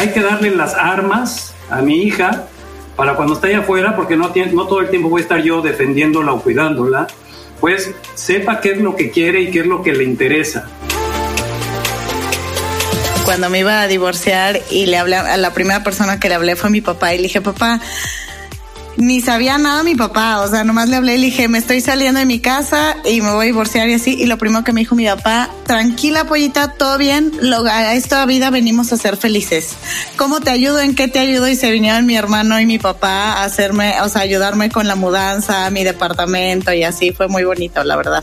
hay 0.00 0.12
que 0.12 0.22
darle 0.22 0.50
las 0.56 0.74
armas 0.74 1.52
a 1.68 1.82
mi 1.82 2.04
hija 2.04 2.46
para 2.96 3.16
cuando 3.16 3.34
esté 3.34 3.48
allá 3.48 3.58
afuera, 3.58 3.94
porque 3.94 4.16
no, 4.16 4.32
no 4.52 4.66
todo 4.66 4.80
el 4.80 4.88
tiempo 4.88 5.10
voy 5.10 5.20
a 5.20 5.24
estar 5.24 5.42
yo 5.42 5.60
defendiéndola 5.60 6.32
o 6.32 6.40
cuidándola, 6.40 7.06
pues 7.60 7.90
sepa 8.14 8.62
qué 8.62 8.72
es 8.72 8.78
lo 8.78 8.96
que 8.96 9.10
quiere 9.10 9.42
y 9.42 9.50
qué 9.50 9.60
es 9.60 9.66
lo 9.66 9.82
que 9.82 9.92
le 9.92 10.04
interesa. 10.04 10.66
Cuando 13.26 13.50
me 13.50 13.58
iba 13.58 13.82
a 13.82 13.88
divorciar 13.88 14.58
y 14.70 14.86
le 14.86 14.96
hablé 14.96 15.16
a 15.16 15.36
la 15.36 15.52
primera 15.52 15.84
persona 15.84 16.18
que 16.18 16.30
le 16.30 16.34
hablé 16.34 16.56
fue 16.56 16.70
mi 16.70 16.80
papá 16.80 17.12
y 17.12 17.18
le 17.18 17.24
dije, 17.24 17.42
papá, 17.42 17.78
ni 19.00 19.20
sabía 19.20 19.56
nada 19.58 19.82
mi 19.82 19.94
papá, 19.94 20.40
o 20.40 20.48
sea, 20.48 20.62
nomás 20.62 20.88
le 20.88 20.96
hablé 20.96 21.14
y 21.14 21.18
le 21.18 21.26
dije, 21.26 21.48
me 21.48 21.58
estoy 21.58 21.80
saliendo 21.80 22.20
de 22.20 22.26
mi 22.26 22.38
casa 22.38 22.96
y 23.04 23.22
me 23.22 23.32
voy 23.32 23.44
a 23.44 23.46
divorciar 23.46 23.88
y 23.88 23.94
así. 23.94 24.14
Y 24.18 24.26
lo 24.26 24.36
primero 24.36 24.62
que 24.62 24.72
me 24.72 24.80
dijo 24.80 24.94
mi 24.94 25.06
papá, 25.06 25.50
tranquila 25.66 26.24
pollita, 26.24 26.74
todo 26.74 26.98
bien, 26.98 27.32
lo, 27.40 27.64
a 27.64 27.94
esta 27.94 28.24
vida 28.26 28.50
venimos 28.50 28.92
a 28.92 28.96
ser 28.96 29.16
felices. 29.16 29.76
¿Cómo 30.16 30.40
te 30.40 30.50
ayudo? 30.50 30.80
¿En 30.80 30.94
qué 30.94 31.08
te 31.08 31.18
ayudo? 31.18 31.48
Y 31.48 31.56
se 31.56 31.70
vinieron 31.70 32.06
mi 32.06 32.16
hermano 32.16 32.60
y 32.60 32.66
mi 32.66 32.78
papá 32.78 33.32
a 33.32 33.44
hacerme, 33.44 34.00
o 34.02 34.08
sea, 34.08 34.22
ayudarme 34.22 34.70
con 34.70 34.86
la 34.86 34.96
mudanza, 34.96 35.70
mi 35.70 35.82
departamento 35.82 36.72
y 36.72 36.84
así. 36.84 37.12
Fue 37.12 37.26
muy 37.28 37.44
bonito, 37.44 37.82
la 37.84 37.96
verdad. 37.96 38.22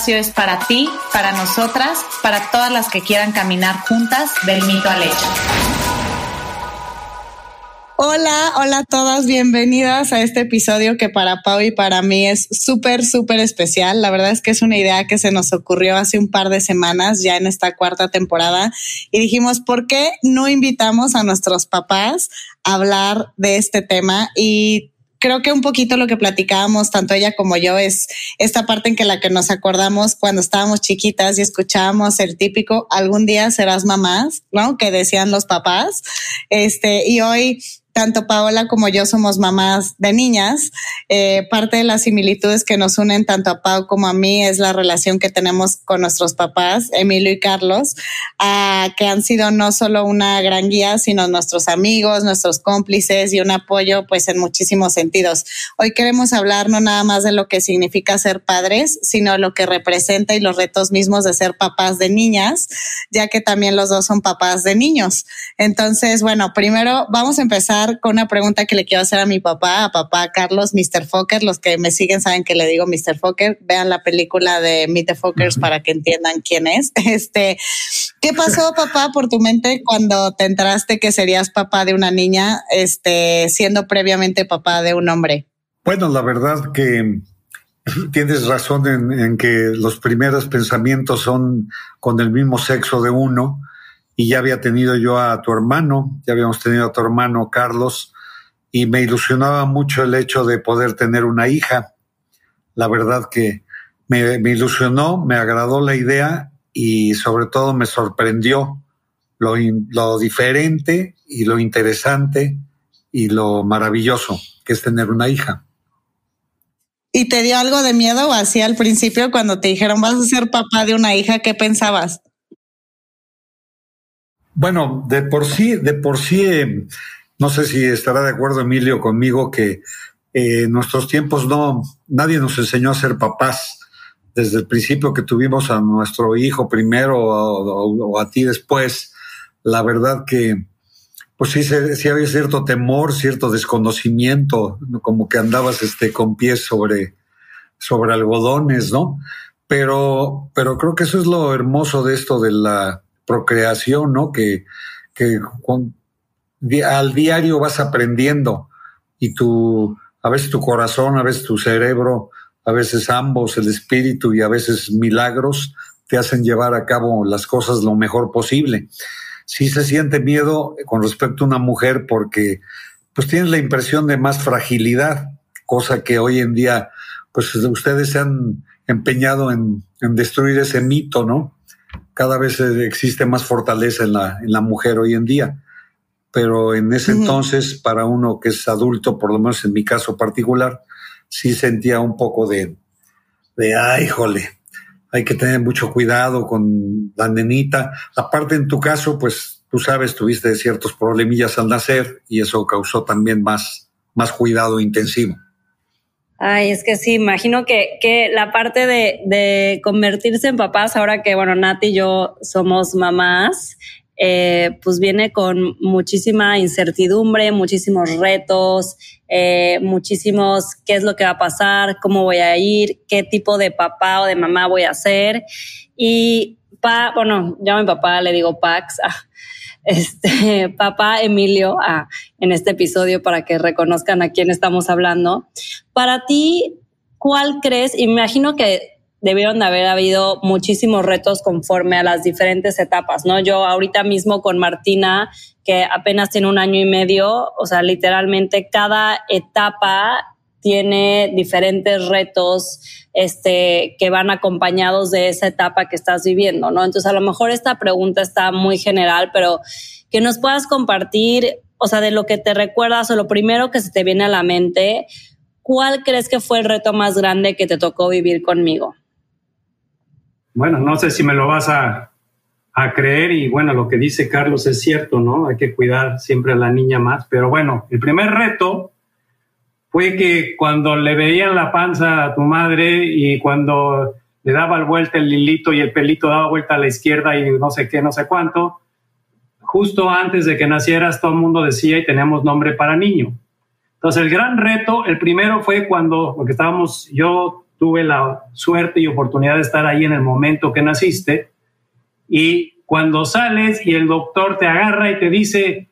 es 0.09 0.31
para 0.31 0.59
ti, 0.67 0.89
para 1.13 1.31
nosotras, 1.33 1.99
para 2.23 2.49
todas 2.49 2.71
las 2.71 2.89
que 2.89 3.01
quieran 3.01 3.31
caminar 3.33 3.77
juntas 3.81 4.31
del 4.47 4.63
mito 4.63 4.89
al 4.89 5.03
hecho. 5.03 5.27
Hola, 7.97 8.53
hola 8.57 8.79
a 8.79 8.83
todas, 8.83 9.27
bienvenidas 9.27 10.11
a 10.11 10.23
este 10.23 10.39
episodio 10.39 10.97
que 10.97 11.09
para 11.09 11.43
Pau 11.43 11.61
y 11.61 11.69
para 11.69 12.01
mí 12.01 12.25
es 12.25 12.47
súper, 12.49 13.05
súper 13.05 13.39
especial. 13.39 14.01
La 14.01 14.09
verdad 14.09 14.31
es 14.31 14.41
que 14.41 14.49
es 14.49 14.63
una 14.63 14.75
idea 14.75 15.05
que 15.05 15.19
se 15.19 15.31
nos 15.31 15.53
ocurrió 15.53 15.95
hace 15.95 16.17
un 16.17 16.29
par 16.29 16.49
de 16.49 16.61
semanas, 16.61 17.21
ya 17.21 17.37
en 17.37 17.45
esta 17.45 17.75
cuarta 17.75 18.09
temporada, 18.09 18.73
y 19.11 19.19
dijimos, 19.19 19.59
¿por 19.59 19.85
qué 19.85 20.09
no 20.23 20.47
invitamos 20.47 21.13
a 21.13 21.21
nuestros 21.21 21.67
papás 21.67 22.31
a 22.63 22.73
hablar 22.73 23.33
de 23.37 23.57
este 23.57 23.83
tema? 23.83 24.31
Y 24.35 24.90
creo 25.21 25.41
que 25.41 25.53
un 25.53 25.61
poquito 25.61 25.95
lo 25.95 26.07
que 26.07 26.17
platicábamos, 26.17 26.89
tanto 26.89 27.13
ella 27.13 27.33
como 27.35 27.55
yo, 27.55 27.77
es 27.77 28.07
esta 28.39 28.65
parte 28.65 28.89
en 28.89 28.95
que 28.95 29.05
la 29.05 29.21
que 29.21 29.29
nos 29.29 29.51
acordamos 29.51 30.15
cuando 30.15 30.41
estábamos 30.41 30.81
chiquitas 30.81 31.37
y 31.37 31.41
escuchábamos 31.41 32.19
el 32.19 32.35
típico 32.37 32.87
algún 32.89 33.25
día 33.25 33.51
serás 33.51 33.85
mamás, 33.85 34.43
¿no? 34.51 34.77
Que 34.77 34.91
decían 34.91 35.31
los 35.31 35.45
papás. 35.45 36.01
Este, 36.49 37.07
y 37.07 37.21
hoy 37.21 37.63
tanto 37.93 38.27
Paola 38.27 38.67
como 38.67 38.87
yo 38.87 39.05
somos 39.05 39.37
mamás 39.37 39.95
de 39.97 40.13
niñas. 40.13 40.71
Eh, 41.09 41.47
parte 41.49 41.77
de 41.77 41.83
las 41.83 42.03
similitudes 42.03 42.63
que 42.63 42.77
nos 42.77 42.97
unen 42.97 43.25
tanto 43.25 43.49
a 43.49 43.61
Pau 43.61 43.87
como 43.87 44.07
a 44.07 44.13
mí 44.13 44.45
es 44.45 44.59
la 44.59 44.73
relación 44.73 45.19
que 45.19 45.29
tenemos 45.29 45.77
con 45.77 46.01
nuestros 46.01 46.33
papás, 46.33 46.89
Emilio 46.93 47.31
y 47.31 47.39
Carlos, 47.39 47.95
que 48.97 49.07
han 49.07 49.23
sido 49.23 49.51
no 49.51 49.71
solo 49.71 50.05
una 50.05 50.41
gran 50.41 50.69
guía, 50.69 50.97
sino 50.97 51.27
nuestros 51.27 51.67
amigos, 51.67 52.23
nuestros 52.23 52.59
cómplices 52.59 53.33
y 53.33 53.41
un 53.41 53.51
apoyo 53.51 54.05
pues 54.07 54.27
en 54.27 54.39
muchísimos 54.39 54.93
sentidos. 54.93 55.45
Hoy 55.77 55.93
queremos 55.93 56.33
hablar 56.33 56.69
no 56.69 56.79
nada 56.79 57.03
más 57.03 57.23
de 57.23 57.31
lo 57.31 57.47
que 57.47 57.61
significa 57.61 58.17
ser 58.17 58.43
padres, 58.43 58.99
sino 59.01 59.37
lo 59.37 59.53
que 59.53 59.65
representa 59.65 60.35
y 60.35 60.39
los 60.39 60.55
retos 60.55 60.91
mismos 60.91 61.23
de 61.23 61.33
ser 61.33 61.57
papás 61.57 61.97
de 61.97 62.09
niñas, 62.09 62.67
ya 63.09 63.27
que 63.27 63.41
también 63.41 63.75
los 63.75 63.89
dos 63.89 64.05
son 64.05 64.21
papás 64.21 64.63
de 64.63 64.75
niños. 64.75 65.25
Entonces, 65.57 66.21
bueno, 66.21 66.53
primero 66.53 67.07
vamos 67.09 67.39
a 67.39 67.41
empezar 67.41 67.80
con 68.01 68.13
una 68.13 68.27
pregunta 68.27 68.65
que 68.65 68.75
le 68.75 68.85
quiero 68.85 69.01
hacer 69.01 69.19
a 69.19 69.25
mi 69.25 69.39
papá, 69.39 69.85
a 69.85 69.91
papá 69.91 70.29
Carlos, 70.31 70.73
Mr. 70.73 71.05
Fokker. 71.05 71.43
Los 71.43 71.59
que 71.59 71.77
me 71.77 71.91
siguen 71.91 72.21
saben 72.21 72.43
que 72.43 72.55
le 72.55 72.67
digo 72.67 72.85
Mr. 72.87 73.17
Fokker. 73.17 73.57
Vean 73.61 73.89
la 73.89 74.03
película 74.03 74.59
de 74.61 74.87
Meet 74.87 75.07
the 75.07 75.15
Fokkers 75.15 75.57
para 75.57 75.83
que 75.83 75.91
entiendan 75.91 76.41
quién 76.41 76.67
es. 76.67 76.91
Este, 77.11 77.57
¿qué 78.21 78.31
pasó, 78.33 78.73
papá, 78.73 79.09
por 79.13 79.27
tu 79.27 79.39
mente 79.39 79.81
cuando 79.83 80.31
te 80.31 80.45
enteraste 80.45 80.99
que 80.99 81.11
serías 81.11 81.49
papá 81.49 81.83
de 81.83 81.93
una 81.93 82.09
niña, 82.09 82.61
este, 82.71 83.49
siendo 83.49 83.85
previamente 83.85 84.45
papá 84.45 84.81
de 84.81 84.93
un 84.93 85.09
hombre? 85.09 85.47
Bueno, 85.83 86.07
la 86.07 86.21
verdad 86.21 86.71
que 86.73 87.19
tienes 88.13 88.45
razón 88.45 88.87
en, 88.87 89.19
en, 89.19 89.37
que 89.37 89.71
los 89.73 89.99
primeros 89.99 90.45
pensamientos 90.45 91.21
son 91.21 91.69
con 91.99 92.19
el 92.21 92.31
mismo 92.31 92.57
sexo 92.57 93.01
de 93.01 93.09
uno 93.09 93.59
y 94.21 94.27
ya 94.27 94.37
había 94.37 94.61
tenido 94.61 94.95
yo 94.97 95.17
a 95.17 95.41
tu 95.41 95.51
hermano, 95.51 96.21
ya 96.27 96.33
habíamos 96.33 96.59
tenido 96.59 96.85
a 96.85 96.91
tu 96.91 97.01
hermano 97.01 97.49
Carlos, 97.49 98.13
y 98.71 98.85
me 98.85 99.01
ilusionaba 99.01 99.65
mucho 99.65 100.03
el 100.03 100.13
hecho 100.13 100.45
de 100.45 100.59
poder 100.59 100.93
tener 100.93 101.25
una 101.25 101.47
hija. 101.47 101.95
La 102.75 102.87
verdad 102.87 103.29
que 103.31 103.63
me, 104.07 104.35
ilusionó, 104.51 105.25
me 105.25 105.35
agradó 105.37 105.81
la 105.81 105.95
idea 105.95 106.51
y 106.71 107.15
sobre 107.15 107.47
todo 107.47 107.73
me 107.73 107.87
sorprendió 107.87 108.83
lo, 109.39 109.55
lo 109.89 110.19
diferente 110.19 111.15
y 111.25 111.45
lo 111.45 111.57
interesante 111.57 112.59
y 113.11 113.29
lo 113.29 113.63
maravilloso 113.63 114.39
que 114.63 114.73
es 114.73 114.83
tener 114.83 115.09
una 115.09 115.29
hija. 115.29 115.65
¿Y 117.11 117.27
te 117.27 117.41
dio 117.41 117.57
algo 117.57 117.81
de 117.81 117.93
miedo 117.93 118.31
así 118.31 118.61
al 118.61 118.75
principio 118.75 119.31
cuando 119.31 119.59
te 119.59 119.69
dijeron 119.69 119.99
vas 119.99 120.13
a 120.13 120.23
ser 120.23 120.51
papá 120.51 120.85
de 120.85 120.93
una 120.93 121.15
hija? 121.15 121.39
¿Qué 121.39 121.55
pensabas? 121.55 122.21
Bueno, 124.61 125.03
de 125.07 125.23
por 125.23 125.47
sí, 125.47 125.77
de 125.77 125.95
por 125.95 126.19
sí, 126.19 126.45
eh, 126.45 126.85
no 127.39 127.49
sé 127.49 127.65
si 127.65 127.83
estará 127.83 128.21
de 128.21 128.29
acuerdo 128.29 128.61
Emilio 128.61 129.01
conmigo 129.01 129.49
que 129.49 129.81
eh, 130.33 130.65
en 130.65 130.71
nuestros 130.71 131.07
tiempos 131.07 131.47
no, 131.47 131.81
nadie 132.07 132.37
nos 132.37 132.59
enseñó 132.59 132.91
a 132.91 132.93
ser 132.93 133.17
papás. 133.17 133.79
Desde 134.35 134.59
el 134.59 134.67
principio 134.67 135.15
que 135.15 135.23
tuvimos 135.23 135.71
a 135.71 135.81
nuestro 135.81 136.35
hijo 136.35 136.69
primero 136.69 137.17
o, 137.17 138.19
a 138.19 138.29
ti 138.29 138.43
después, 138.43 139.11
la 139.63 139.81
verdad 139.81 140.25
que, 140.27 140.67
pues 141.35 141.49
sí, 141.49 141.63
sí 141.63 142.07
había 142.07 142.27
cierto 142.27 142.63
temor, 142.63 143.13
cierto 143.13 143.49
desconocimiento, 143.49 144.77
como 145.01 145.27
que 145.27 145.39
andabas 145.39 145.81
este, 145.81 146.13
con 146.13 146.35
pies 146.35 146.65
sobre, 146.65 147.15
sobre 147.79 148.13
algodones, 148.13 148.91
¿no? 148.91 149.17
Pero, 149.65 150.51
pero 150.53 150.77
creo 150.77 150.93
que 150.93 151.05
eso 151.05 151.19
es 151.19 151.25
lo 151.25 151.51
hermoso 151.51 152.03
de 152.03 152.13
esto 152.13 152.39
de 152.39 152.51
la, 152.51 153.01
procreación, 153.31 154.11
¿no? 154.11 154.31
Que, 154.31 154.65
que 155.13 155.39
al 156.83 157.13
diario 157.13 157.59
vas 157.59 157.79
aprendiendo 157.79 158.69
y 159.19 159.33
tu, 159.33 159.97
a 160.21 160.29
veces 160.29 160.49
tu 160.49 160.59
corazón, 160.59 161.17
a 161.17 161.23
veces 161.23 161.43
tu 161.43 161.57
cerebro, 161.57 162.29
a 162.65 162.71
veces 162.73 163.09
ambos, 163.09 163.57
el 163.57 163.67
espíritu 163.69 164.33
y 164.33 164.41
a 164.41 164.49
veces 164.49 164.91
milagros 164.91 165.73
te 166.07 166.17
hacen 166.17 166.43
llevar 166.43 166.73
a 166.73 166.85
cabo 166.85 167.23
las 167.23 167.47
cosas 167.47 167.83
lo 167.83 167.95
mejor 167.95 168.31
posible. 168.31 168.89
Sí 169.45 169.69
se 169.69 169.83
siente 169.83 170.19
miedo 170.19 170.75
con 170.85 171.01
respecto 171.01 171.43
a 171.43 171.47
una 171.47 171.57
mujer 171.57 172.05
porque 172.07 172.59
pues 173.13 173.27
tienes 173.27 173.49
la 173.49 173.57
impresión 173.57 174.07
de 174.07 174.17
más 174.17 174.43
fragilidad, 174.43 175.29
cosa 175.65 176.03
que 176.03 176.19
hoy 176.19 176.39
en 176.39 176.53
día 176.53 176.89
pues 177.31 177.55
ustedes 177.55 178.09
se 178.11 178.19
han 178.19 178.65
empeñado 178.87 179.51
en, 179.51 179.83
en 180.01 180.15
destruir 180.15 180.59
ese 180.59 180.81
mito, 180.81 181.25
¿no? 181.25 181.55
Cada 182.21 182.37
vez 182.37 182.59
existe 182.59 183.25
más 183.25 183.45
fortaleza 183.45 184.03
en 184.03 184.13
la, 184.13 184.37
en 184.43 184.51
la 184.51 184.61
mujer 184.61 184.99
hoy 184.99 185.15
en 185.15 185.25
día. 185.25 185.63
Pero 186.31 186.75
en 186.75 186.93
ese 186.93 187.13
entonces, 187.13 187.73
para 187.73 188.05
uno 188.05 188.39
que 188.39 188.49
es 188.49 188.67
adulto, 188.67 189.17
por 189.17 189.33
lo 189.33 189.39
menos 189.39 189.65
en 189.65 189.73
mi 189.73 189.83
caso 189.83 190.15
particular, 190.15 190.83
sí 191.27 191.55
sentía 191.55 191.99
un 191.99 192.15
poco 192.15 192.47
de, 192.47 192.75
de 193.57 193.75
ay, 193.75 194.07
jole, 194.07 194.47
hay 195.11 195.25
que 195.25 195.33
tener 195.33 195.61
mucho 195.61 195.91
cuidado 195.91 196.45
con 196.45 197.11
la 197.15 197.27
nenita. 197.27 197.91
Aparte, 198.15 198.53
en 198.53 198.67
tu 198.67 198.79
caso, 198.79 199.17
pues 199.17 199.63
tú 199.67 199.79
sabes, 199.79 200.13
tuviste 200.13 200.53
ciertos 200.53 200.93
problemillas 200.93 201.57
al 201.57 201.69
nacer 201.69 202.21
y 202.29 202.41
eso 202.41 202.67
causó 202.67 203.03
también 203.03 203.41
más, 203.41 203.89
más 204.13 204.31
cuidado 204.31 204.79
intensivo. 204.79 205.37
Ay, 206.43 206.71
es 206.71 206.83
que 206.83 206.95
sí, 206.95 207.13
imagino 207.13 207.65
que, 207.65 207.99
que 208.01 208.29
la 208.33 208.51
parte 208.51 208.87
de, 208.87 209.21
de, 209.25 209.79
convertirse 209.83 210.47
en 210.47 210.57
papás, 210.57 210.95
ahora 210.95 211.21
que, 211.21 211.35
bueno, 211.35 211.53
Nati 211.53 211.89
y 211.89 211.93
yo 211.93 212.35
somos 212.41 212.95
mamás, 212.95 213.77
eh, 214.17 214.79
pues 214.83 214.99
viene 214.99 215.31
con 215.31 215.77
muchísima 215.79 216.57
incertidumbre, 216.57 217.51
muchísimos 217.51 218.17
retos, 218.17 218.97
eh, 219.29 219.77
muchísimos 219.83 220.73
qué 220.83 220.95
es 220.95 221.03
lo 221.03 221.15
que 221.15 221.25
va 221.25 221.31
a 221.31 221.37
pasar, 221.37 221.97
cómo 222.01 222.23
voy 222.23 222.37
a 222.37 222.57
ir, 222.57 223.03
qué 223.07 223.21
tipo 223.21 223.59
de 223.59 223.69
papá 223.69 224.21
o 224.21 224.25
de 224.25 224.35
mamá 224.35 224.65
voy 224.65 224.81
a 224.81 224.95
ser. 224.95 225.43
Y 225.95 226.57
pa, 226.79 227.11
bueno, 227.13 227.55
yo 227.61 227.75
a 227.75 227.79
mi 227.79 227.85
papá 227.85 228.19
le 228.19 228.31
digo 228.31 228.59
Pax, 228.59 228.97
ah, 229.03 229.15
este, 229.85 230.69
papá 230.77 231.21
Emilio, 231.21 231.77
ah, 231.81 232.07
en 232.39 232.51
este 232.51 232.71
episodio 232.71 233.21
para 233.21 233.45
que 233.45 233.57
reconozcan 233.57 234.21
a 234.21 234.31
quién 234.31 234.49
estamos 234.49 234.89
hablando. 234.89 235.47
Para 235.93 236.25
ti, 236.25 236.79
¿cuál 237.17 237.59
crees? 237.61 237.97
Imagino 237.97 238.55
que 238.55 238.91
debieron 239.21 239.59
de 239.59 239.65
haber 239.65 239.85
habido 239.85 240.39
muchísimos 240.41 241.05
retos 241.05 241.43
conforme 241.43 241.97
a 241.97 242.03
las 242.03 242.23
diferentes 242.23 242.79
etapas, 242.79 243.23
¿no? 243.25 243.39
Yo 243.39 243.65
ahorita 243.65 244.03
mismo 244.03 244.41
con 244.41 244.57
Martina, 244.57 245.29
que 245.63 245.83
apenas 245.83 246.31
tiene 246.31 246.47
un 246.47 246.57
año 246.57 246.79
y 246.79 246.85
medio, 246.85 247.51
o 247.57 247.65
sea, 247.67 247.83
literalmente 247.83 248.67
cada 248.71 249.19
etapa 249.29 250.25
tiene 250.59 251.31
diferentes 251.35 252.07
retos 252.07 253.00
este, 253.13 253.95
que 253.99 254.09
van 254.09 254.29
acompañados 254.29 255.11
de 255.11 255.29
esa 255.29 255.47
etapa 255.47 255.87
que 255.89 255.95
estás 255.95 256.23
viviendo, 256.23 256.71
¿no? 256.71 256.83
Entonces, 256.83 257.09
a 257.09 257.13
lo 257.13 257.21
mejor 257.21 257.51
esta 257.51 257.77
pregunta 257.77 258.21
está 258.21 258.51
muy 258.51 258.77
general, 258.77 259.31
pero 259.33 259.59
que 260.09 260.21
nos 260.21 260.39
puedas 260.39 260.67
compartir, 260.67 261.57
o 261.77 261.87
sea, 261.87 262.01
de 262.01 262.11
lo 262.11 262.25
que 262.25 262.37
te 262.37 262.53
recuerdas 262.53 263.11
o 263.11 263.15
lo 263.15 263.27
primero 263.27 263.71
que 263.71 263.81
se 263.81 263.91
te 263.91 264.03
viene 264.03 264.25
a 264.25 264.29
la 264.29 264.43
mente, 264.43 265.07
¿cuál 265.61 266.03
crees 266.03 266.29
que 266.29 266.39
fue 266.39 266.59
el 266.59 266.65
reto 266.65 266.93
más 266.93 267.17
grande 267.17 267.55
que 267.55 267.67
te 267.67 267.77
tocó 267.77 268.09
vivir 268.09 268.41
conmigo? 268.41 268.95
Bueno, 270.53 270.79
no 270.79 270.97
sé 270.97 271.11
si 271.11 271.23
me 271.23 271.33
lo 271.33 271.47
vas 271.47 271.69
a, 271.69 272.07
creer 272.95 273.31
y 273.31 273.47
bueno, 273.47 273.73
lo 273.73 273.87
que 273.87 273.97
dice 273.97 274.27
Carlos 274.27 274.65
es 274.65 274.81
cierto, 274.81 275.19
¿no? 275.19 275.47
Hay 275.47 275.57
que 275.57 275.75
cuidar 275.75 276.19
siempre 276.19 276.53
a 276.53 276.55
la 276.55 276.71
niña 276.71 276.97
más, 276.97 277.27
pero 277.29 277.49
bueno, 277.49 277.85
el 277.91 277.99
primer 277.99 278.31
reto 278.31 278.93
fue 279.91 280.15
que 280.15 280.55
cuando 280.55 280.95
le 280.95 281.15
veían 281.15 281.53
la 281.53 281.71
panza 281.71 282.23
a 282.23 282.33
tu 282.33 282.41
madre 282.41 283.03
y 283.05 283.37
cuando 283.39 284.15
le 284.41 284.53
daba 284.53 284.77
el 284.77 284.85
vuelta 284.85 285.17
el 285.17 285.29
lilito 285.29 285.73
y 285.73 285.81
el 285.81 285.91
pelito 285.91 286.29
daba 286.29 286.47
vuelta 286.47 286.75
a 286.75 286.77
la 286.77 286.87
izquierda 286.87 287.37
y 287.37 287.51
no 287.59 287.69
sé 287.69 287.89
qué, 287.89 288.01
no 288.01 288.13
sé 288.13 288.25
cuánto, 288.25 288.79
justo 289.59 290.09
antes 290.09 290.45
de 290.45 290.57
que 290.57 290.65
nacieras 290.65 291.19
todo 291.19 291.33
el 291.33 291.39
mundo 291.39 291.61
decía 291.61 291.97
y 291.97 292.05
teníamos 292.05 292.45
nombre 292.45 292.71
para 292.73 292.95
niño. 292.95 293.33
Entonces 293.95 294.23
el 294.23 294.29
gran 294.29 294.57
reto, 294.57 295.03
el 295.05 295.19
primero 295.19 295.61
fue 295.61 295.89
cuando, 295.89 296.35
porque 296.37 296.53
estábamos, 296.53 297.09
yo 297.11 297.65
tuve 297.77 298.05
la 298.05 298.45
suerte 298.53 299.01
y 299.01 299.07
oportunidad 299.07 299.55
de 299.55 299.61
estar 299.61 299.85
ahí 299.85 300.05
en 300.05 300.13
el 300.13 300.21
momento 300.21 300.71
que 300.71 300.81
naciste. 300.81 301.51
Y 302.29 302.81
cuando 302.85 303.25
sales 303.25 303.85
y 303.85 303.93
el 303.93 304.07
doctor 304.07 304.57
te 304.57 304.67
agarra 304.67 305.11
y 305.11 305.19
te 305.19 305.29
dice, 305.29 305.90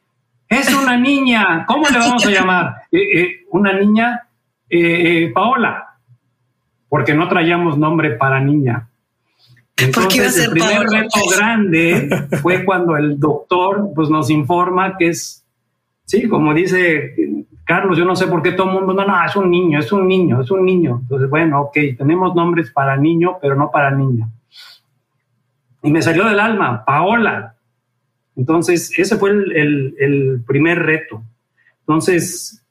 es 0.50 0.74
una 0.74 0.98
niña, 0.98 1.66
¿cómo 1.68 1.88
le 1.88 2.00
vamos 2.00 2.26
a 2.26 2.32
llamar? 2.32 2.76
Eh, 2.92 3.20
eh, 3.20 3.46
una 3.52 3.72
niña, 3.74 4.28
eh, 4.68 5.32
Paola, 5.32 5.96
porque 6.90 7.14
no 7.14 7.28
traíamos 7.28 7.78
nombre 7.78 8.12
para 8.12 8.40
niña. 8.40 8.90
Entonces, 9.78 10.40
el 10.40 10.52
primer 10.52 10.90
reto 10.90 11.20
grande 11.32 12.10
fue 12.42 12.66
cuando 12.66 12.98
el 12.98 13.20
doctor 13.20 13.92
pues, 13.94 14.10
nos 14.10 14.32
informa 14.32 14.98
que 14.98 15.10
es, 15.10 15.46
sí, 16.06 16.28
como 16.28 16.52
dice 16.54 17.46
Carlos, 17.70 18.00
yo 18.00 18.06
no 18.06 18.16
sé 18.16 18.26
por 18.26 18.42
qué 18.42 18.54
todo 18.54 18.70
el 18.70 18.74
mundo, 18.74 18.94
no, 18.94 19.06
no, 19.06 19.24
es 19.24 19.36
un 19.36 19.52
niño, 19.52 19.78
es 19.78 19.92
un 19.92 20.08
niño, 20.08 20.42
es 20.42 20.50
un 20.50 20.66
niño. 20.66 21.02
Entonces, 21.04 21.30
bueno, 21.30 21.62
ok, 21.62 21.78
tenemos 21.96 22.34
nombres 22.34 22.72
para 22.72 22.98
niño, 22.98 23.38
pero 23.40 23.56
no 23.56 23.70
para 23.70 23.92
niña. 23.92 24.28
Y 25.84 25.92
me 25.92 26.02
salió 26.02 26.26
del 26.26 26.40
alma, 26.40 26.84
Paola. 26.84 27.54
Entonces, 28.40 28.98
ese 28.98 29.18
fue 29.18 29.32
el, 29.32 30.42
primer 30.48 30.80
reto. 30.80 31.22
Entonces, 31.82 32.64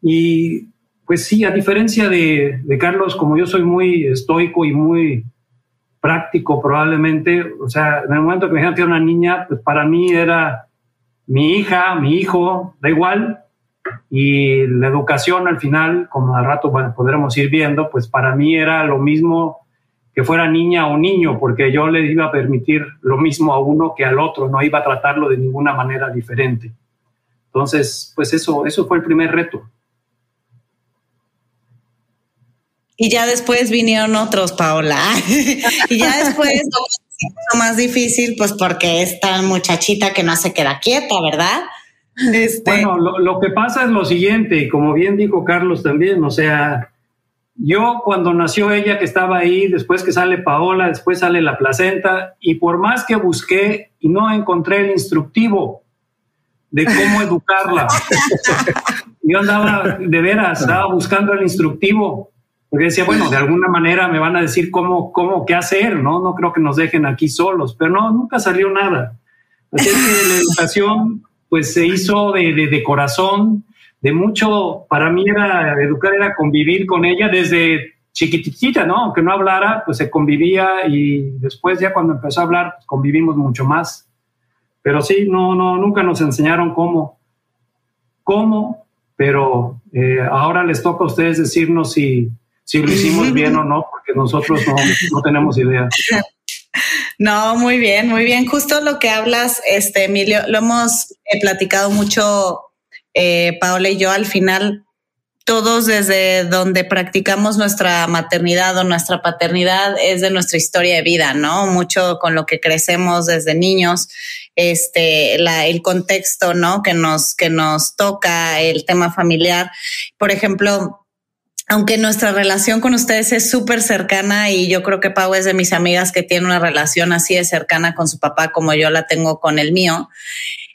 y 0.00 0.68
pues 1.04 1.24
sí, 1.24 1.44
a 1.44 1.50
diferencia 1.50 2.08
de, 2.08 2.60
Carlos, 2.78 3.16
como 3.16 3.36
yo 3.36 3.44
soy 3.44 3.64
muy 3.64 4.06
estoico 4.06 4.64
y 4.64 4.72
muy 4.72 5.24
práctico 6.00 6.62
probablemente, 6.62 7.44
o 7.60 7.68
sea, 7.68 8.02
en 8.06 8.12
el 8.12 8.20
momento 8.20 8.46
que 8.46 8.52
me 8.52 8.60
dijeron 8.60 8.74
que 8.76 8.82
era 8.82 8.90
una 8.90 9.00
niña, 9.00 9.46
pues 9.48 9.60
para 9.60 9.84
mí 9.84 10.12
era 10.12 10.66
mi 11.26 11.56
hija, 11.56 11.96
mi 11.96 12.14
hijo, 12.14 12.76
da 12.80 12.88
igual, 12.88 13.40
y 14.08 14.68
la 14.68 14.86
educación 14.86 15.48
al 15.48 15.58
final, 15.58 16.08
como 16.08 16.36
al 16.36 16.44
rato 16.44 16.70
podremos 16.70 17.36
ir 17.36 17.50
viendo, 17.50 17.90
pues 17.90 18.06
para 18.06 18.36
mí 18.36 18.54
era 18.54 18.84
lo 18.84 18.98
mismo 18.98 19.66
que 20.18 20.24
fuera 20.24 20.50
niña 20.50 20.88
o 20.88 20.98
niño, 20.98 21.38
porque 21.38 21.70
yo 21.70 21.86
le 21.86 22.04
iba 22.10 22.24
a 22.24 22.32
permitir 22.32 22.84
lo 23.02 23.18
mismo 23.18 23.54
a 23.54 23.60
uno 23.60 23.94
que 23.96 24.04
al 24.04 24.18
otro, 24.18 24.48
no 24.48 24.60
iba 24.60 24.80
a 24.80 24.82
tratarlo 24.82 25.28
de 25.28 25.36
ninguna 25.36 25.72
manera 25.74 26.10
diferente. 26.10 26.72
Entonces, 27.46 28.12
pues 28.16 28.32
eso, 28.32 28.66
eso 28.66 28.88
fue 28.88 28.96
el 28.96 29.04
primer 29.04 29.30
reto. 29.30 29.70
Y 32.96 33.10
ya 33.10 33.26
después 33.26 33.70
vinieron 33.70 34.16
otros, 34.16 34.50
Paola. 34.50 35.00
y 35.88 35.98
ya 35.98 36.24
después 36.24 36.62
lo 37.52 37.58
más 37.60 37.76
difícil, 37.76 38.34
pues 38.36 38.54
porque 38.54 39.02
esta 39.02 39.40
muchachita 39.42 40.12
que 40.14 40.24
no 40.24 40.34
se 40.34 40.52
queda 40.52 40.80
quieta, 40.80 41.14
¿verdad? 41.22 41.60
Este, 42.32 42.72
bueno, 42.72 42.98
lo, 42.98 43.38
que 43.38 43.50
pasa 43.50 43.84
es 43.84 43.90
lo 43.90 44.04
siguiente, 44.04 44.68
como 44.68 44.94
bien 44.94 45.16
dijo 45.16 45.44
Carlos 45.44 45.84
también, 45.84 46.24
o 46.24 46.30
sea, 46.32 46.90
yo 47.58 48.00
cuando 48.04 48.32
nació 48.32 48.70
ella 48.70 48.98
que 48.98 49.04
estaba 49.04 49.38
ahí, 49.38 49.68
después 49.68 50.02
que 50.04 50.12
sale 50.12 50.38
Paola, 50.38 50.88
después 50.88 51.18
sale 51.18 51.42
la 51.42 51.58
placenta, 51.58 52.36
y 52.40 52.54
por 52.54 52.78
más 52.78 53.04
que 53.04 53.16
busqué 53.16 53.92
y 53.98 54.08
no 54.08 54.32
encontré 54.32 54.84
el 54.84 54.90
instructivo 54.92 55.82
de 56.70 56.84
cómo 56.84 57.22
educarla, 57.22 57.88
yo 59.22 59.40
andaba 59.40 59.98
de 59.98 60.20
veras, 60.20 60.60
estaba 60.60 60.92
buscando 60.92 61.32
el 61.32 61.42
instructivo, 61.42 62.30
porque 62.70 62.86
decía, 62.86 63.04
bueno, 63.04 63.28
de 63.28 63.36
alguna 63.36 63.68
manera 63.68 64.08
me 64.08 64.18
van 64.18 64.36
a 64.36 64.42
decir 64.42 64.70
cómo, 64.70 65.12
cómo, 65.12 65.44
qué 65.44 65.54
hacer, 65.54 65.96
¿no? 65.96 66.20
No 66.20 66.34
creo 66.34 66.52
que 66.52 66.60
nos 66.60 66.76
dejen 66.76 67.06
aquí 67.06 67.28
solos, 67.28 67.74
pero 67.78 67.90
no, 67.90 68.10
nunca 68.12 68.38
salió 68.38 68.70
nada. 68.70 69.18
Así 69.72 69.88
que 69.88 70.28
la 70.28 70.34
educación 70.36 71.22
pues 71.48 71.72
se 71.72 71.86
hizo 71.86 72.32
de, 72.32 72.52
de, 72.52 72.82
corazón, 72.82 73.64
de 74.00 74.12
mucho, 74.12 74.86
para 74.88 75.10
mí 75.10 75.24
era 75.28 75.80
educar, 75.82 76.14
era 76.14 76.34
convivir 76.34 76.86
con 76.86 77.04
ella 77.04 77.28
desde 77.28 77.94
chiquitita, 78.12 78.84
¿no? 78.84 78.96
Aunque 78.96 79.22
no 79.22 79.32
hablara, 79.32 79.82
pues 79.84 79.98
se 79.98 80.10
convivía 80.10 80.86
y 80.88 81.30
después 81.38 81.78
ya 81.78 81.92
cuando 81.92 82.14
empezó 82.14 82.40
a 82.40 82.44
hablar, 82.44 82.72
pues 82.76 82.86
convivimos 82.86 83.36
mucho 83.36 83.64
más. 83.64 84.08
Pero 84.82 85.02
sí, 85.02 85.26
no, 85.28 85.54
no, 85.54 85.76
nunca 85.76 86.02
nos 86.02 86.20
enseñaron 86.20 86.74
cómo, 86.74 87.18
cómo, 88.22 88.86
pero 89.16 89.80
eh, 89.92 90.18
ahora 90.30 90.64
les 90.64 90.82
toca 90.82 91.04
a 91.04 91.08
ustedes 91.08 91.38
decirnos 91.38 91.92
si, 91.92 92.30
si 92.64 92.78
lo 92.78 92.90
hicimos 92.90 93.32
bien 93.34 93.56
o 93.56 93.64
no, 93.64 93.86
porque 93.90 94.12
nosotros 94.14 94.60
no, 94.66 94.74
no 95.12 95.22
tenemos 95.22 95.58
idea. 95.58 95.88
No, 97.18 97.56
muy 97.56 97.78
bien, 97.78 98.08
muy 98.08 98.24
bien. 98.24 98.46
Justo 98.46 98.80
lo 98.80 98.98
que 98.98 99.10
hablas, 99.10 99.60
este 99.68 100.04
Emilio, 100.04 100.40
lo 100.48 100.58
hemos 100.58 101.10
eh, 101.10 101.40
platicado 101.40 101.90
mucho 101.90 102.60
eh, 103.20 103.58
Paola 103.60 103.88
y 103.88 103.96
yo 103.96 104.12
al 104.12 104.26
final. 104.26 104.84
Todos 105.44 105.86
desde 105.86 106.44
donde 106.44 106.84
practicamos 106.84 107.56
nuestra 107.56 108.06
maternidad 108.06 108.76
o 108.76 108.84
nuestra 108.84 109.22
paternidad 109.22 109.96
es 110.00 110.20
de 110.20 110.30
nuestra 110.30 110.58
historia 110.58 110.96
de 110.96 111.02
vida, 111.02 111.34
¿no? 111.34 111.66
Mucho 111.66 112.18
con 112.20 112.34
lo 112.34 112.44
que 112.44 112.60
crecemos 112.60 113.26
desde 113.26 113.54
niños, 113.54 114.08
este, 114.54 115.34
el 115.34 115.82
contexto, 115.82 116.52
¿no? 116.52 116.82
Que 116.82 116.92
nos, 116.92 117.34
que 117.34 117.48
nos 117.48 117.96
toca, 117.96 118.60
el 118.60 118.84
tema 118.84 119.10
familiar. 119.10 119.70
Por 120.18 120.30
ejemplo, 120.30 121.06
aunque 121.66 121.98
nuestra 121.98 122.32
relación 122.32 122.80
con 122.80 122.94
ustedes 122.94 123.32
es 123.32 123.50
súper 123.50 123.82
cercana 123.82 124.50
y 124.50 124.68
yo 124.68 124.82
creo 124.82 125.00
que 125.00 125.10
Pau 125.10 125.34
es 125.34 125.44
de 125.44 125.54
mis 125.54 125.72
amigas 125.72 126.12
que 126.12 126.22
tiene 126.22 126.46
una 126.46 126.58
relación 126.58 127.12
así 127.12 127.34
de 127.34 127.44
cercana 127.44 127.94
con 127.94 128.06
su 128.06 128.18
papá 128.18 128.52
como 128.52 128.74
yo 128.74 128.90
la 128.90 129.06
tengo 129.06 129.40
con 129.40 129.58
el 129.58 129.72
mío, 129.72 130.08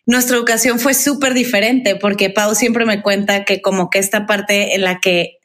nuestra 0.05 0.37
educación 0.37 0.79
fue 0.79 0.93
súper 0.93 1.33
diferente 1.33 1.95
porque 1.95 2.29
Pau 2.29 2.55
siempre 2.55 2.85
me 2.85 3.01
cuenta 3.01 3.45
que 3.45 3.61
como 3.61 3.89
que 3.89 3.99
esta 3.99 4.25
parte 4.25 4.75
en 4.75 4.81
la 4.81 4.99
que 4.99 5.39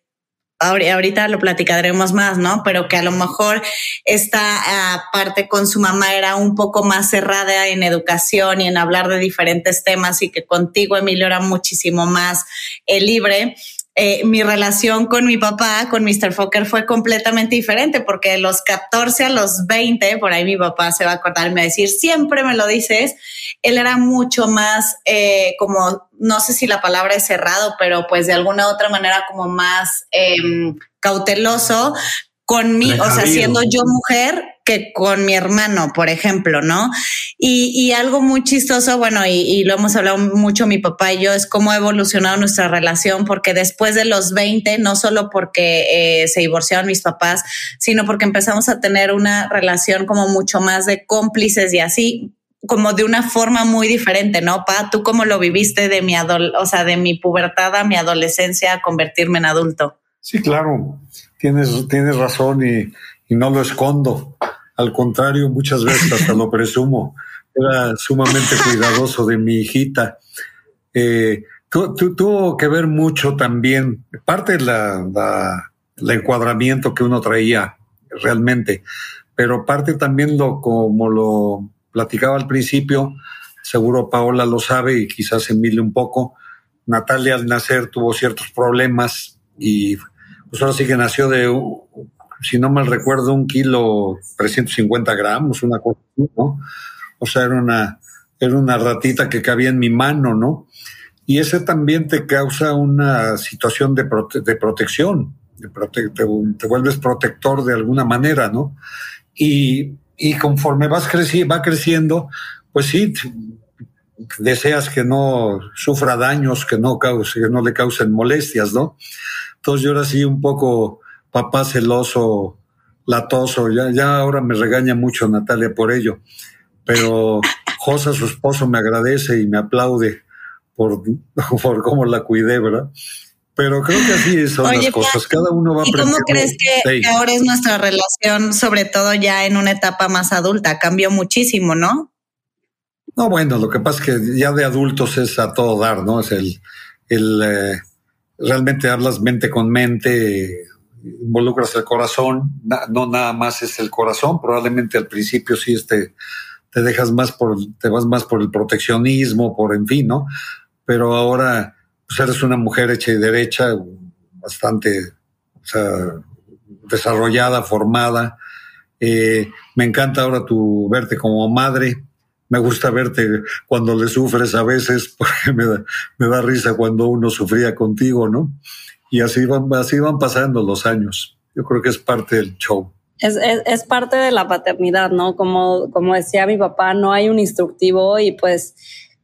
ahorita 0.61 1.29
lo 1.29 1.38
platicaremos 1.38 2.12
más, 2.12 2.38
¿no? 2.38 2.62
Pero 2.65 2.88
que 2.88 2.97
a 2.97 3.03
lo 3.03 3.12
mejor 3.12 3.62
esta 4.05 4.41
ah, 4.41 5.05
parte 5.12 5.49
con 5.49 5.67
su 5.67 5.81
mamá 5.81 6.15
era 6.15 6.37
un 6.37 6.55
poco 6.55 6.83
más 6.83 7.11
cerrada 7.11 7.69
en 7.69 7.83
educación 7.83 8.61
y 8.61 8.67
en 8.67 8.77
hablar 8.77 9.09
de 9.09 9.19
diferentes 9.19 9.85
temas 9.85 10.21
y 10.23 10.31
que 10.31 10.45
contigo, 10.45 10.97
Emilio, 10.97 11.27
era 11.27 11.41
muchísimo 11.41 12.07
más 12.07 12.45
eh, 12.87 13.00
libre. 13.00 13.55
Eh, 14.00 14.25
mi 14.25 14.45
relación 14.45 15.07
con 15.07 15.26
mi 15.26 15.38
papá, 15.38 15.88
con 15.90 16.05
Mr. 16.05 16.33
Fokker, 16.33 16.67
fue 16.67 16.87
completamente 16.87 17.57
diferente 17.57 18.00
porque 18.00 18.31
de 18.31 18.38
los 18.38 18.62
14 18.62 19.25
a 19.25 19.28
los 19.28 19.67
20, 19.67 20.19
por 20.19 20.33
ahí 20.33 20.45
mi 20.45 20.57
papá 20.57 20.93
se 20.93 21.05
va 21.05 21.11
a 21.11 21.14
acordar 21.14 21.49
me 21.49 21.57
va 21.57 21.61
a 21.62 21.64
decir, 21.64 21.88
siempre 21.88 22.45
me 22.45 22.55
lo 22.55 22.69
dices, 22.69 23.17
él 23.61 23.76
era 23.76 23.97
mucho 23.97 24.47
más 24.47 24.99
eh, 25.05 25.57
como, 25.59 26.09
no 26.12 26.38
sé 26.38 26.52
si 26.52 26.69
la 26.69 26.81
palabra 26.81 27.14
es 27.14 27.26
cerrado, 27.26 27.75
pero 27.76 28.07
pues 28.09 28.28
de 28.28 28.35
alguna 28.35 28.69
otra 28.69 28.88
manera 28.88 29.25
como 29.26 29.49
más 29.49 30.07
em, 30.12 30.78
cauteloso 31.00 31.93
con 32.49 32.78
mi, 32.78 32.90
o 32.95 33.11
sea, 33.11 33.26
siendo 33.26 33.61
yo 33.62 33.83
mujer 33.85 34.43
que 34.64 34.90
con 34.95 35.26
mi 35.26 35.35
hermano, 35.35 35.93
por 35.95 36.09
ejemplo, 36.09 36.62
¿no? 36.62 36.90
Y, 37.37 37.93
algo 37.93 38.23
muy 38.23 38.43
chistoso, 38.43 38.97
bueno, 38.97 39.21
y, 39.26 39.64
lo 39.64 39.75
hemos 39.75 39.95
hablado 39.97 40.17
mucho 40.17 40.67
mi 40.67 40.78
papá 40.78 41.12
y 41.12 41.21
yo, 41.21 41.35
es 41.35 41.47
cómo 41.47 41.73
ha 41.73 41.76
evolucionado 41.76 42.38
nuestra 42.38 42.67
relación, 42.69 43.26
porque 43.26 43.52
después 43.52 43.95
de 43.95 44.07
los 44.07 44.33
20, 44.33 44.78
no 44.78 44.97
solo 44.97 45.28
porque 45.28 46.23
eh, 46.23 46.28
se 46.28 46.40
divorciaron 46.40 46.87
mis 46.87 47.02
papás, 47.02 47.43
sino 47.78 48.07
porque 48.07 48.25
empezamos 48.25 48.71
a 48.71 48.81
tener 48.81 49.12
una 49.12 49.50
relación 49.50 50.07
como 50.07 50.26
mucho 50.28 50.62
más 50.62 50.87
de 50.87 51.05
cómplices 51.05 51.75
y 51.75 51.81
así, 51.81 52.35
como 52.67 52.95
de 52.95 53.05
una 53.05 53.28
forma 53.28 53.67
muy 53.67 53.88
diferente, 53.88 54.40
¿no, 54.40 54.64
Pa? 54.67 54.88
¿Tú 54.90 55.02
cómo 55.02 55.26
lo 55.26 55.38
viviste 55.38 55.90
de 55.90 56.00
mi 56.00 56.14
o 56.17 56.64
sea, 56.64 56.85
de 56.85 56.97
mi 56.97 57.19
pubertad 57.19 57.76
a 57.76 57.85
mi 57.85 57.97
adolescencia 57.97 58.73
a 58.73 58.81
convertirme 58.81 59.37
en 59.37 59.45
adulto? 59.45 60.00
Sí, 60.23 60.40
claro, 60.40 60.99
tienes, 61.38 61.88
tienes 61.88 62.16
razón 62.16 62.66
y, 62.66 62.92
y 63.28 63.35
no 63.35 63.50
lo 63.50 63.62
escondo. 63.62 64.37
Al 64.76 64.92
contrario, 64.92 65.49
muchas 65.49 65.85
veces 65.85 66.12
hasta 66.12 66.35
lo 66.35 66.50
presumo 66.50 67.14
era 67.54 67.97
sumamente 67.97 68.57
cuidadoso 68.64 69.26
de 69.26 69.38
mi 69.38 69.57
hijita. 69.57 70.18
Eh, 70.95 71.45
tuvo 71.68 72.57
que 72.57 72.68
ver 72.68 72.87
mucho 72.87 73.37
también, 73.37 74.04
parte 74.25 74.57
del 74.57 74.66
la, 74.66 75.73
encuadramiento 76.14 76.95
que 76.95 77.04
uno 77.04 77.21
traía 77.21 77.76
realmente, 78.23 78.83
pero 79.35 79.66
parte 79.66 79.95
también 79.95 80.38
lo 80.38 80.61
como 80.61 81.11
lo 81.11 81.71
platicaba 81.92 82.37
al 82.37 82.47
principio, 82.47 83.14
seguro 83.62 84.09
Paola 84.09 84.47
lo 84.47 84.61
sabe 84.61 84.99
y 84.99 85.09
quizás 85.09 85.50
Emilio 85.50 85.83
un 85.83 85.92
poco, 85.92 86.35
Natalia 86.87 87.35
al 87.35 87.47
nacer 87.47 87.88
tuvo 87.88 88.14
ciertos 88.14 88.50
problemas 88.52 89.38
y 89.59 89.97
pues 90.50 90.62
ahora 90.62 90.75
sí 90.75 90.87
que 90.87 90.97
nació 90.97 91.28
de, 91.28 91.49
si 92.40 92.59
no 92.59 92.71
mal 92.71 92.87
recuerdo, 92.87 93.33
un 93.33 93.47
kilo 93.47 94.19
350 94.37 95.14
gramos, 95.14 95.62
una 95.62 95.78
cosa 95.78 96.00
¿no? 96.17 96.61
O 97.19 97.26
sea, 97.26 97.45
era 97.45 97.61
una, 97.61 98.00
era 98.38 98.57
una 98.57 98.78
ratita 98.78 99.28
que 99.28 99.43
cabía 99.43 99.71
en 99.71 99.78
mi 99.78 99.90
mano, 99.90 100.35
¿no? 100.35 100.67
Y 101.26 101.38
ese 101.38 101.61
también 101.61 102.09
te 102.09 102.26
causa 102.26 102.75
una 102.75 103.37
situación 103.37 103.95
de, 103.95 104.05
de 104.45 104.57
protección, 104.57 105.35
de 105.59 105.69
te, 106.12 106.67
vuelves 106.67 106.97
protector 106.97 107.64
de 107.64 107.75
alguna 107.75 108.05
manera, 108.05 108.49
¿no? 108.49 108.76
Y, 109.35 109.95
y 110.17 110.38
conforme 110.38 110.88
vas 110.88 111.09
creci 111.09 111.45
va 111.45 111.61
creciendo, 111.61 112.28
pues 112.73 112.87
sí, 112.87 113.12
deseas 114.38 114.88
que 114.90 115.05
no 115.05 115.61
sufra 115.75 116.17
daños, 116.17 116.64
que 116.64 116.78
no, 116.78 116.99
que 116.99 117.50
no 117.50 117.62
le 117.62 117.73
causen 117.73 118.12
molestias, 118.12 118.73
¿no? 118.73 118.97
Entonces 119.59 119.85
yo 119.85 119.93
era 119.93 120.00
así 120.00 120.25
un 120.25 120.41
poco 120.41 121.00
papá 121.31 121.65
celoso, 121.65 122.59
latoso, 123.07 123.71
ya, 123.71 123.91
ya 123.93 124.17
ahora 124.19 124.41
me 124.41 124.55
regaña 124.55 124.95
mucho 124.95 125.29
Natalia 125.29 125.75
por 125.75 125.93
ello 125.93 126.21
pero 126.88 127.43
Josa, 127.77 128.15
su 128.15 128.25
esposo, 128.25 128.67
me 128.67 128.79
agradece 128.79 129.43
y 129.43 129.47
me 129.47 129.59
aplaude 129.59 130.23
por, 130.75 131.03
por 131.62 131.83
cómo 131.83 132.07
la 132.07 132.23
cuidé, 132.23 132.59
¿verdad? 132.59 132.88
Pero 133.55 133.83
creo 133.83 133.99
que 134.07 134.15
así 134.15 134.49
son 134.49 134.75
las 134.75 134.91
cosas. 134.91 135.27
Cada 135.27 135.50
uno 135.50 135.75
va 135.75 135.83
¿Y 135.85 135.93
cómo 135.93 136.17
crees 136.27 136.57
que, 136.57 137.07
ahora 137.07 137.33
es 137.35 137.43
nuestra 137.43 137.77
relación, 137.77 138.55
sobre 138.55 138.87
todo 138.87 139.12
ya 139.12 139.45
en 139.45 139.59
una 139.59 139.73
etapa 139.73 140.09
más 140.09 140.33
adulta? 140.33 140.79
Cambió 140.79 141.11
muchísimo, 141.11 141.75
¿no? 141.75 142.11
No, 143.15 143.29
bueno, 143.29 143.59
lo 143.59 143.69
que 143.69 143.81
pasa 143.81 144.03
es 144.03 144.07
que 144.07 144.38
ya 144.38 144.53
de 144.53 144.65
adultos 144.65 145.19
es 145.19 145.38
a 145.38 145.53
todo 145.53 145.79
dar, 145.79 146.05
¿no? 146.05 146.21
Es 146.21 146.33
el, 146.33 146.62
el 147.11 147.43
eh, 147.43 147.83
realmente 148.38 148.88
hablas 148.88 149.21
mente 149.21 149.50
con 149.50 149.71
mente, 149.71 150.64
involucras 151.02 151.75
el 151.75 151.85
corazón, 151.85 152.61
no 152.90 153.07
nada 153.07 153.33
más 153.33 153.62
es 153.62 153.78
el 153.78 153.90
corazón, 153.90 154.40
probablemente 154.40 154.99
al 154.99 155.07
principio 155.07 155.57
sí 155.57 155.75
este 155.75 156.14
te 156.71 156.83
dejas 156.83 157.12
más 157.12 157.33
por, 157.33 157.57
te 157.80 157.88
vas 157.88 158.04
más 158.04 158.25
por 158.25 158.42
el 158.42 158.50
proteccionismo, 158.50 159.57
por 159.57 159.75
en 159.75 159.87
fin, 159.87 160.07
¿no? 160.07 160.26
Pero 160.85 161.14
ahora 161.14 161.75
pues 162.07 162.21
eres 162.21 162.42
una 162.42 162.57
mujer 162.57 162.90
hecha 162.90 163.12
y 163.12 163.16
derecha, 163.16 163.75
bastante 164.35 165.12
desarrollada, 166.90 167.62
formada. 167.62 168.38
Eh, 168.99 169.50
me 169.76 169.85
encanta 169.85 170.23
ahora 170.23 170.45
tu 170.45 170.88
verte 170.88 171.16
como 171.16 171.49
madre. 171.50 172.04
Me 172.49 172.59
gusta 172.59 172.90
verte 172.90 173.43
cuando 173.67 173.95
le 173.95 174.09
sufres 174.09 174.55
a 174.55 174.62
veces, 174.62 175.09
porque 175.19 175.52
me 175.55 175.67
da, 175.67 175.85
me 176.19 176.28
da 176.28 176.43
risa 176.43 176.75
cuando 176.75 177.07
uno 177.07 177.31
sufría 177.31 177.75
contigo, 177.75 178.28
¿no? 178.28 178.52
Y 179.11 179.21
así 179.21 179.47
van, 179.47 179.69
así 179.75 179.99
van 179.99 180.19
pasando 180.19 180.62
los 180.62 180.87
años. 180.87 181.38
Yo 181.55 181.64
creo 181.64 181.83
que 181.83 181.88
es 181.88 181.99
parte 181.99 182.37
del 182.37 182.57
show. 182.59 182.93
Es, 183.19 183.37
es, 183.37 183.62
es, 183.67 183.85
parte 183.85 184.17
de 184.17 184.31
la 184.31 184.47
paternidad, 184.47 185.11
¿no? 185.11 185.35
Como, 185.35 185.90
como 185.90 186.14
decía 186.14 186.47
mi 186.47 186.57
papá, 186.57 186.95
no 186.95 187.12
hay 187.12 187.28
un 187.28 187.40
instructivo 187.40 188.19
y 188.19 188.33
pues 188.33 188.76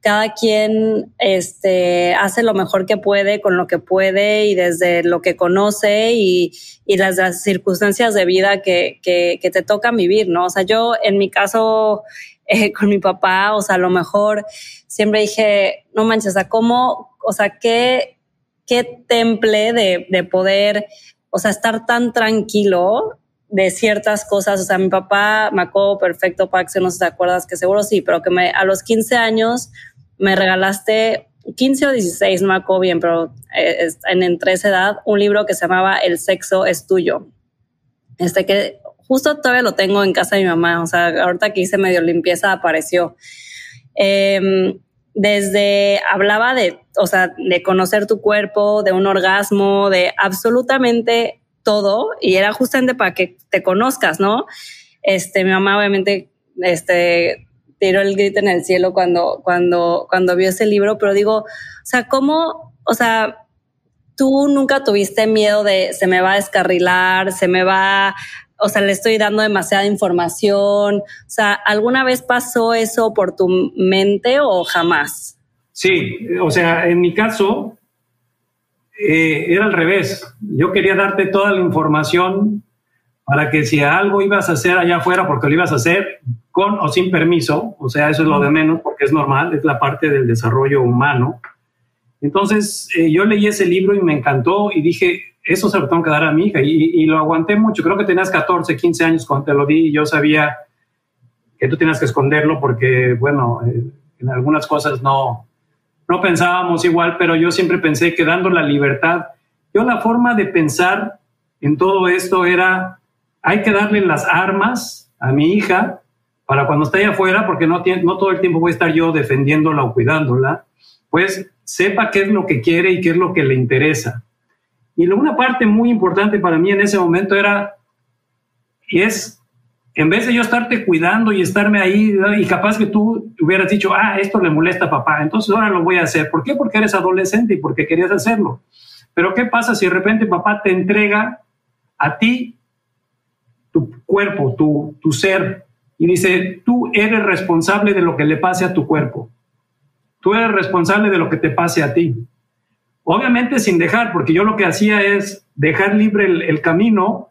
cada 0.05 0.35
quien 0.35 1.15
este, 1.19 2.15
hace 2.15 2.43
lo 2.43 2.53
mejor 2.53 2.85
que 2.85 2.99
puede 2.99 3.41
con 3.41 3.57
lo 3.57 3.67
que 3.67 3.79
puede 3.79 4.45
y 4.45 4.55
desde 4.55 5.03
lo 5.03 5.23
que 5.23 5.35
conoce 5.35 6.13
y, 6.13 6.53
y 6.85 6.99
las, 6.99 7.17
las, 7.17 7.43
circunstancias 7.43 8.13
de 8.13 8.27
vida 8.27 8.61
que, 8.61 9.01
que, 9.03 9.51
te 9.51 9.63
tocan 9.63 9.97
vivir, 9.97 10.29
¿no? 10.29 10.45
O 10.45 10.51
sea, 10.51 10.63
yo 10.63 10.93
en 11.03 11.17
mi 11.17 11.31
caso 11.31 12.03
eh, 12.47 12.71
con 12.75 12.91
mi 12.91 12.99
papá, 12.99 13.55
o 13.55 13.63
sea, 13.63 13.77
a 13.77 13.79
lo 13.79 13.89
mejor 13.89 14.45
siempre 14.87 15.23
dije, 15.23 15.87
no 15.95 16.05
manches, 16.05 16.33
o 16.33 16.35
sea, 16.35 16.51
¿cómo, 16.51 17.17
o 17.25 17.33
sea, 17.33 17.59
qué, 17.59 18.19
qué 18.67 18.85
temple 19.09 19.73
de, 19.73 20.07
de 20.11 20.25
poder, 20.25 20.85
o 21.31 21.39
sea, 21.39 21.51
estar 21.51 21.87
tan 21.87 22.13
tranquilo 22.13 23.19
de 23.55 23.71
ciertas 23.71 24.25
cosas. 24.25 24.61
O 24.61 24.65
sea, 24.65 24.79
mi 24.79 24.89
papá 24.89 25.51
me 25.53 25.63
acuerdo 25.63 25.97
perfecto, 25.99 26.51
Pax, 26.51 26.75
no 26.81 26.91
sé 26.91 26.95
si 26.95 26.99
te 26.99 27.05
acuerdas, 27.05 27.47
que 27.47 27.57
seguro 27.57 27.85
sí, 27.85 28.01
pero 28.01 28.21
que 28.21 28.31
me, 28.31 28.51
a 28.51 28.65
los 28.65 28.83
15 28.83 29.15
años 29.15 29.71
me 30.19 30.37
regalaste 30.37 31.29
15 31.57 31.87
o 31.87 31.93
16, 31.93 32.43
no 32.43 32.49
me 32.49 32.55
acuerdo 32.55 32.81
bien, 32.81 33.01
pero 33.01 33.35
eh, 33.57 33.89
en 34.11 34.23
entre 34.23 34.53
esa 34.53 34.69
edad, 34.69 34.97
un 35.05 35.19
libro 35.19 35.47
que 35.47 35.55
se 35.55 35.63
llamaba 35.63 35.99
El 35.99 36.19
sexo 36.19 36.67
es 36.67 36.87
tuyo. 36.87 37.29
Este 38.19 38.47
que 38.47 38.79
justo 39.09 39.37
todavía 39.37 39.63
lo 39.63 39.73
tengo 39.73 40.03
en 40.03 40.13
casa 40.13 40.37
de 40.37 40.43
mi 40.43 40.49
mamá, 40.49 40.83
o 40.83 40.87
sea, 40.87 41.09
ahorita 41.25 41.53
que 41.53 41.61
hice 41.61 41.79
medio 41.79 42.01
limpieza 42.01 42.53
apareció. 42.53 43.17
Em, 43.95 44.79
desde 45.15 46.01
hablaba 46.11 46.55
de, 46.55 46.81
o 46.97 47.07
sea, 47.07 47.33
de 47.37 47.63
conocer 47.63 48.07
tu 48.07 48.21
cuerpo, 48.21 48.83
de 48.83 48.93
un 48.93 49.07
orgasmo, 49.07 49.91
de 49.91 50.13
absolutamente 50.17 51.41
todo 51.63 52.09
y 52.21 52.35
era 52.35 52.53
justamente 52.53 52.95
para 52.95 53.15
que 53.15 53.37
te 53.51 53.63
conozcas, 53.63 54.19
¿no? 54.21 54.47
Este, 55.03 55.45
mi 55.45 55.51
mamá 55.51 55.79
obviamente, 55.79 56.31
este, 56.61 57.47
tiró 57.79 58.01
el 58.01 58.15
grito 58.17 58.41
en 58.41 58.49
el 58.49 58.65
cielo 58.65 58.93
cuando, 58.93 59.41
cuando, 59.43 60.07
cuando 60.09 60.37
vio 60.37 60.49
ese 60.49 60.67
libro, 60.67 60.99
pero 60.99 61.15
digo, 61.15 61.39
o 61.39 61.45
sea, 61.85 62.09
¿cómo, 62.09 62.75
o 62.85 62.95
sea, 62.95 63.47
tú 64.17 64.49
nunca 64.49 64.85
tuviste 64.85 65.27
miedo 65.27 65.65
de 65.65 65.93
se 65.93 66.07
me 66.07 66.21
va 66.21 66.33
a 66.33 66.37
descarrilar, 66.37 67.33
se 67.33 67.49
me 67.49 67.65
va, 67.65 68.15
o 68.59 68.69
sea, 68.69 68.83
le 68.83 68.93
estoy 68.93 69.19
dando 69.19 69.43
demasiada 69.43 69.87
información, 69.87 70.97
o 70.97 71.31
sea, 71.31 71.53
¿alguna 71.53 72.05
vez 72.05 72.23
pasó 72.23 72.75
eso 72.75 73.13
por 73.15 73.37
tu 73.37 73.49
mente 73.77 74.41
o 74.41 74.65
jamás? 74.65 75.39
Sí, 75.73 76.19
o 76.41 76.51
sea, 76.51 76.89
en 76.89 77.01
mi 77.01 77.15
caso, 77.15 77.77
eh, 78.99 79.47
era 79.49 79.65
al 79.65 79.73
revés. 79.73 80.25
Yo 80.41 80.73
quería 80.73 80.95
darte 80.95 81.27
toda 81.27 81.53
la 81.53 81.61
información 81.61 82.64
para 83.25 83.51
que 83.51 83.65
si 83.65 83.81
algo 83.81 84.21
ibas 84.21 84.49
a 84.49 84.53
hacer 84.53 84.77
allá 84.77 84.97
afuera, 84.99 85.27
porque 85.27 85.49
lo 85.49 85.55
ibas 85.55 85.73
a 85.73 85.77
hacer 85.77 86.21
con 86.51 86.79
o 86.79 86.89
sin 86.89 87.11
permiso, 87.11 87.75
o 87.79 87.89
sea, 87.89 88.11
eso 88.11 88.23
es 88.23 88.29
lo 88.29 88.39
de 88.41 88.51
menos, 88.51 88.81
porque 88.83 89.05
es 89.05 89.13
normal, 89.13 89.55
es 89.55 89.65
la 89.65 89.79
parte 89.79 90.09
del 90.09 90.27
desarrollo 90.27 90.83
humano. 90.83 91.41
Entonces, 92.21 92.89
eh, 92.97 93.11
yo 93.11 93.25
leí 93.25 93.47
ese 93.47 93.67
libro 93.67 93.95
y 93.95 94.01
me 94.01 94.17
encantó 94.17 94.71
y 94.73 94.81
dije, 94.83 95.35
eso 95.45 95.69
se 95.69 95.79
lo 95.79 95.89
tengo 95.89 96.03
que 96.03 96.11
dar 96.11 96.25
a 96.25 96.33
mi 96.33 96.47
hija. 96.47 96.61
Y, 96.63 97.05
lo 97.07 97.19
aguanté 97.19 97.55
mucho. 97.57 97.83
Creo 97.83 97.99
que 97.99 98.05
tenías 98.05 98.31
14, 98.31 98.77
15 98.77 99.05
años 99.05 99.27
cuando 99.27 99.45
te 99.45 99.55
lo 99.55 99.67
di 99.67 99.89
y 99.89 99.93
yo 99.93 100.07
sabía 100.07 100.57
que 101.59 101.69
tú 101.69 101.77
tenías 101.77 101.99
que 101.99 102.07
esconderlo 102.07 102.61
porque, 102.61 103.15
bueno, 103.15 103.61
eh, 103.67 103.85
en 104.21 104.31
algunas 104.31 104.67
cosas 104.67 105.03
no, 105.03 105.47
no 106.09 106.21
pensábamos 106.21 106.85
igual, 106.85 107.17
pero 107.19 107.37
yo 107.37 107.51
siempre 107.51 107.79
pensé 107.79 108.15
que 108.15 108.25
dando 108.25 108.49
la 108.49 108.63
libertad, 108.63 109.27
yo 109.73 109.85
la 109.85 109.99
forma 109.99 110.35
de 110.35 110.47
pensar 110.47 111.19
en 111.61 111.77
todo 111.77 112.09
esto 112.09 112.45
era, 112.45 113.01
hay 113.45 113.61
que 113.63 113.73
darle 113.73 114.01
las 114.01 114.27
armas 114.27 115.13
a 115.21 115.31
mi 115.31 115.53
hija 115.53 116.01
para 116.47 116.67
cuando 116.67 116.85
esté 116.85 116.99
allá 116.99 117.11
afuera, 117.11 117.47
porque 117.47 117.67
no, 117.67 117.83
todo 117.83 118.31
el 118.31 118.41
tiempo 118.41 118.59
voy 118.59 118.71
a 118.71 118.73
estar 118.73 118.93
yo 118.93 119.13
defendiéndola 119.13 119.85
o 119.85 119.93
cuidándola, 119.93 120.65
pues 121.11 121.51
sepa 121.63 122.11
qué 122.11 122.23
es 122.23 122.29
lo 122.29 122.47
que 122.47 122.63
quiere 122.63 122.91
y 122.91 123.03
qué 123.03 123.11
es 123.11 123.17
lo 123.17 123.35
que 123.35 123.45
le 123.45 123.55
interesa. 123.55 124.25
Y 124.97 125.07
una 125.09 125.37
parte 125.37 125.67
muy 125.67 125.91
importante 125.91 126.39
para 126.39 126.57
mí 126.57 126.71
en 126.71 126.81
ese 126.81 126.99
momento 126.99 127.35
era, 127.35 127.75
y 128.89 129.03
es 129.03 129.39
en 129.95 130.09
vez 130.09 130.27
de 130.27 130.33
yo 130.33 130.41
estarte 130.41 130.85
cuidando 130.87 131.31
y 131.31 131.43
estarme 131.43 131.81
ahí, 131.81 132.17
y 132.39 132.47
capaz 132.47 132.79
que 132.79 132.87
tú 132.87 133.31
hubieras 133.41 133.71
dicho, 133.71 133.93
ah, 133.95 134.17
esto 134.19 134.41
le 134.41 134.49
molesta 134.49 134.87
a 134.87 134.91
papá, 134.91 135.23
entonces 135.23 135.55
ahora 135.55 135.69
lo 135.69 135.83
voy 135.83 135.99
a 135.99 136.05
hacer. 136.05 136.31
¿Por 136.31 136.43
qué? 136.43 136.55
Porque 136.55 136.79
eres 136.79 136.95
adolescente 136.95 137.55
y 137.55 137.59
porque 137.59 137.87
querías 137.87 138.11
hacerlo. 138.11 138.63
Pero 139.13 139.35
¿qué 139.35 139.45
pasa 139.45 139.75
si 139.75 139.87
de 139.87 139.93
repente 139.93 140.25
papá 140.25 140.63
te 140.63 140.71
entrega 140.71 141.41
a 141.99 142.19
ti 142.19 142.54
tu 143.75 143.91
cuerpo, 144.07 144.55
tu, 144.57 144.97
tu 145.01 145.11
ser, 145.11 145.65
y 145.99 146.07
dice, 146.07 146.63
tú 146.65 146.93
eres 146.93 147.25
responsable 147.25 147.93
de 147.93 148.03
lo 148.03 148.17
que 148.17 148.25
le 148.25 148.37
pase 148.37 148.65
a 148.65 148.73
tu 148.73 148.87
cuerpo. 148.87 149.31
Tú 150.21 150.33
eres 150.33 150.53
responsable 150.53 151.11
de 151.11 151.19
lo 151.19 151.29
que 151.29 151.39
te 151.39 151.51
pase 151.51 151.83
a 151.83 151.93
ti. 151.93 152.15
Obviamente 153.03 153.59
sin 153.59 153.77
dejar, 153.77 154.13
porque 154.13 154.33
yo 154.33 154.45
lo 154.45 154.55
que 154.55 154.65
hacía 154.65 155.03
es 155.03 155.45
dejar 155.57 155.97
libre 155.97 156.25
el, 156.49 156.61
camino 156.61 157.31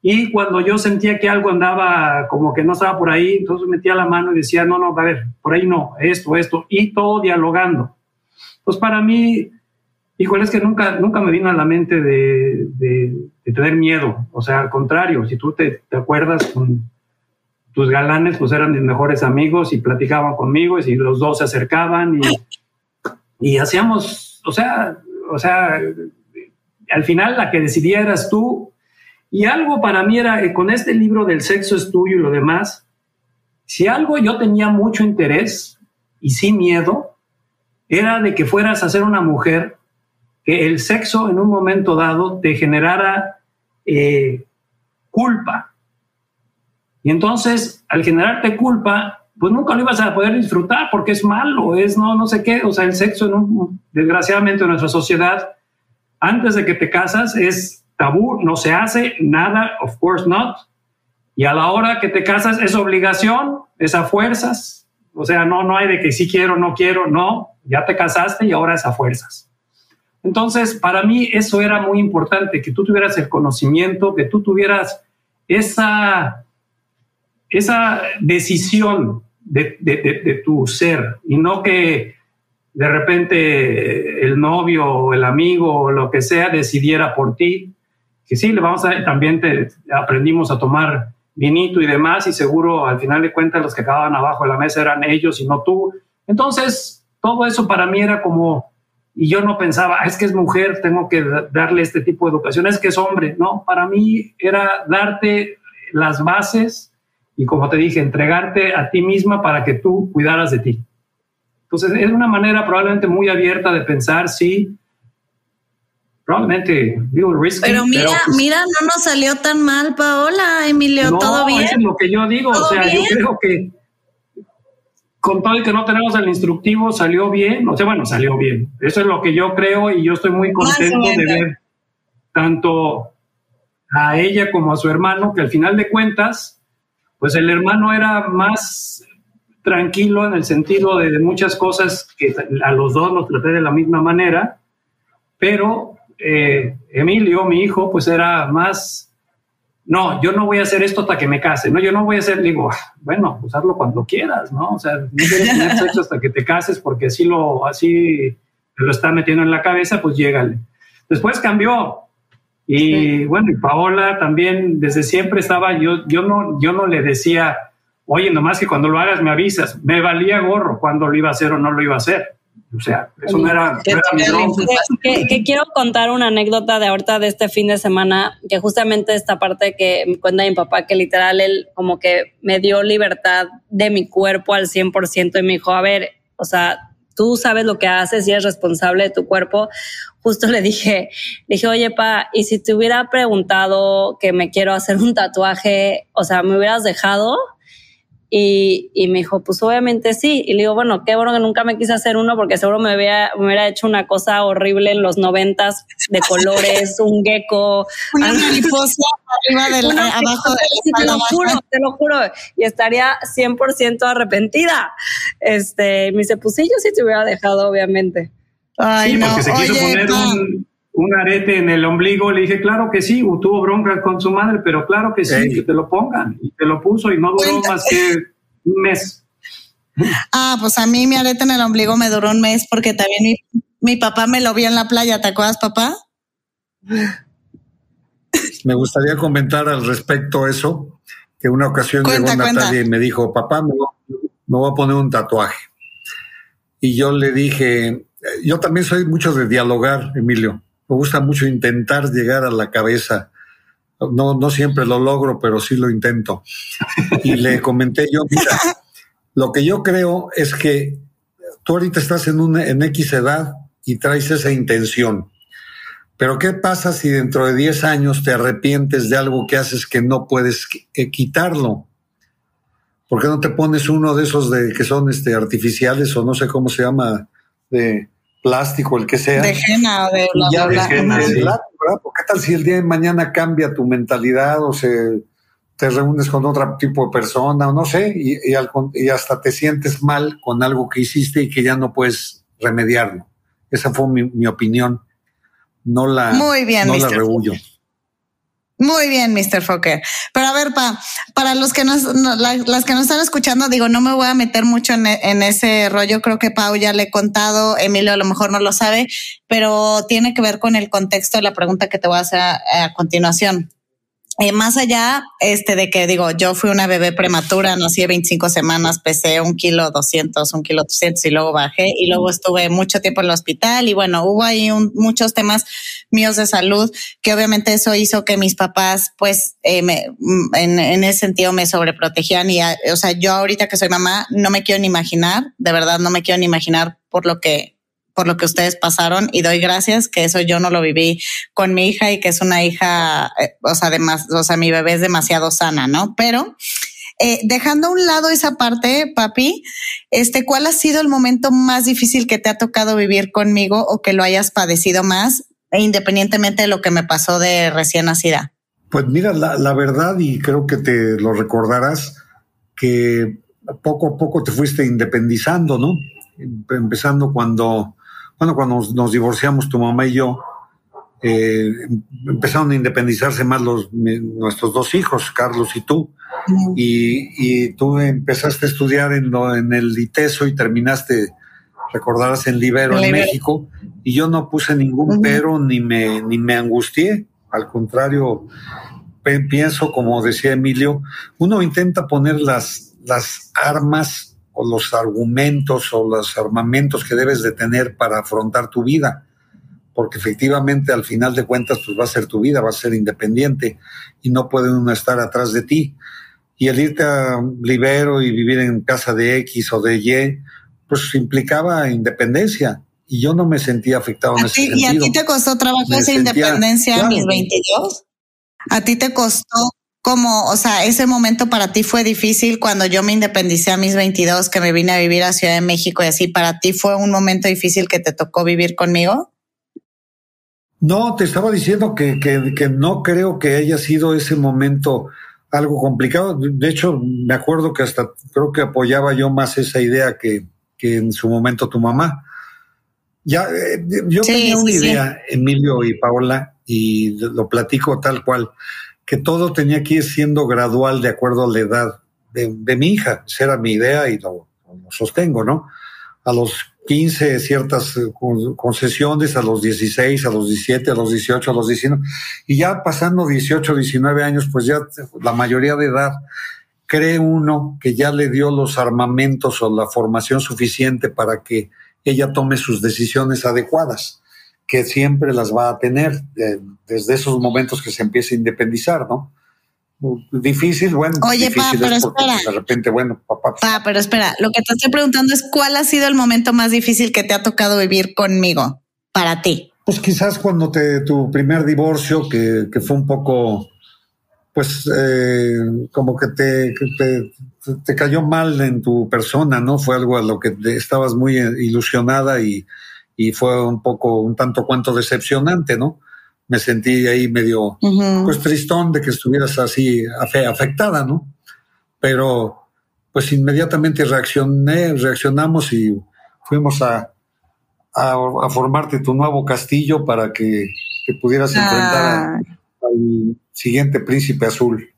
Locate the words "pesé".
318.98-319.40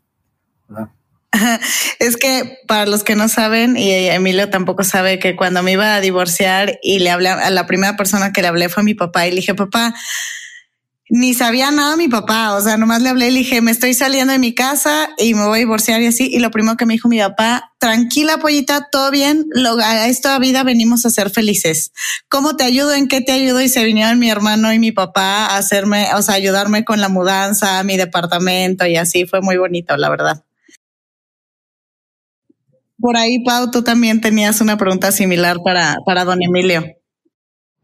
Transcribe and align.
¿verdad? 0.68 0.88
Es 1.98 2.16
que 2.16 2.58
para 2.66 2.86
los 2.86 3.04
que 3.04 3.16
no 3.16 3.28
saben, 3.28 3.76
y 3.76 3.90
Emilio 3.90 4.50
tampoco 4.50 4.84
sabe 4.84 5.18
que 5.18 5.36
cuando 5.36 5.62
me 5.62 5.72
iba 5.72 5.94
a 5.94 6.00
divorciar 6.00 6.78
y 6.82 6.98
le 7.00 7.10
hablé 7.10 7.28
a 7.28 7.50
la 7.50 7.66
primera 7.66 7.96
persona 7.96 8.32
que 8.32 8.42
le 8.42 8.48
hablé 8.48 8.68
fue 8.68 8.82
a 8.82 8.84
mi 8.84 8.94
papá 8.94 9.26
y 9.26 9.30
le 9.30 9.36
dije, 9.36 9.54
papá, 9.54 9.94
ni 11.10 11.34
sabía 11.34 11.70
nada 11.70 11.96
mi 11.96 12.08
papá, 12.08 12.54
o 12.54 12.60
sea, 12.62 12.78
nomás 12.78 13.02
le 13.02 13.10
hablé 13.10 13.28
y 13.28 13.30
le 13.30 13.38
dije, 13.40 13.60
me 13.60 13.70
estoy 13.70 13.92
saliendo 13.92 14.32
de 14.32 14.38
mi 14.38 14.54
casa 14.54 15.10
y 15.18 15.34
me 15.34 15.44
voy 15.46 15.56
a 15.56 15.60
divorciar 15.60 16.00
y 16.00 16.06
así. 16.06 16.28
Y 16.32 16.38
lo 16.38 16.50
primero 16.50 16.76
que 16.76 16.86
me 16.86 16.94
dijo 16.94 17.08
mi 17.08 17.18
papá, 17.18 17.72
tranquila, 17.78 18.38
pollita, 18.38 18.88
todo 18.90 19.10
bien, 19.10 19.44
lo, 19.52 19.78
a 19.78 20.08
esta 20.08 20.38
vida 20.38 20.64
venimos 20.64 21.04
a 21.04 21.10
ser 21.10 21.30
felices. 21.30 21.92
¿Cómo 22.30 22.56
te 22.56 22.64
ayudo? 22.64 22.94
¿En 22.94 23.06
qué 23.06 23.20
te 23.20 23.32
ayudo? 23.32 23.60
Y 23.60 23.68
se 23.68 23.84
vinieron 23.84 24.18
mi 24.18 24.30
hermano 24.30 24.72
y 24.72 24.78
mi 24.78 24.92
papá 24.92 25.46
a 25.46 25.58
hacerme, 25.58 26.08
o 26.14 26.22
sea, 26.22 26.36
ayudarme 26.36 26.84
con 26.84 27.00
la 27.00 27.10
mudanza, 27.10 27.82
mi 27.82 27.98
departamento 27.98 28.86
y 28.86 28.96
así. 28.96 29.26
Fue 29.26 29.42
muy 29.42 29.58
bonito, 29.58 29.96
la 29.98 30.08
verdad. 30.08 30.42
Por 32.98 33.16
ahí, 33.16 33.42
Pau, 33.44 33.70
tú 33.70 33.82
también 33.82 34.20
tenías 34.20 34.60
una 34.60 34.76
pregunta 34.76 35.12
similar 35.12 35.58
para, 35.64 35.98
para 36.06 36.24
don 36.24 36.42
Emilio. 36.42 36.84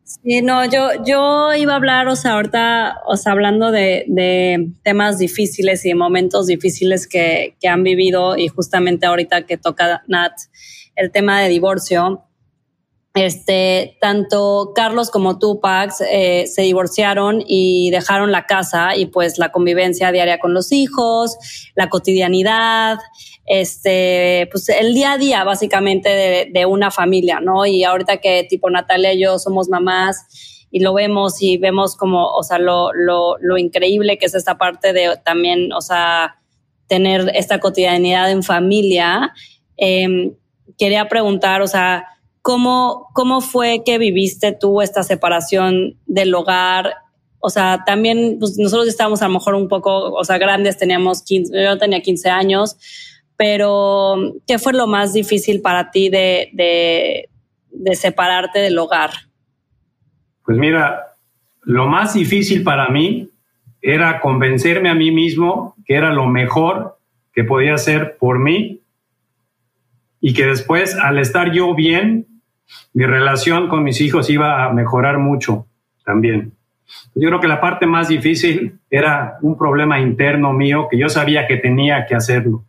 Sí, 0.05 0.43
no, 0.43 0.65
yo, 0.65 1.05
yo 1.05 1.55
iba 1.55 1.73
a 1.73 1.77
hablar, 1.77 2.09
o 2.09 2.17
sea, 2.17 2.33
ahorita, 2.33 2.97
o 3.07 3.15
hablando 3.27 3.71
de, 3.71 4.05
de 4.09 4.73
temas 4.83 5.19
difíciles 5.19 5.85
y 5.85 5.91
de 5.91 5.95
momentos 5.95 6.49
difíciles 6.49 7.07
que, 7.07 7.57
que, 7.61 7.69
han 7.69 7.85
vivido 7.85 8.37
y 8.37 8.49
justamente 8.49 9.07
ahorita 9.07 9.47
que 9.47 9.57
toca 9.57 10.03
Nat 10.09 10.33
el 10.97 11.13
tema 11.13 11.41
de 11.41 11.49
divorcio, 11.49 12.25
este, 13.15 13.99
tanto 14.01 14.73
Carlos 14.75 15.11
como 15.11 15.39
tú, 15.39 15.61
Pax, 15.61 16.01
eh, 16.11 16.47
se 16.47 16.63
divorciaron 16.63 17.43
y 17.47 17.91
dejaron 17.91 18.31
la 18.31 18.47
casa 18.47 18.97
y 18.97 19.07
pues 19.07 19.39
la 19.39 19.51
convivencia 19.51 20.13
diaria 20.13 20.39
con 20.39 20.55
los 20.55 20.71
hijos, 20.71 21.37
la 21.75 21.89
cotidianidad, 21.89 22.99
este, 23.53 24.49
pues 24.53 24.69
el 24.69 24.95
día 24.95 25.15
a 25.15 25.19
día 25.19 25.43
básicamente 25.43 26.09
de, 26.53 26.67
una 26.67 26.93
familia, 26.93 27.41
¿no? 27.41 27.67
Y 27.67 27.83
ahorita 27.83 28.19
que 28.19 28.47
tipo 28.49 28.71
Natalia 28.71 29.13
y 29.13 29.25
yo 29.25 29.41
somos 29.41 29.69
mamás 29.69 30.69
y 30.71 30.79
lo 30.79 30.95
vemos 30.95 31.43
y 31.43 31.59
vemos 31.59 31.97
como, 31.97 32.29
o 32.29 32.45
sea, 32.45 32.61
lo, 32.61 32.93
lo, 32.93 33.39
lo 33.41 33.59
increíble 33.59 34.19
que 34.19 34.27
es 34.27 34.37
esta 34.37 34.57
parte 34.57 34.93
de 34.93 35.19
también, 35.25 35.73
o 35.73 35.81
sea, 35.81 36.37
tener 36.87 37.33
esta 37.35 37.59
cotidianidad 37.59 38.31
en 38.31 38.45
familia. 38.45 39.33
Eh, 39.77 40.33
quería 40.79 41.09
preguntar, 41.09 41.61
o 41.61 41.67
sea, 41.67 42.05
¿cómo, 42.43 43.09
¿cómo 43.15 43.41
fue 43.41 43.83
que 43.85 43.99
viviste 43.99 44.53
tú 44.53 44.81
esta 44.81 45.03
separación 45.03 45.99
del 46.07 46.33
hogar? 46.37 46.95
O 47.41 47.51
sea, 47.51 47.83
también 47.85 48.37
pues, 48.39 48.59
nosotros 48.59 48.87
estábamos 48.87 49.23
a 49.23 49.27
lo 49.27 49.35
mejor 49.35 49.57
un 49.57 49.67
poco, 49.67 50.13
o 50.13 50.23
sea, 50.23 50.39
grandes, 50.39 50.79
teníamos 50.79 51.23
15, 51.25 51.65
yo 51.65 51.79
tenía 51.79 52.01
15 52.01 52.31
años, 52.31 52.77
pero 53.41 54.35
¿qué 54.47 54.59
fue 54.59 54.75
lo 54.75 54.87
más 54.87 55.15
difícil 55.15 55.63
para 55.63 55.91
ti 55.91 56.11
de, 56.11 57.27
separarte 57.95 58.59
del 58.59 58.77
hogar? 58.77 59.13
Pues 60.45 60.59
mira, 60.59 61.15
lo 61.63 61.87
más 61.87 62.13
difícil 62.13 62.63
para 62.63 62.89
mí 62.89 63.31
era 63.81 64.21
convencerme 64.21 64.91
a 64.91 64.95
mí 64.95 65.11
mismo 65.11 65.75
que 65.87 65.95
era 65.95 66.13
lo 66.13 66.27
mejor 66.27 66.99
que 67.33 67.43
podía 67.43 67.73
hacer 67.73 68.19
por 68.19 68.39
mí 68.39 68.83
y 70.21 70.35
que 70.35 70.45
después, 70.45 70.95
al 70.95 71.19
estar 71.19 71.51
yo 71.51 71.75
bien, 71.75 72.27
mi 72.93 73.07
relación 73.07 73.69
con 73.69 73.85
mis 73.85 74.03
hijos 74.03 74.29
iba 74.29 74.67
a 74.67 74.73
mejorar 74.75 75.17
mucho 75.17 75.65
también. 76.05 76.53
Yo 77.15 77.29
creo 77.29 77.41
que 77.41 77.49
la 77.49 77.63
parte 77.63 77.87
más 77.87 78.09
difícil 78.09 78.79
era 78.91 79.39
un 79.41 79.57
problema 79.57 79.99
interno 79.99 80.53
mío 80.53 80.89
que 80.91 80.99
yo 80.99 81.09
sabía 81.09 81.47
que 81.47 81.57
tenía 81.57 82.05
que 82.05 82.15
hacerlo. 82.15 82.67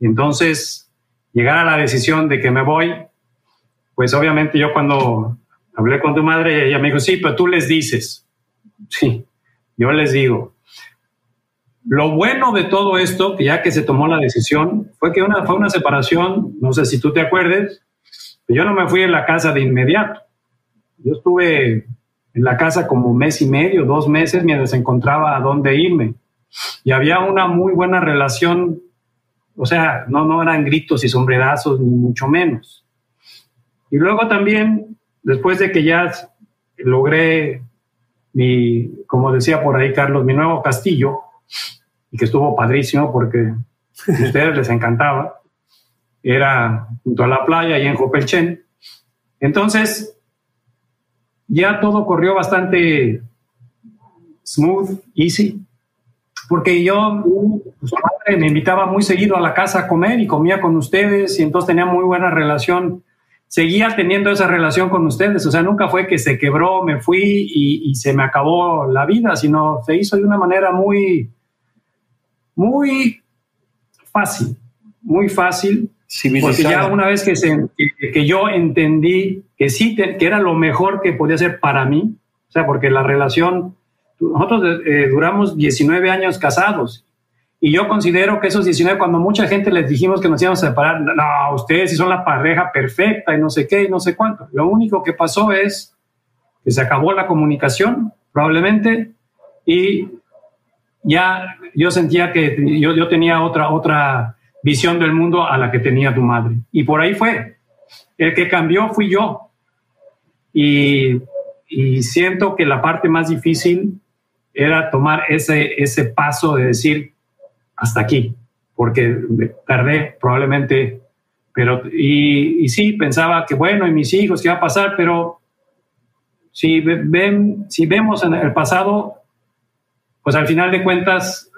Y 0.00 0.06
entonces, 0.06 0.90
llegar 1.32 1.58
a 1.58 1.64
la 1.64 1.76
decisión 1.76 2.28
de 2.28 2.40
que 2.40 2.50
me 2.50 2.62
voy, 2.62 2.92
pues 3.94 4.12
obviamente 4.14 4.58
yo 4.58 4.72
cuando 4.72 5.36
hablé 5.76 6.00
con 6.00 6.14
tu 6.14 6.22
madre, 6.22 6.68
ella 6.68 6.78
me 6.78 6.88
dijo, 6.88 6.98
sí, 6.98 7.18
pero 7.18 7.36
tú 7.36 7.46
les 7.46 7.68
dices. 7.68 8.26
Sí, 8.88 9.24
yo 9.76 9.92
les 9.92 10.12
digo. 10.12 10.54
Lo 11.84 12.10
bueno 12.10 12.50
de 12.52 12.64
todo 12.64 12.98
esto, 12.98 13.36
que 13.36 13.44
ya 13.44 13.62
que 13.62 13.70
se 13.70 13.82
tomó 13.82 14.08
la 14.08 14.16
decisión, 14.16 14.90
fue 14.98 15.12
que 15.12 15.22
una, 15.22 15.44
fue 15.44 15.54
una 15.54 15.68
separación, 15.68 16.54
no 16.60 16.72
sé 16.72 16.86
si 16.86 16.98
tú 16.98 17.12
te 17.12 17.20
acuerdes, 17.20 17.82
yo 18.48 18.64
no 18.64 18.74
me 18.74 18.88
fui 18.88 19.02
en 19.02 19.12
la 19.12 19.24
casa 19.26 19.52
de 19.52 19.60
inmediato. 19.60 20.20
Yo 20.98 21.14
estuve 21.14 21.86
en 22.34 22.44
la 22.44 22.56
casa 22.56 22.86
como 22.86 23.14
mes 23.14 23.40
y 23.42 23.46
medio, 23.48 23.84
dos 23.84 24.08
meses, 24.08 24.44
mientras 24.44 24.72
encontraba 24.72 25.36
a 25.36 25.40
dónde 25.40 25.76
irme. 25.76 26.14
Y 26.84 26.92
había 26.92 27.20
una 27.20 27.46
muy 27.46 27.72
buena 27.72 28.00
relación, 28.00 28.80
o 29.62 29.66
sea, 29.66 30.06
no, 30.08 30.24
no 30.24 30.40
eran 30.40 30.64
gritos 30.64 31.04
y 31.04 31.08
sombrerazos, 31.10 31.78
ni 31.80 31.90
mucho 31.90 32.26
menos. 32.26 32.82
Y 33.90 33.98
luego 33.98 34.26
también, 34.26 34.96
después 35.22 35.58
de 35.58 35.70
que 35.70 35.84
ya 35.84 36.10
logré 36.78 37.62
mi, 38.32 38.90
como 39.06 39.30
decía 39.30 39.62
por 39.62 39.76
ahí 39.76 39.92
Carlos, 39.92 40.24
mi 40.24 40.32
nuevo 40.32 40.62
castillo, 40.62 41.18
y 42.10 42.16
que 42.16 42.24
estuvo 42.24 42.56
padrísimo 42.56 43.12
porque 43.12 43.52
a 44.08 44.24
ustedes 44.24 44.56
les 44.56 44.70
encantaba. 44.70 45.42
Era 46.22 46.88
junto 47.04 47.24
a 47.24 47.28
la 47.28 47.44
playa 47.44 47.78
y 47.78 47.86
en 47.86 47.96
Jopelchen. 47.96 48.64
Entonces, 49.40 50.16
ya 51.48 51.80
todo 51.80 52.06
corrió 52.06 52.34
bastante 52.34 53.22
smooth, 54.42 55.02
easy, 55.14 55.60
porque 56.50 56.82
yo, 56.82 57.22
su 57.84 57.94
madre 57.94 58.36
me 58.36 58.48
invitaba 58.48 58.84
muy 58.84 59.04
seguido 59.04 59.36
a 59.36 59.40
la 59.40 59.54
casa 59.54 59.78
a 59.78 59.86
comer 59.86 60.18
y 60.18 60.26
comía 60.26 60.60
con 60.60 60.74
ustedes 60.74 61.38
y 61.38 61.44
entonces 61.44 61.68
tenía 61.68 61.86
muy 61.86 62.02
buena 62.02 62.28
relación. 62.28 63.04
Seguía 63.46 63.94
teniendo 63.94 64.32
esa 64.32 64.48
relación 64.48 64.88
con 64.90 65.06
ustedes, 65.06 65.46
o 65.46 65.52
sea, 65.52 65.62
nunca 65.62 65.88
fue 65.88 66.08
que 66.08 66.18
se 66.18 66.38
quebró, 66.38 66.82
me 66.82 67.00
fui 67.00 67.20
y, 67.22 67.88
y 67.88 67.94
se 67.94 68.12
me 68.12 68.24
acabó 68.24 68.90
la 68.90 69.06
vida, 69.06 69.36
sino 69.36 69.78
se 69.86 69.94
hizo 69.94 70.16
de 70.16 70.24
una 70.24 70.38
manera 70.38 70.72
muy, 70.72 71.30
muy 72.56 73.22
fácil, 74.12 74.56
muy 75.02 75.28
fácil. 75.28 75.88
Porque 76.40 76.64
ya 76.64 76.88
una 76.88 77.06
vez 77.06 77.22
que, 77.22 77.36
se, 77.36 77.68
que, 78.12 78.26
yo 78.26 78.48
entendí 78.48 79.44
que 79.56 79.70
sí, 79.70 79.94
que 79.94 80.16
era 80.18 80.40
lo 80.40 80.54
mejor 80.54 81.00
que 81.00 81.12
podía 81.12 81.38
ser 81.38 81.60
para 81.60 81.84
mí, 81.84 82.16
o 82.48 82.50
sea, 82.50 82.66
porque 82.66 82.90
la 82.90 83.04
relación, 83.04 83.76
nosotros 84.20 84.80
eh, 84.86 85.08
duramos 85.08 85.56
19 85.56 86.10
años 86.10 86.38
casados 86.38 87.04
y 87.62 87.72
yo 87.72 87.88
considero 87.88 88.40
que 88.40 88.48
esos 88.48 88.64
19, 88.64 88.98
cuando 88.98 89.18
mucha 89.18 89.46
gente 89.46 89.70
les 89.70 89.88
dijimos 89.88 90.20
que 90.20 90.30
nos 90.30 90.40
íbamos 90.40 90.62
a 90.62 90.68
separar, 90.68 91.02
no, 91.02 91.54
ustedes 91.54 91.94
son 91.94 92.08
la 92.08 92.24
pareja 92.24 92.72
perfecta 92.72 93.34
y 93.34 93.38
no 93.38 93.50
sé 93.50 93.68
qué 93.68 93.84
y 93.84 93.88
no 93.88 94.00
sé 94.00 94.16
cuánto. 94.16 94.48
Lo 94.52 94.66
único 94.66 95.02
que 95.02 95.12
pasó 95.12 95.52
es 95.52 95.94
que 96.64 96.70
se 96.70 96.80
acabó 96.80 97.12
la 97.12 97.26
comunicación, 97.26 98.14
probablemente, 98.32 99.10
y 99.66 100.08
ya 101.02 101.58
yo 101.74 101.90
sentía 101.90 102.32
que 102.32 102.56
yo, 102.80 102.94
yo 102.94 103.08
tenía 103.08 103.42
otra, 103.42 103.70
otra 103.70 104.36
visión 104.62 104.98
del 104.98 105.12
mundo 105.12 105.46
a 105.46 105.58
la 105.58 105.70
que 105.70 105.80
tenía 105.80 106.14
tu 106.14 106.22
madre. 106.22 106.56
Y 106.72 106.84
por 106.84 107.02
ahí 107.02 107.14
fue. 107.14 107.58
El 108.16 108.32
que 108.32 108.48
cambió 108.48 108.88
fui 108.88 109.10
yo. 109.10 109.50
Y, 110.54 111.20
y 111.68 112.02
siento 112.02 112.56
que 112.56 112.64
la 112.64 112.80
parte 112.80 113.08
más 113.08 113.28
difícil 113.28 114.00
era 114.52 114.90
tomar 114.90 115.24
ese, 115.28 115.82
ese 115.82 116.06
paso 116.06 116.56
de 116.56 116.66
decir 116.66 117.14
hasta 117.76 118.00
aquí, 118.00 118.34
porque 118.74 119.16
tardé 119.66 120.16
probablemente, 120.20 121.00
pero 121.54 121.82
y, 121.90 122.64
y 122.64 122.68
sí, 122.68 122.92
pensaba 122.92 123.44
que 123.46 123.54
bueno, 123.54 123.86
y 123.86 123.92
mis 123.92 124.12
hijos, 124.12 124.42
¿qué 124.42 124.48
va 124.48 124.56
a 124.56 124.60
pasar? 124.60 124.94
Pero 124.96 125.40
si, 126.52 126.80
ven, 126.80 127.66
si 127.68 127.86
vemos 127.86 128.24
en 128.24 128.34
el 128.34 128.52
pasado, 128.52 129.22
pues 130.22 130.36
al 130.36 130.46
final 130.46 130.70
de 130.70 130.82
cuentas 130.82 131.50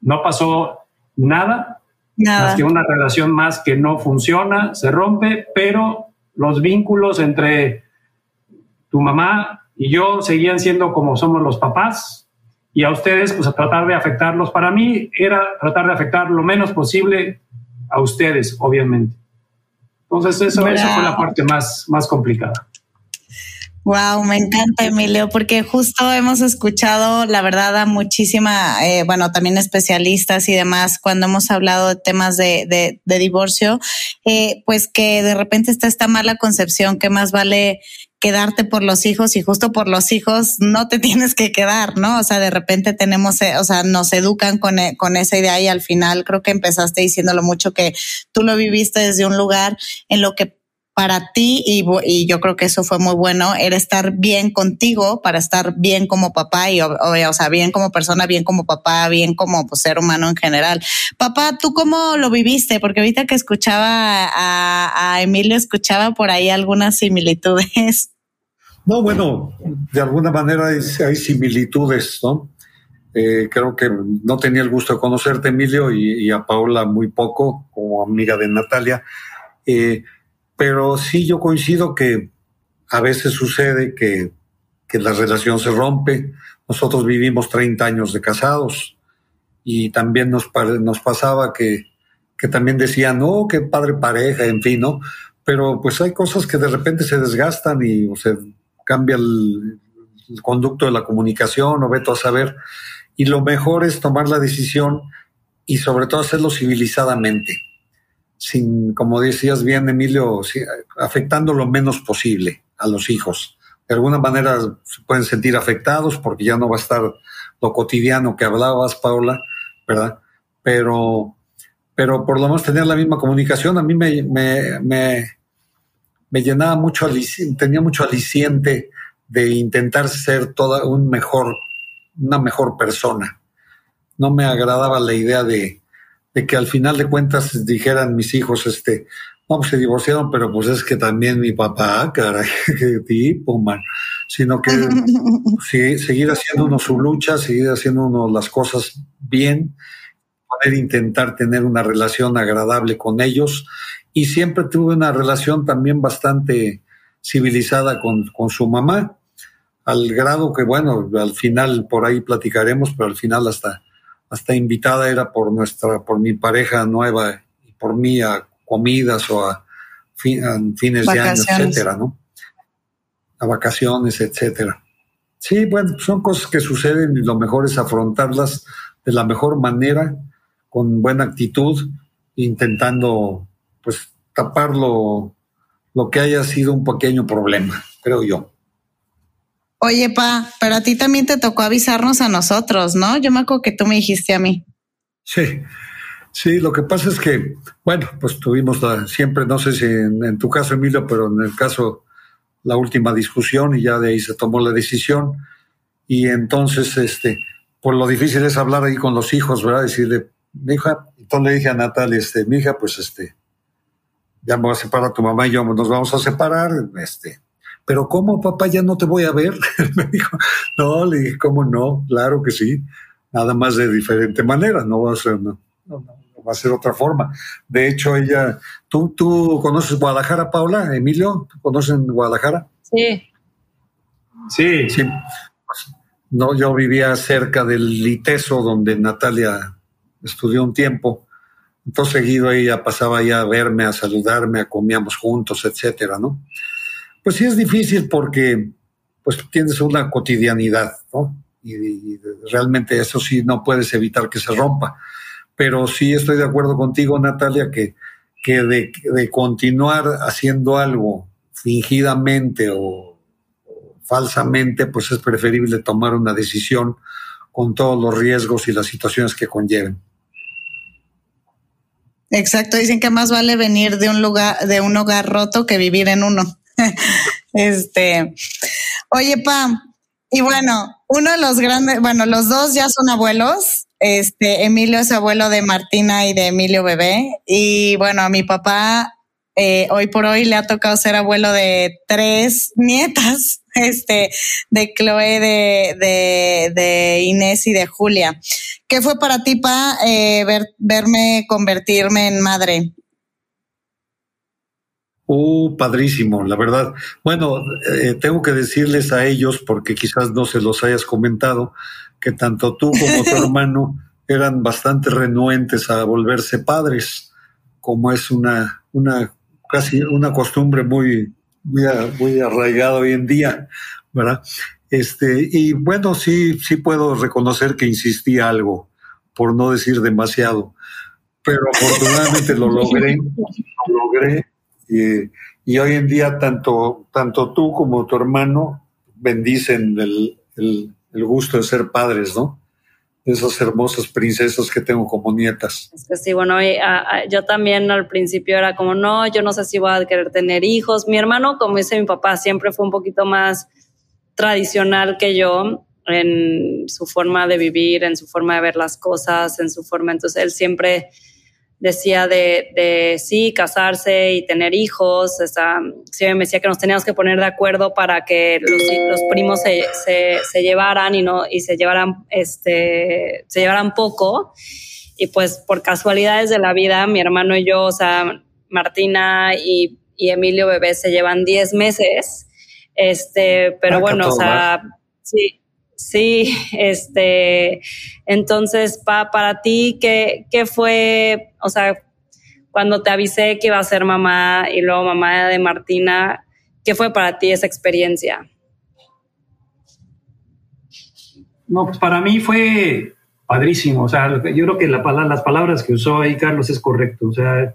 no 0.00 0.22
pasó 0.22 0.80
nada, 1.16 1.80
nada, 2.16 2.46
más 2.46 2.54
que 2.54 2.64
una 2.64 2.82
relación 2.82 3.30
más 3.30 3.62
que 3.64 3.76
no 3.76 3.98
funciona, 3.98 4.74
se 4.74 4.90
rompe, 4.90 5.46
pero 5.54 6.08
los 6.34 6.60
vínculos 6.60 7.18
entre 7.18 7.84
tu 8.90 9.00
mamá 9.00 9.67
y 9.78 9.90
yo 9.90 10.20
seguían 10.20 10.58
siendo 10.58 10.92
como 10.92 11.16
somos 11.16 11.40
los 11.40 11.56
papás 11.56 12.28
y 12.74 12.84
a 12.84 12.90
ustedes 12.90 13.32
pues 13.32 13.46
a 13.46 13.52
tratar 13.52 13.86
de 13.86 13.94
afectarlos. 13.94 14.50
Para 14.50 14.70
mí 14.72 15.08
era 15.18 15.40
tratar 15.60 15.86
de 15.86 15.92
afectar 15.92 16.30
lo 16.30 16.42
menos 16.42 16.72
posible 16.72 17.40
a 17.88 18.00
ustedes, 18.00 18.56
obviamente. 18.58 19.16
Entonces 20.02 20.40
eso, 20.40 20.66
eso 20.66 20.88
fue 20.88 21.02
la 21.02 21.16
parte 21.16 21.44
más, 21.44 21.84
más 21.88 22.08
complicada. 22.08 22.68
Wow, 23.84 24.22
me 24.24 24.36
encanta 24.36 24.84
Emilio, 24.84 25.30
porque 25.30 25.62
justo 25.62 26.12
hemos 26.12 26.42
escuchado, 26.42 27.24
la 27.24 27.40
verdad, 27.40 27.74
a 27.74 27.86
muchísima, 27.86 28.86
eh, 28.86 29.04
bueno, 29.04 29.32
también 29.32 29.56
especialistas 29.56 30.48
y 30.50 30.54
demás, 30.54 30.98
cuando 31.00 31.26
hemos 31.26 31.50
hablado 31.50 31.88
de 31.88 31.96
temas 31.96 32.36
de, 32.36 32.66
de, 32.68 33.00
de 33.02 33.18
divorcio, 33.18 33.80
eh, 34.26 34.62
pues 34.66 34.88
que 34.88 35.22
de 35.22 35.34
repente 35.34 35.70
está 35.70 35.86
esta 35.86 36.06
mala 36.06 36.36
concepción 36.36 36.98
que 36.98 37.08
más 37.08 37.32
vale 37.32 37.80
quedarte 38.20 38.64
por 38.64 38.82
los 38.82 39.06
hijos 39.06 39.36
y 39.36 39.42
justo 39.42 39.72
por 39.72 39.88
los 39.88 40.12
hijos 40.12 40.56
no 40.58 40.88
te 40.88 40.98
tienes 40.98 41.34
que 41.34 41.52
quedar, 41.52 41.96
¿no? 41.96 42.18
O 42.18 42.24
sea, 42.24 42.38
de 42.38 42.50
repente 42.50 42.92
tenemos, 42.92 43.40
eh, 43.42 43.56
o 43.58 43.64
sea, 43.64 43.82
nos 43.82 44.12
educan 44.12 44.58
con, 44.58 44.76
con 44.96 45.16
esa 45.16 45.38
idea 45.38 45.60
y 45.60 45.68
al 45.68 45.80
final 45.80 46.24
creo 46.24 46.42
que 46.42 46.50
empezaste 46.50 47.02
diciéndolo 47.02 47.42
mucho 47.42 47.72
que 47.72 47.94
tú 48.32 48.42
lo 48.42 48.56
viviste 48.56 49.00
desde 49.00 49.26
un 49.26 49.36
lugar 49.36 49.78
en 50.08 50.20
lo 50.20 50.34
que 50.34 50.57
para 50.98 51.30
ti, 51.32 51.62
y, 51.64 52.26
yo 52.26 52.40
creo 52.40 52.56
que 52.56 52.64
eso 52.64 52.82
fue 52.82 52.98
muy 52.98 53.14
bueno, 53.14 53.54
era 53.54 53.76
estar 53.76 54.14
bien 54.16 54.50
contigo 54.50 55.22
para 55.22 55.38
estar 55.38 55.74
bien 55.76 56.08
como 56.08 56.32
papá 56.32 56.72
y, 56.72 56.80
o, 56.80 57.32
sea, 57.32 57.48
bien 57.50 57.70
como 57.70 57.92
persona, 57.92 58.26
bien 58.26 58.42
como 58.42 58.66
papá, 58.66 59.08
bien 59.08 59.36
como 59.36 59.64
pues, 59.68 59.82
ser 59.82 60.00
humano 60.00 60.28
en 60.28 60.34
general. 60.34 60.82
Papá, 61.16 61.56
¿tú 61.56 61.72
cómo 61.72 62.16
lo 62.16 62.30
viviste? 62.30 62.80
Porque 62.80 62.98
ahorita 62.98 63.26
que 63.26 63.36
escuchaba 63.36 64.28
a, 64.34 65.22
Emilio, 65.22 65.56
escuchaba 65.56 66.14
por 66.14 66.32
ahí 66.32 66.50
algunas 66.50 66.96
similitudes. 66.96 68.10
No, 68.84 69.00
bueno, 69.00 69.52
de 69.92 70.00
alguna 70.00 70.32
manera 70.32 70.66
hay, 70.66 71.14
similitudes, 71.14 72.18
¿no? 72.24 72.50
Eh, 73.14 73.48
creo 73.48 73.76
que 73.76 73.88
no 74.24 74.36
tenía 74.36 74.62
el 74.62 74.68
gusto 74.68 74.94
de 74.94 74.98
conocerte, 74.98 75.50
Emilio, 75.50 75.92
y, 75.92 76.24
y, 76.26 76.32
a 76.32 76.44
Paula 76.44 76.86
muy 76.86 77.06
poco, 77.06 77.68
como 77.70 78.02
amiga 78.02 78.36
de 78.36 78.48
Natalia. 78.48 79.04
Eh, 79.64 80.02
pero 80.58 80.98
sí 80.98 81.26
yo 81.26 81.40
coincido 81.40 81.94
que 81.94 82.28
a 82.90 83.00
veces 83.00 83.32
sucede 83.32 83.94
que, 83.94 84.32
que 84.86 84.98
la 84.98 85.12
relación 85.12 85.58
se 85.58 85.70
rompe. 85.70 86.34
Nosotros 86.68 87.06
vivimos 87.06 87.48
30 87.48 87.82
años 87.86 88.12
de 88.12 88.20
casados 88.20 88.98
y 89.64 89.88
también 89.90 90.30
nos, 90.30 90.50
pasaba 91.00 91.54
que, 91.54 91.84
que 92.36 92.48
también 92.48 92.76
decían, 92.76 93.20
no, 93.20 93.46
qué 93.48 93.62
padre 93.62 93.94
pareja, 93.94 94.44
en 94.44 94.60
fin, 94.60 94.80
¿no? 94.80 95.00
pero 95.48 95.80
pues 95.80 95.98
hay 96.02 96.12
cosas 96.12 96.46
que 96.46 96.58
de 96.58 96.68
repente 96.68 97.04
se 97.04 97.16
desgastan 97.16 97.82
y 97.82 98.14
se 98.16 98.36
cambia 98.84 99.16
el, 99.16 99.80
conducto 100.42 100.84
de 100.84 100.92
la 100.92 101.04
comunicación 101.04 101.82
o 101.82 101.88
veto 101.88 102.12
a 102.12 102.16
saber. 102.16 102.54
Y 103.16 103.24
lo 103.24 103.40
mejor 103.40 103.82
es 103.86 103.98
tomar 103.98 104.28
la 104.28 104.38
decisión 104.38 105.00
y 105.64 105.78
sobre 105.78 106.06
todo 106.06 106.20
hacerlo 106.20 106.50
civilizadamente, 106.50 107.62
sin, 108.38 108.94
como 108.94 109.20
decías 109.20 109.64
bien, 109.64 109.88
Emilio, 109.88 110.40
afectando 110.96 111.52
lo 111.52 111.66
menos 111.66 112.00
posible 112.00 112.62
a 112.78 112.86
los 112.86 113.10
hijos. 113.10 113.58
De 113.86 113.94
alguna 113.94 114.18
manera 114.18 114.60
se 114.84 115.02
pueden 115.06 115.24
sentir 115.24 115.56
afectados 115.56 116.18
porque 116.18 116.44
ya 116.44 116.56
no 116.56 116.68
va 116.68 116.76
a 116.76 116.80
estar 116.80 117.02
lo 117.60 117.72
cotidiano 117.72 118.36
que 118.36 118.44
hablabas, 118.44 118.94
Paula, 118.94 119.40
¿verdad? 119.86 120.20
Pero, 120.62 121.36
pero 121.94 122.24
por 122.24 122.40
lo 122.40 122.46
menos 122.46 122.62
tener 122.62 122.86
la 122.86 122.96
misma 122.96 123.18
comunicación 123.18 123.76
a 123.76 123.82
mí 123.82 123.94
me, 123.94 124.22
me, 124.22 124.78
me, 124.80 125.30
me 126.30 126.42
llenaba 126.42 126.76
mucho, 126.76 127.08
tenía 127.56 127.80
mucho 127.80 128.04
aliciente 128.04 128.90
de 129.26 129.50
intentar 129.50 130.08
ser 130.08 130.54
toda 130.54 130.84
un 130.84 131.08
mejor, 131.08 131.56
una 132.20 132.38
mejor 132.38 132.76
persona. 132.76 133.40
No 134.16 134.30
me 134.30 134.44
agradaba 134.44 135.00
la 135.00 135.12
idea 135.12 135.42
de, 135.42 135.82
de 136.34 136.46
que 136.46 136.56
al 136.56 136.66
final 136.66 136.96
de 136.96 137.08
cuentas 137.08 137.64
dijeran 137.64 138.14
mis 138.14 138.34
hijos, 138.34 138.66
este, 138.66 139.06
no, 139.48 139.58
pues 139.58 139.70
se 139.70 139.78
divorciaron, 139.78 140.30
pero 140.30 140.52
pues 140.52 140.68
es 140.68 140.84
que 140.84 140.96
también 140.96 141.40
mi 141.40 141.52
papá, 141.52 142.12
caray, 142.12 142.48
qué 142.78 143.00
tipo, 143.06 143.58
man. 143.58 143.80
Sino 144.26 144.60
que 144.60 144.70
sí, 145.70 145.98
seguir 145.98 146.30
haciendo 146.30 146.66
uno 146.66 146.78
su 146.78 147.00
lucha, 147.00 147.38
seguir 147.38 147.68
haciendo 147.68 148.06
uno 148.06 148.30
las 148.30 148.50
cosas 148.50 149.00
bien, 149.18 149.74
poder 150.46 150.78
intentar 150.78 151.34
tener 151.34 151.64
una 151.64 151.82
relación 151.82 152.36
agradable 152.36 152.98
con 152.98 153.20
ellos. 153.20 153.66
Y 154.12 154.26
siempre 154.26 154.64
tuve 154.64 154.94
una 154.94 155.12
relación 155.12 155.64
también 155.64 156.02
bastante 156.02 156.82
civilizada 157.22 158.00
con, 158.00 158.28
con 158.28 158.50
su 158.50 158.68
mamá, 158.68 159.18
al 159.84 160.08
grado 160.08 160.52
que, 160.52 160.64
bueno, 160.64 161.10
al 161.14 161.32
final 161.32 161.86
por 161.88 162.04
ahí 162.04 162.20
platicaremos, 162.20 162.94
pero 162.94 163.08
al 163.08 163.16
final 163.16 163.46
hasta, 163.48 163.82
hasta 164.30 164.54
invitada 164.54 165.10
era 165.10 165.32
por 165.32 165.52
nuestra, 165.52 166.00
por 166.04 166.18
mi 166.18 166.34
pareja 166.34 166.84
nueva 166.86 167.42
y 167.66 167.72
por 167.72 167.96
mí 167.96 168.20
a 168.20 168.46
comidas 168.64 169.30
o 169.30 169.48
a, 169.48 169.64
fines 170.14 171.06
de 171.06 171.20
año, 171.20 171.42
etcétera, 171.48 171.96
¿no? 171.96 172.16
A 173.38 173.46
vacaciones, 173.46 174.20
etcétera. 174.20 174.82
Sí, 175.38 175.64
bueno, 175.66 175.96
son 175.98 176.20
cosas 176.22 176.50
que 176.50 176.58
suceden 176.58 177.16
y 177.16 177.22
lo 177.22 177.38
mejor 177.38 177.66
es 177.66 177.78
afrontarlas 177.78 178.66
de 179.04 179.12
la 179.12 179.24
mejor 179.24 179.60
manera, 179.60 180.16
con 180.68 181.00
buena 181.00 181.24
actitud, 181.24 181.88
intentando 182.34 183.46
pues 183.82 184.08
tapar 184.34 184.76
lo, 184.76 185.34
lo 185.94 186.10
que 186.10 186.20
haya 186.20 186.42
sido 186.42 186.72
un 186.72 186.84
pequeño 186.84 187.26
problema, 187.26 187.82
creo 188.02 188.24
yo. 188.24 188.50
Oye, 189.80 190.10
pa, 190.10 190.50
pero 190.60 190.74
a 190.76 190.80
ti 190.82 190.96
también 190.96 191.26
te 191.26 191.38
tocó 191.38 191.62
avisarnos 191.62 192.20
a 192.20 192.28
nosotros, 192.28 192.96
¿no? 192.96 193.16
Yo 193.16 193.30
me 193.30 193.40
acuerdo 193.40 193.62
que 193.62 193.72
tú 193.72 193.86
me 193.86 193.94
dijiste 193.94 194.34
a 194.34 194.40
mí. 194.40 194.64
Sí, 195.22 195.62
sí, 196.32 196.58
lo 196.58 196.72
que 196.72 196.82
pasa 196.82 197.08
es 197.10 197.20
que, 197.20 197.54
bueno, 197.84 198.08
pues 198.20 198.40
tuvimos 198.40 198.82
la, 198.82 199.06
siempre, 199.06 199.46
no 199.46 199.58
sé 199.58 199.72
si 199.72 199.84
en, 199.84 200.38
tu 200.38 200.50
caso, 200.50 200.74
Emilio, 200.74 201.06
pero 201.06 201.28
en 201.28 201.42
el 201.42 201.54
caso, 201.54 202.04
la 202.64 202.76
última 202.76 203.14
discusión 203.14 203.76
y 203.76 203.82
ya 203.82 203.98
de 203.98 204.10
ahí 204.10 204.20
se 204.20 204.34
tomó 204.34 204.58
la 204.58 204.72
decisión. 204.72 205.32
Y 206.08 206.26
entonces, 206.26 206.96
este, 206.96 207.38
por 207.80 207.94
lo 207.94 208.06
difícil 208.08 208.44
es 208.44 208.56
hablar 208.56 208.82
ahí 208.82 208.96
con 208.96 209.14
los 209.14 209.32
hijos, 209.32 209.64
¿verdad? 209.64 209.82
Decirle, 209.82 210.30
mi 210.54 210.74
hija, 210.74 211.06
entonces 211.18 211.52
le 211.52 211.56
dije 211.56 211.68
a 211.68 211.74
Natalia, 211.74 212.18
este, 212.18 212.46
mi 212.46 212.58
hija, 212.58 212.76
pues 212.76 212.98
este, 212.98 213.36
ya 214.42 214.56
me 214.56 214.64
voy 214.64 214.72
a 214.72 214.74
separar 214.74 215.12
tu 215.12 215.22
mamá 215.22 215.46
y 215.46 215.52
yo 215.52 215.62
nos 215.62 215.88
vamos 215.88 216.12
a 216.14 216.18
separar, 216.18 216.72
este, 216.96 217.40
pero 217.88 218.06
¿cómo, 218.06 218.38
papá, 218.38 218.66
ya 218.66 218.82
no 218.82 218.98
te 218.98 219.06
voy 219.06 219.24
a 219.24 219.32
ver? 219.32 219.54
me 219.96 220.04
dijo, 220.08 220.36
no, 220.76 221.06
le 221.06 221.20
dije, 221.20 221.38
¿cómo 221.38 221.64
no? 221.64 222.04
Claro 222.06 222.42
que 222.42 222.50
sí, 222.50 222.84
nada 223.32 223.54
más 223.54 223.76
de 223.76 223.90
diferente 223.90 224.42
manera, 224.42 224.84
no 224.84 225.00
va 225.00 225.14
a 225.14 225.16
ser, 225.16 225.40
no, 225.40 225.58
va 225.90 226.52
a 226.52 226.54
ser 226.54 226.70
otra 226.70 226.92
forma. 226.92 227.32
De 227.66 227.88
hecho, 227.88 228.14
ella, 228.14 228.58
¿tú, 228.88 229.14
tú 229.16 229.58
conoces 229.62 229.98
Guadalajara, 229.98 230.50
Paula? 230.50 230.94
Emilio, 230.94 231.48
¿tú 231.50 231.58
conoces 231.62 231.96
Guadalajara? 231.98 232.66
Sí. 232.82 233.22
Sí. 234.50 234.90
Sí. 234.90 235.02
No, 236.30 236.54
yo 236.54 236.74
vivía 236.74 237.16
cerca 237.16 237.64
del 237.64 238.02
Liteso, 238.02 238.60
donde 238.60 238.98
Natalia 238.98 239.78
estudió 240.22 240.62
un 240.62 240.74
tiempo. 240.74 241.26
Entonces 241.86 242.20
seguido 242.20 242.50
ella 242.50 242.84
pasaba 242.84 243.22
ya 243.22 243.40
a 243.40 243.46
verme, 243.46 243.84
a 243.84 243.94
saludarme, 243.94 244.68
comíamos 244.68 245.16
juntos, 245.16 245.64
etcétera, 245.64 246.18
¿no? 246.18 246.42
Pues 247.28 247.36
sí 247.36 247.44
es 247.44 247.58
difícil 247.58 248.08
porque 248.08 248.70
pues 249.22 249.36
tienes 249.52 249.78
una 249.82 250.08
cotidianidad, 250.08 250.92
¿no? 251.12 251.36
Y, 251.62 252.18
realmente 252.50 252.98
eso 252.98 253.20
sí 253.20 253.42
no 253.42 253.62
puedes 253.62 253.92
evitar 253.92 254.30
que 254.30 254.40
se 254.40 254.54
rompa. 254.54 254.96
Pero 255.54 255.86
sí 255.86 256.14
estoy 256.14 256.38
de 256.38 256.44
acuerdo 256.44 256.74
contigo, 256.74 257.18
Natalia, 257.18 257.70
que, 257.70 257.96
que 258.42 258.62
de, 258.62 258.92
de 259.12 259.28
continuar 259.28 260.06
haciendo 260.22 260.78
algo 260.78 261.28
fingidamente 261.52 262.70
o, 262.72 263.20
falsamente, 264.04 264.86
pues 264.86 265.12
es 265.12 265.18
preferible 265.18 265.80
tomar 265.80 266.14
una 266.14 266.32
decisión 266.32 266.96
con 267.52 267.74
todos 267.74 268.02
los 268.02 268.18
riesgos 268.18 268.68
y 268.68 268.72
las 268.72 268.86
situaciones 268.86 269.34
que 269.34 269.48
conlleven. 269.48 270.00
Exacto, 272.30 272.78
dicen 272.78 273.00
que 273.00 273.10
más 273.10 273.30
vale 273.30 273.56
venir 273.56 273.98
de 273.98 274.08
un 274.08 274.22
lugar, 274.22 274.66
de 274.66 274.80
un 274.80 274.96
hogar 274.96 275.28
roto 275.28 275.66
que 275.66 275.76
vivir 275.76 276.08
en 276.08 276.22
uno. 276.22 276.58
este, 277.52 278.34
oye, 279.10 279.38
Pa, 279.38 279.82
y 280.30 280.40
bueno, 280.40 280.96
uno 281.08 281.30
de 281.30 281.38
los 281.38 281.58
grandes, 281.58 282.00
bueno, 282.00 282.26
los 282.26 282.48
dos 282.48 282.74
ya 282.74 282.86
son 282.88 283.08
abuelos. 283.10 283.86
Este, 284.00 284.64
Emilio 284.64 284.98
es 284.98 285.10
abuelo 285.10 285.48
de 285.48 285.62
Martina 285.62 286.26
y 286.26 286.34
de 286.34 286.48
Emilio 286.48 286.82
Bebé. 286.82 287.40
Y 287.46 287.96
bueno, 287.96 288.22
a 288.22 288.28
mi 288.28 288.42
papá 288.42 289.14
eh, 289.60 289.88
hoy 289.90 290.06
por 290.06 290.24
hoy 290.24 290.44
le 290.44 290.54
ha 290.54 290.62
tocado 290.62 290.96
ser 290.96 291.16
abuelo 291.16 291.50
de 291.50 291.98
tres 292.06 292.72
nietas, 292.76 293.64
este, 293.74 294.30
de 294.70 294.94
Chloe, 294.96 295.40
de, 295.40 296.70
de, 296.72 297.22
Inés 297.24 297.66
y 297.66 297.72
de 297.72 297.86
Julia. 297.86 298.40
¿Qué 298.86 299.02
fue 299.02 299.18
para 299.18 299.42
ti, 299.42 299.56
Pa, 299.56 299.98
eh, 300.06 300.44
verme 300.78 301.44
convertirme 301.48 302.28
en 302.28 302.40
madre? 302.40 302.92
Uh, 305.30 305.76
padrísimo, 305.76 306.42
la 306.42 306.56
verdad. 306.56 306.94
Bueno, 307.22 307.62
eh, 307.92 308.14
tengo 308.14 308.40
que 308.40 308.52
decirles 308.52 309.12
a 309.12 309.26
ellos, 309.26 309.58
porque 309.58 309.94
quizás 309.94 310.30
no 310.30 310.46
se 310.46 310.58
los 310.58 310.82
hayas 310.82 311.04
comentado, 311.04 311.74
que 312.18 312.32
tanto 312.32 312.78
tú 312.78 312.90
como 312.92 313.24
tu 313.24 313.36
hermano 313.44 313.98
eran 314.26 314.62
bastante 314.62 315.10
renuentes 315.10 315.90
a 315.90 316.02
volverse 316.04 316.60
padres, 316.60 317.30
como 317.78 318.10
es 318.10 318.30
una, 318.30 318.82
una 318.92 319.34
casi 319.68 320.00
una 320.00 320.32
costumbre 320.32 320.82
muy, 320.82 321.34
muy, 321.62 321.82
muy 322.18 322.40
arraigada 322.40 322.94
hoy 322.94 323.12
en 323.12 323.26
día, 323.26 323.68
¿verdad? 324.14 324.40
Este, 324.88 325.46
y 325.52 325.74
bueno, 325.74 326.14
sí, 326.14 326.58
sí 326.58 326.76
puedo 326.76 327.14
reconocer 327.14 327.76
que 327.76 327.84
insistí 327.84 328.38
algo, 328.38 328.88
por 329.34 329.54
no 329.54 329.72
decir 329.72 330.00
demasiado, 330.00 330.74
pero 331.44 331.60
afortunadamente 331.70 332.54
lo 332.54 332.70
logré, 332.70 333.14
lo 333.16 334.06
logré 334.06 334.46
y, 334.88 335.78
hoy 335.78 335.94
en 335.94 336.06
día 336.06 336.38
tanto, 336.38 337.06
tanto 337.12 337.52
tú 337.52 337.72
como 337.72 338.06
tu 338.06 338.16
hermano 338.16 338.86
bendicen 339.14 339.98
el, 339.98 340.94
gusto 341.12 341.56
de 341.56 341.62
ser 341.62 341.90
padres, 341.90 342.34
¿no? 342.34 342.60
Esas 343.24 343.60
hermosas 343.60 344.06
princesas 344.06 344.70
que 344.70 344.80
tengo 344.80 345.06
como 345.06 345.32
nietas. 345.32 345.90
Es 345.92 346.06
que 346.08 346.16
sí, 346.16 346.32
bueno, 346.32 346.56
yo 347.28 347.44
también 347.44 347.90
al 347.90 348.08
principio 348.08 348.56
era 348.56 348.74
como, 348.74 348.94
no, 348.94 349.26
yo 349.26 349.42
no 349.42 349.52
sé 349.52 349.64
si 349.64 349.78
voy 349.78 349.90
a 349.90 350.06
querer 350.06 350.30
tener 350.30 350.64
hijos. 350.64 351.06
Mi 351.06 351.18
hermano, 351.18 351.58
como 351.58 351.76
dice 351.76 352.00
mi 352.00 352.06
papá, 352.06 352.38
siempre 352.38 352.72
fue 352.72 352.86
un 352.86 352.90
poquito 352.90 353.26
más 353.26 353.68
tradicional 354.34 355.18
que 355.18 355.36
yo 355.36 355.84
en 356.06 356.88
su 356.88 357.06
forma 357.06 357.46
de 357.46 357.58
vivir, 357.58 358.04
en 358.04 358.16
su 358.16 358.26
forma 358.26 358.54
de 358.54 358.60
ver 358.62 358.76
las 358.76 358.96
cosas, 358.96 359.60
en 359.60 359.70
su 359.70 359.82
forma, 359.82 360.12
entonces 360.12 360.42
él 360.42 360.50
siempre 360.50 361.10
decía 361.80 362.26
de, 362.26 362.70
de, 362.74 363.18
sí, 363.18 363.52
casarse 363.54 364.32
y 364.32 364.46
tener 364.46 364.74
hijos. 364.74 365.40
Esa, 365.40 365.80
me 365.80 366.38
decía 366.40 366.60
que 366.60 366.68
nos 366.68 366.78
teníamos 366.78 367.04
que 367.04 367.14
poner 367.14 367.38
de 367.38 367.46
acuerdo 367.46 367.94
para 367.94 368.24
que 368.24 368.58
los, 368.60 368.82
los 369.08 369.20
primos 369.30 369.62
se, 369.62 369.84
se, 370.04 370.38
se, 370.50 370.62
llevaran 370.62 371.14
y 371.14 371.22
no 371.22 371.44
y 371.48 371.60
se 371.60 371.76
llevaran 371.76 372.24
este 372.30 373.44
se 373.46 373.60
llevaran 373.60 373.94
poco. 373.94 374.52
Y 375.16 375.28
pues 375.28 375.64
por 375.66 375.82
casualidades 375.82 376.50
de 376.50 376.58
la 376.58 376.72
vida, 376.72 377.06
mi 377.06 377.20
hermano 377.20 377.56
y 377.56 377.64
yo, 377.64 377.84
o 377.84 377.92
sea, 377.92 378.42
Martina 378.68 379.52
y, 379.56 379.98
y 380.16 380.30
Emilio 380.30 380.66
Bebé 380.66 380.94
se 380.94 381.10
llevan 381.10 381.44
10 381.44 381.74
meses. 381.74 382.46
Este, 382.94 383.72
pero 383.80 384.00
bueno, 384.00 384.28
o 384.28 384.32
sea, 384.32 384.82
sí, 385.22 385.60
Sí, 385.98 386.56
este, 386.72 387.82
entonces, 388.24 389.02
pa, 389.04 389.30
para 389.30 389.60
ti, 389.60 389.98
¿qué, 390.00 390.46
¿qué 390.50 390.64
fue, 390.64 391.50
o 391.60 391.68
sea, 391.68 392.00
cuando 392.70 393.02
te 393.02 393.10
avisé 393.10 393.58
que 393.58 393.66
iba 393.66 393.78
a 393.78 393.84
ser 393.84 394.04
mamá 394.04 394.68
y 394.72 394.80
luego 394.80 395.04
mamá 395.04 395.48
de 395.48 395.58
Martina, 395.58 396.44
¿qué 396.84 396.94
fue 396.94 397.12
para 397.12 397.38
ti 397.38 397.50
esa 397.50 397.66
experiencia? 397.66 398.48
No, 401.66 401.86
pues 401.86 401.98
para 401.98 402.20
mí 402.20 402.40
fue 402.40 403.14
padrísimo. 403.46 404.04
O 404.04 404.08
sea, 404.08 404.42
yo 404.54 404.64
creo 404.64 404.78
que 404.78 404.86
la, 404.86 405.02
las 405.02 405.42
palabras 405.42 405.82
que 405.82 405.94
usó 405.94 406.20
ahí 406.20 406.36
Carlos 406.36 406.70
es 406.70 406.78
correcto. 406.80 407.28
O 407.28 407.32
sea, 407.32 407.74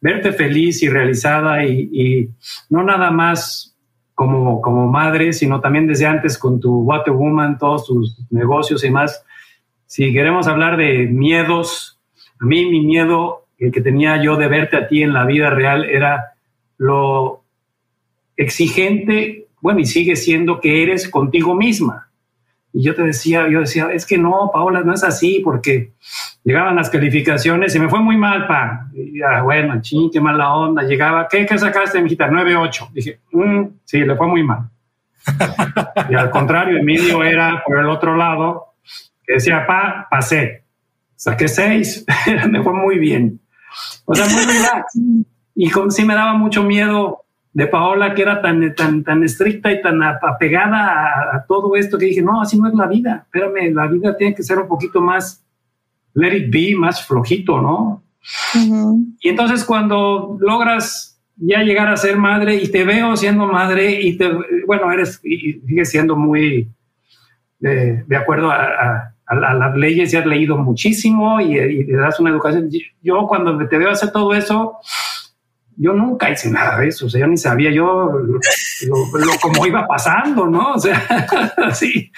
verte 0.00 0.32
feliz 0.32 0.82
y 0.82 0.88
realizada 0.88 1.64
y, 1.64 2.30
no 2.70 2.84
nada 2.84 3.10
más 3.10 3.75
como, 4.16 4.62
como 4.62 4.88
madre, 4.88 5.34
sino 5.34 5.60
también 5.60 5.86
desde 5.86 6.06
antes 6.06 6.38
con 6.38 6.58
tu 6.58 6.80
What 6.80 7.06
Woman, 7.06 7.58
todos 7.58 7.86
tus 7.86 8.18
negocios 8.30 8.82
y 8.82 8.90
más. 8.90 9.22
Si 9.84 10.10
queremos 10.10 10.48
hablar 10.48 10.78
de 10.78 11.06
miedos, 11.06 12.00
a 12.40 12.46
mí 12.46 12.64
mi 12.64 12.80
miedo, 12.80 13.44
el 13.58 13.70
que 13.70 13.82
tenía 13.82 14.20
yo 14.22 14.36
de 14.36 14.48
verte 14.48 14.78
a 14.78 14.88
ti 14.88 15.02
en 15.02 15.12
la 15.12 15.26
vida 15.26 15.50
real, 15.50 15.84
era 15.84 16.32
lo 16.78 17.44
exigente, 18.38 19.48
bueno, 19.60 19.80
y 19.80 19.84
sigue 19.84 20.16
siendo 20.16 20.60
que 20.60 20.82
eres 20.82 21.10
contigo 21.10 21.54
misma. 21.54 22.05
Y 22.76 22.82
yo 22.82 22.94
te 22.94 23.04
decía, 23.04 23.48
yo 23.48 23.60
decía, 23.60 23.88
es 23.90 24.04
que 24.04 24.18
no, 24.18 24.50
Paola, 24.52 24.82
no 24.82 24.92
es 24.92 25.02
así, 25.02 25.40
porque 25.42 25.94
llegaban 26.44 26.76
las 26.76 26.90
calificaciones 26.90 27.74
y 27.74 27.78
me 27.78 27.88
fue 27.88 28.00
muy 28.00 28.18
mal, 28.18 28.46
pa. 28.46 28.90
Y 28.92 29.18
ya, 29.18 29.40
bueno, 29.40 29.80
ching, 29.80 30.10
qué 30.10 30.20
mala 30.20 30.52
onda. 30.52 30.82
Llegaba, 30.82 31.26
¿qué, 31.26 31.46
qué 31.46 31.56
sacaste, 31.56 32.02
mijita? 32.02 32.28
9-8. 32.28 32.92
Dije, 32.92 33.20
mm, 33.32 33.62
sí, 33.82 34.00
le 34.00 34.14
fue 34.14 34.26
muy 34.26 34.42
mal. 34.42 34.68
y 36.10 36.14
al 36.16 36.28
contrario, 36.28 36.76
Emilio 36.76 37.24
era 37.24 37.62
por 37.66 37.78
el 37.78 37.86
otro 37.86 38.14
lado, 38.14 38.74
que 39.26 39.32
decía, 39.34 39.66
pa, 39.66 40.06
pasé. 40.10 40.64
Saqué 41.14 41.48
6, 41.48 42.04
me 42.50 42.62
fue 42.62 42.74
muy 42.74 42.98
bien. 42.98 43.40
O 44.04 44.14
sea, 44.14 44.26
muy 44.26 44.44
relax. 44.44 44.98
Y 45.54 45.70
con, 45.70 45.90
sí 45.90 46.04
me 46.04 46.14
daba 46.14 46.34
mucho 46.34 46.62
miedo 46.62 47.24
de 47.56 47.66
Paola, 47.68 48.14
que 48.14 48.20
era 48.20 48.42
tan, 48.42 48.74
tan, 48.74 49.02
tan 49.02 49.24
estricta 49.24 49.72
y 49.72 49.80
tan 49.80 50.02
apegada 50.02 51.36
a, 51.36 51.46
todo 51.48 51.74
esto, 51.74 51.96
que 51.96 52.04
dije, 52.04 52.20
no, 52.20 52.42
así 52.42 52.60
no 52.60 52.68
es 52.68 52.74
la 52.74 52.86
vida. 52.86 53.24
Espérame, 53.24 53.74
la 53.74 53.86
vida 53.86 54.14
tiene 54.14 54.34
que 54.34 54.42
ser 54.42 54.58
un 54.58 54.68
poquito 54.68 55.00
más 55.00 55.42
let 56.12 56.36
it 56.36 56.52
be, 56.52 56.76
más 56.76 57.06
flojito, 57.06 57.62
¿no? 57.62 58.02
Y 59.22 59.30
entonces 59.30 59.64
cuando 59.64 60.36
logras 60.38 61.18
ya 61.36 61.62
llegar 61.62 61.88
a 61.88 61.96
ser 61.96 62.18
madre 62.18 62.56
y 62.56 62.70
te 62.70 62.84
veo 62.84 63.16
siendo 63.16 63.46
madre 63.46 64.02
y 64.02 64.18
te, 64.18 64.30
bueno, 64.66 64.92
eres, 64.92 65.18
y 65.24 65.54
sigues 65.66 65.90
siendo 65.90 66.14
muy 66.14 66.68
de, 67.58 68.16
acuerdo 68.18 68.50
a, 68.50 69.14
las 69.30 69.76
leyes 69.76 70.12
y 70.12 70.16
has 70.18 70.26
leído 70.26 70.58
muchísimo 70.58 71.40
y, 71.40 71.58
y, 71.58 71.86
te 71.86 71.96
das 71.96 72.20
una 72.20 72.28
educación. 72.28 72.68
Yo 73.02 73.26
cuando 73.26 73.66
te 73.66 73.78
veo 73.78 73.88
hacer 73.88 74.12
todo 74.12 74.34
eso, 74.34 74.76
yo 75.76 75.92
nunca 75.92 76.30
hice 76.30 76.50
nada 76.50 76.78
de 76.78 76.88
eso, 76.88 77.06
o 77.06 77.08
sea, 77.08 77.20
yo 77.20 77.26
ni 77.26 77.36
sabía 77.36 77.70
yo 77.70 78.10
lo, 78.12 78.30
como 79.42 79.66
iba 79.66 79.86
pasando, 79.86 80.46
¿no? 80.46 80.72
O 80.74 80.78
sea, 80.78 81.04
así, 81.58 82.10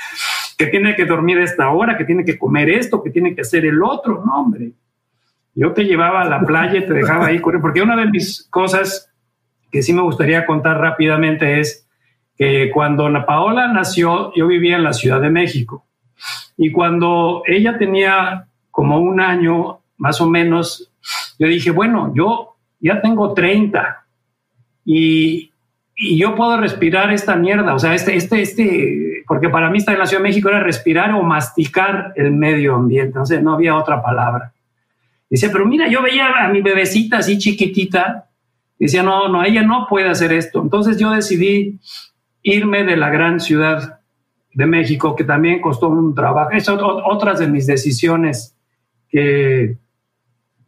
que 0.56 0.66
tiene 0.66 0.94
que 0.94 1.04
dormir 1.04 1.38
esta 1.38 1.68
hora, 1.70 1.96
que 1.96 2.04
tiene 2.04 2.24
que 2.24 2.38
comer 2.38 2.70
esto, 2.70 3.02
que 3.02 3.10
tiene 3.10 3.34
que 3.34 3.42
hacer 3.42 3.64
el 3.64 3.82
otro, 3.82 4.22
no, 4.24 4.40
hombre. 4.40 4.72
Yo 5.54 5.72
te 5.72 5.84
llevaba 5.84 6.22
a 6.22 6.28
la 6.28 6.40
playa 6.40 6.78
y 6.78 6.86
te 6.86 6.94
dejaba 6.94 7.26
ahí 7.26 7.40
correr, 7.40 7.60
porque 7.60 7.82
una 7.82 7.96
de 7.96 8.06
mis 8.06 8.46
cosas 8.48 9.10
que 9.72 9.82
sí 9.82 9.92
me 9.92 10.02
gustaría 10.02 10.46
contar 10.46 10.78
rápidamente 10.78 11.60
es 11.60 11.88
que 12.36 12.70
cuando 12.72 13.06
Ana 13.06 13.26
Paola 13.26 13.66
nació, 13.72 14.32
yo 14.36 14.46
vivía 14.46 14.76
en 14.76 14.84
la 14.84 14.92
Ciudad 14.92 15.20
de 15.20 15.30
México. 15.30 15.84
Y 16.56 16.70
cuando 16.70 17.42
ella 17.46 17.76
tenía 17.76 18.46
como 18.70 18.98
un 18.98 19.20
año, 19.20 19.80
más 19.96 20.20
o 20.20 20.28
menos, 20.28 20.92
yo 21.38 21.48
dije, 21.48 21.72
bueno, 21.72 22.12
yo 22.14 22.57
ya 22.80 23.00
tengo 23.00 23.34
30 23.34 24.04
y, 24.84 25.52
y, 25.96 26.18
yo 26.18 26.34
puedo 26.34 26.56
respirar 26.58 27.12
esta 27.12 27.36
mierda, 27.36 27.74
o 27.74 27.78
sea, 27.78 27.94
este, 27.94 28.16
este, 28.16 28.42
este, 28.42 29.24
porque 29.26 29.48
para 29.48 29.70
mí 29.70 29.78
estar 29.78 29.94
en 29.94 30.00
la 30.00 30.06
Ciudad 30.06 30.22
de 30.22 30.28
México 30.28 30.48
era 30.48 30.60
respirar 30.60 31.12
o 31.12 31.22
masticar 31.22 32.12
el 32.16 32.32
medio 32.32 32.74
ambiente, 32.76 33.08
entonces 33.08 33.42
no 33.42 33.54
había 33.54 33.76
otra 33.76 34.02
palabra. 34.02 34.52
Dice, 35.30 35.50
pero 35.50 35.66
mira, 35.66 35.88
yo 35.88 36.02
veía 36.02 36.28
a 36.44 36.48
mi 36.48 36.62
bebecita 36.62 37.18
así 37.18 37.36
chiquitita, 37.36 38.28
decía, 38.78 39.02
no, 39.02 39.28
no, 39.28 39.44
ella 39.44 39.62
no 39.62 39.86
puede 39.88 40.08
hacer 40.08 40.32
esto. 40.32 40.62
Entonces 40.62 40.98
yo 40.98 41.10
decidí 41.10 41.78
irme 42.42 42.84
de 42.84 42.96
la 42.96 43.10
gran 43.10 43.40
ciudad 43.40 44.00
de 44.54 44.66
México, 44.66 45.14
que 45.14 45.24
también 45.24 45.60
costó 45.60 45.88
un 45.88 46.14
trabajo. 46.14 46.50
Es 46.52 46.68
otras 46.68 47.38
de 47.38 47.48
mis 47.48 47.66
decisiones 47.66 48.56
que, 49.10 49.76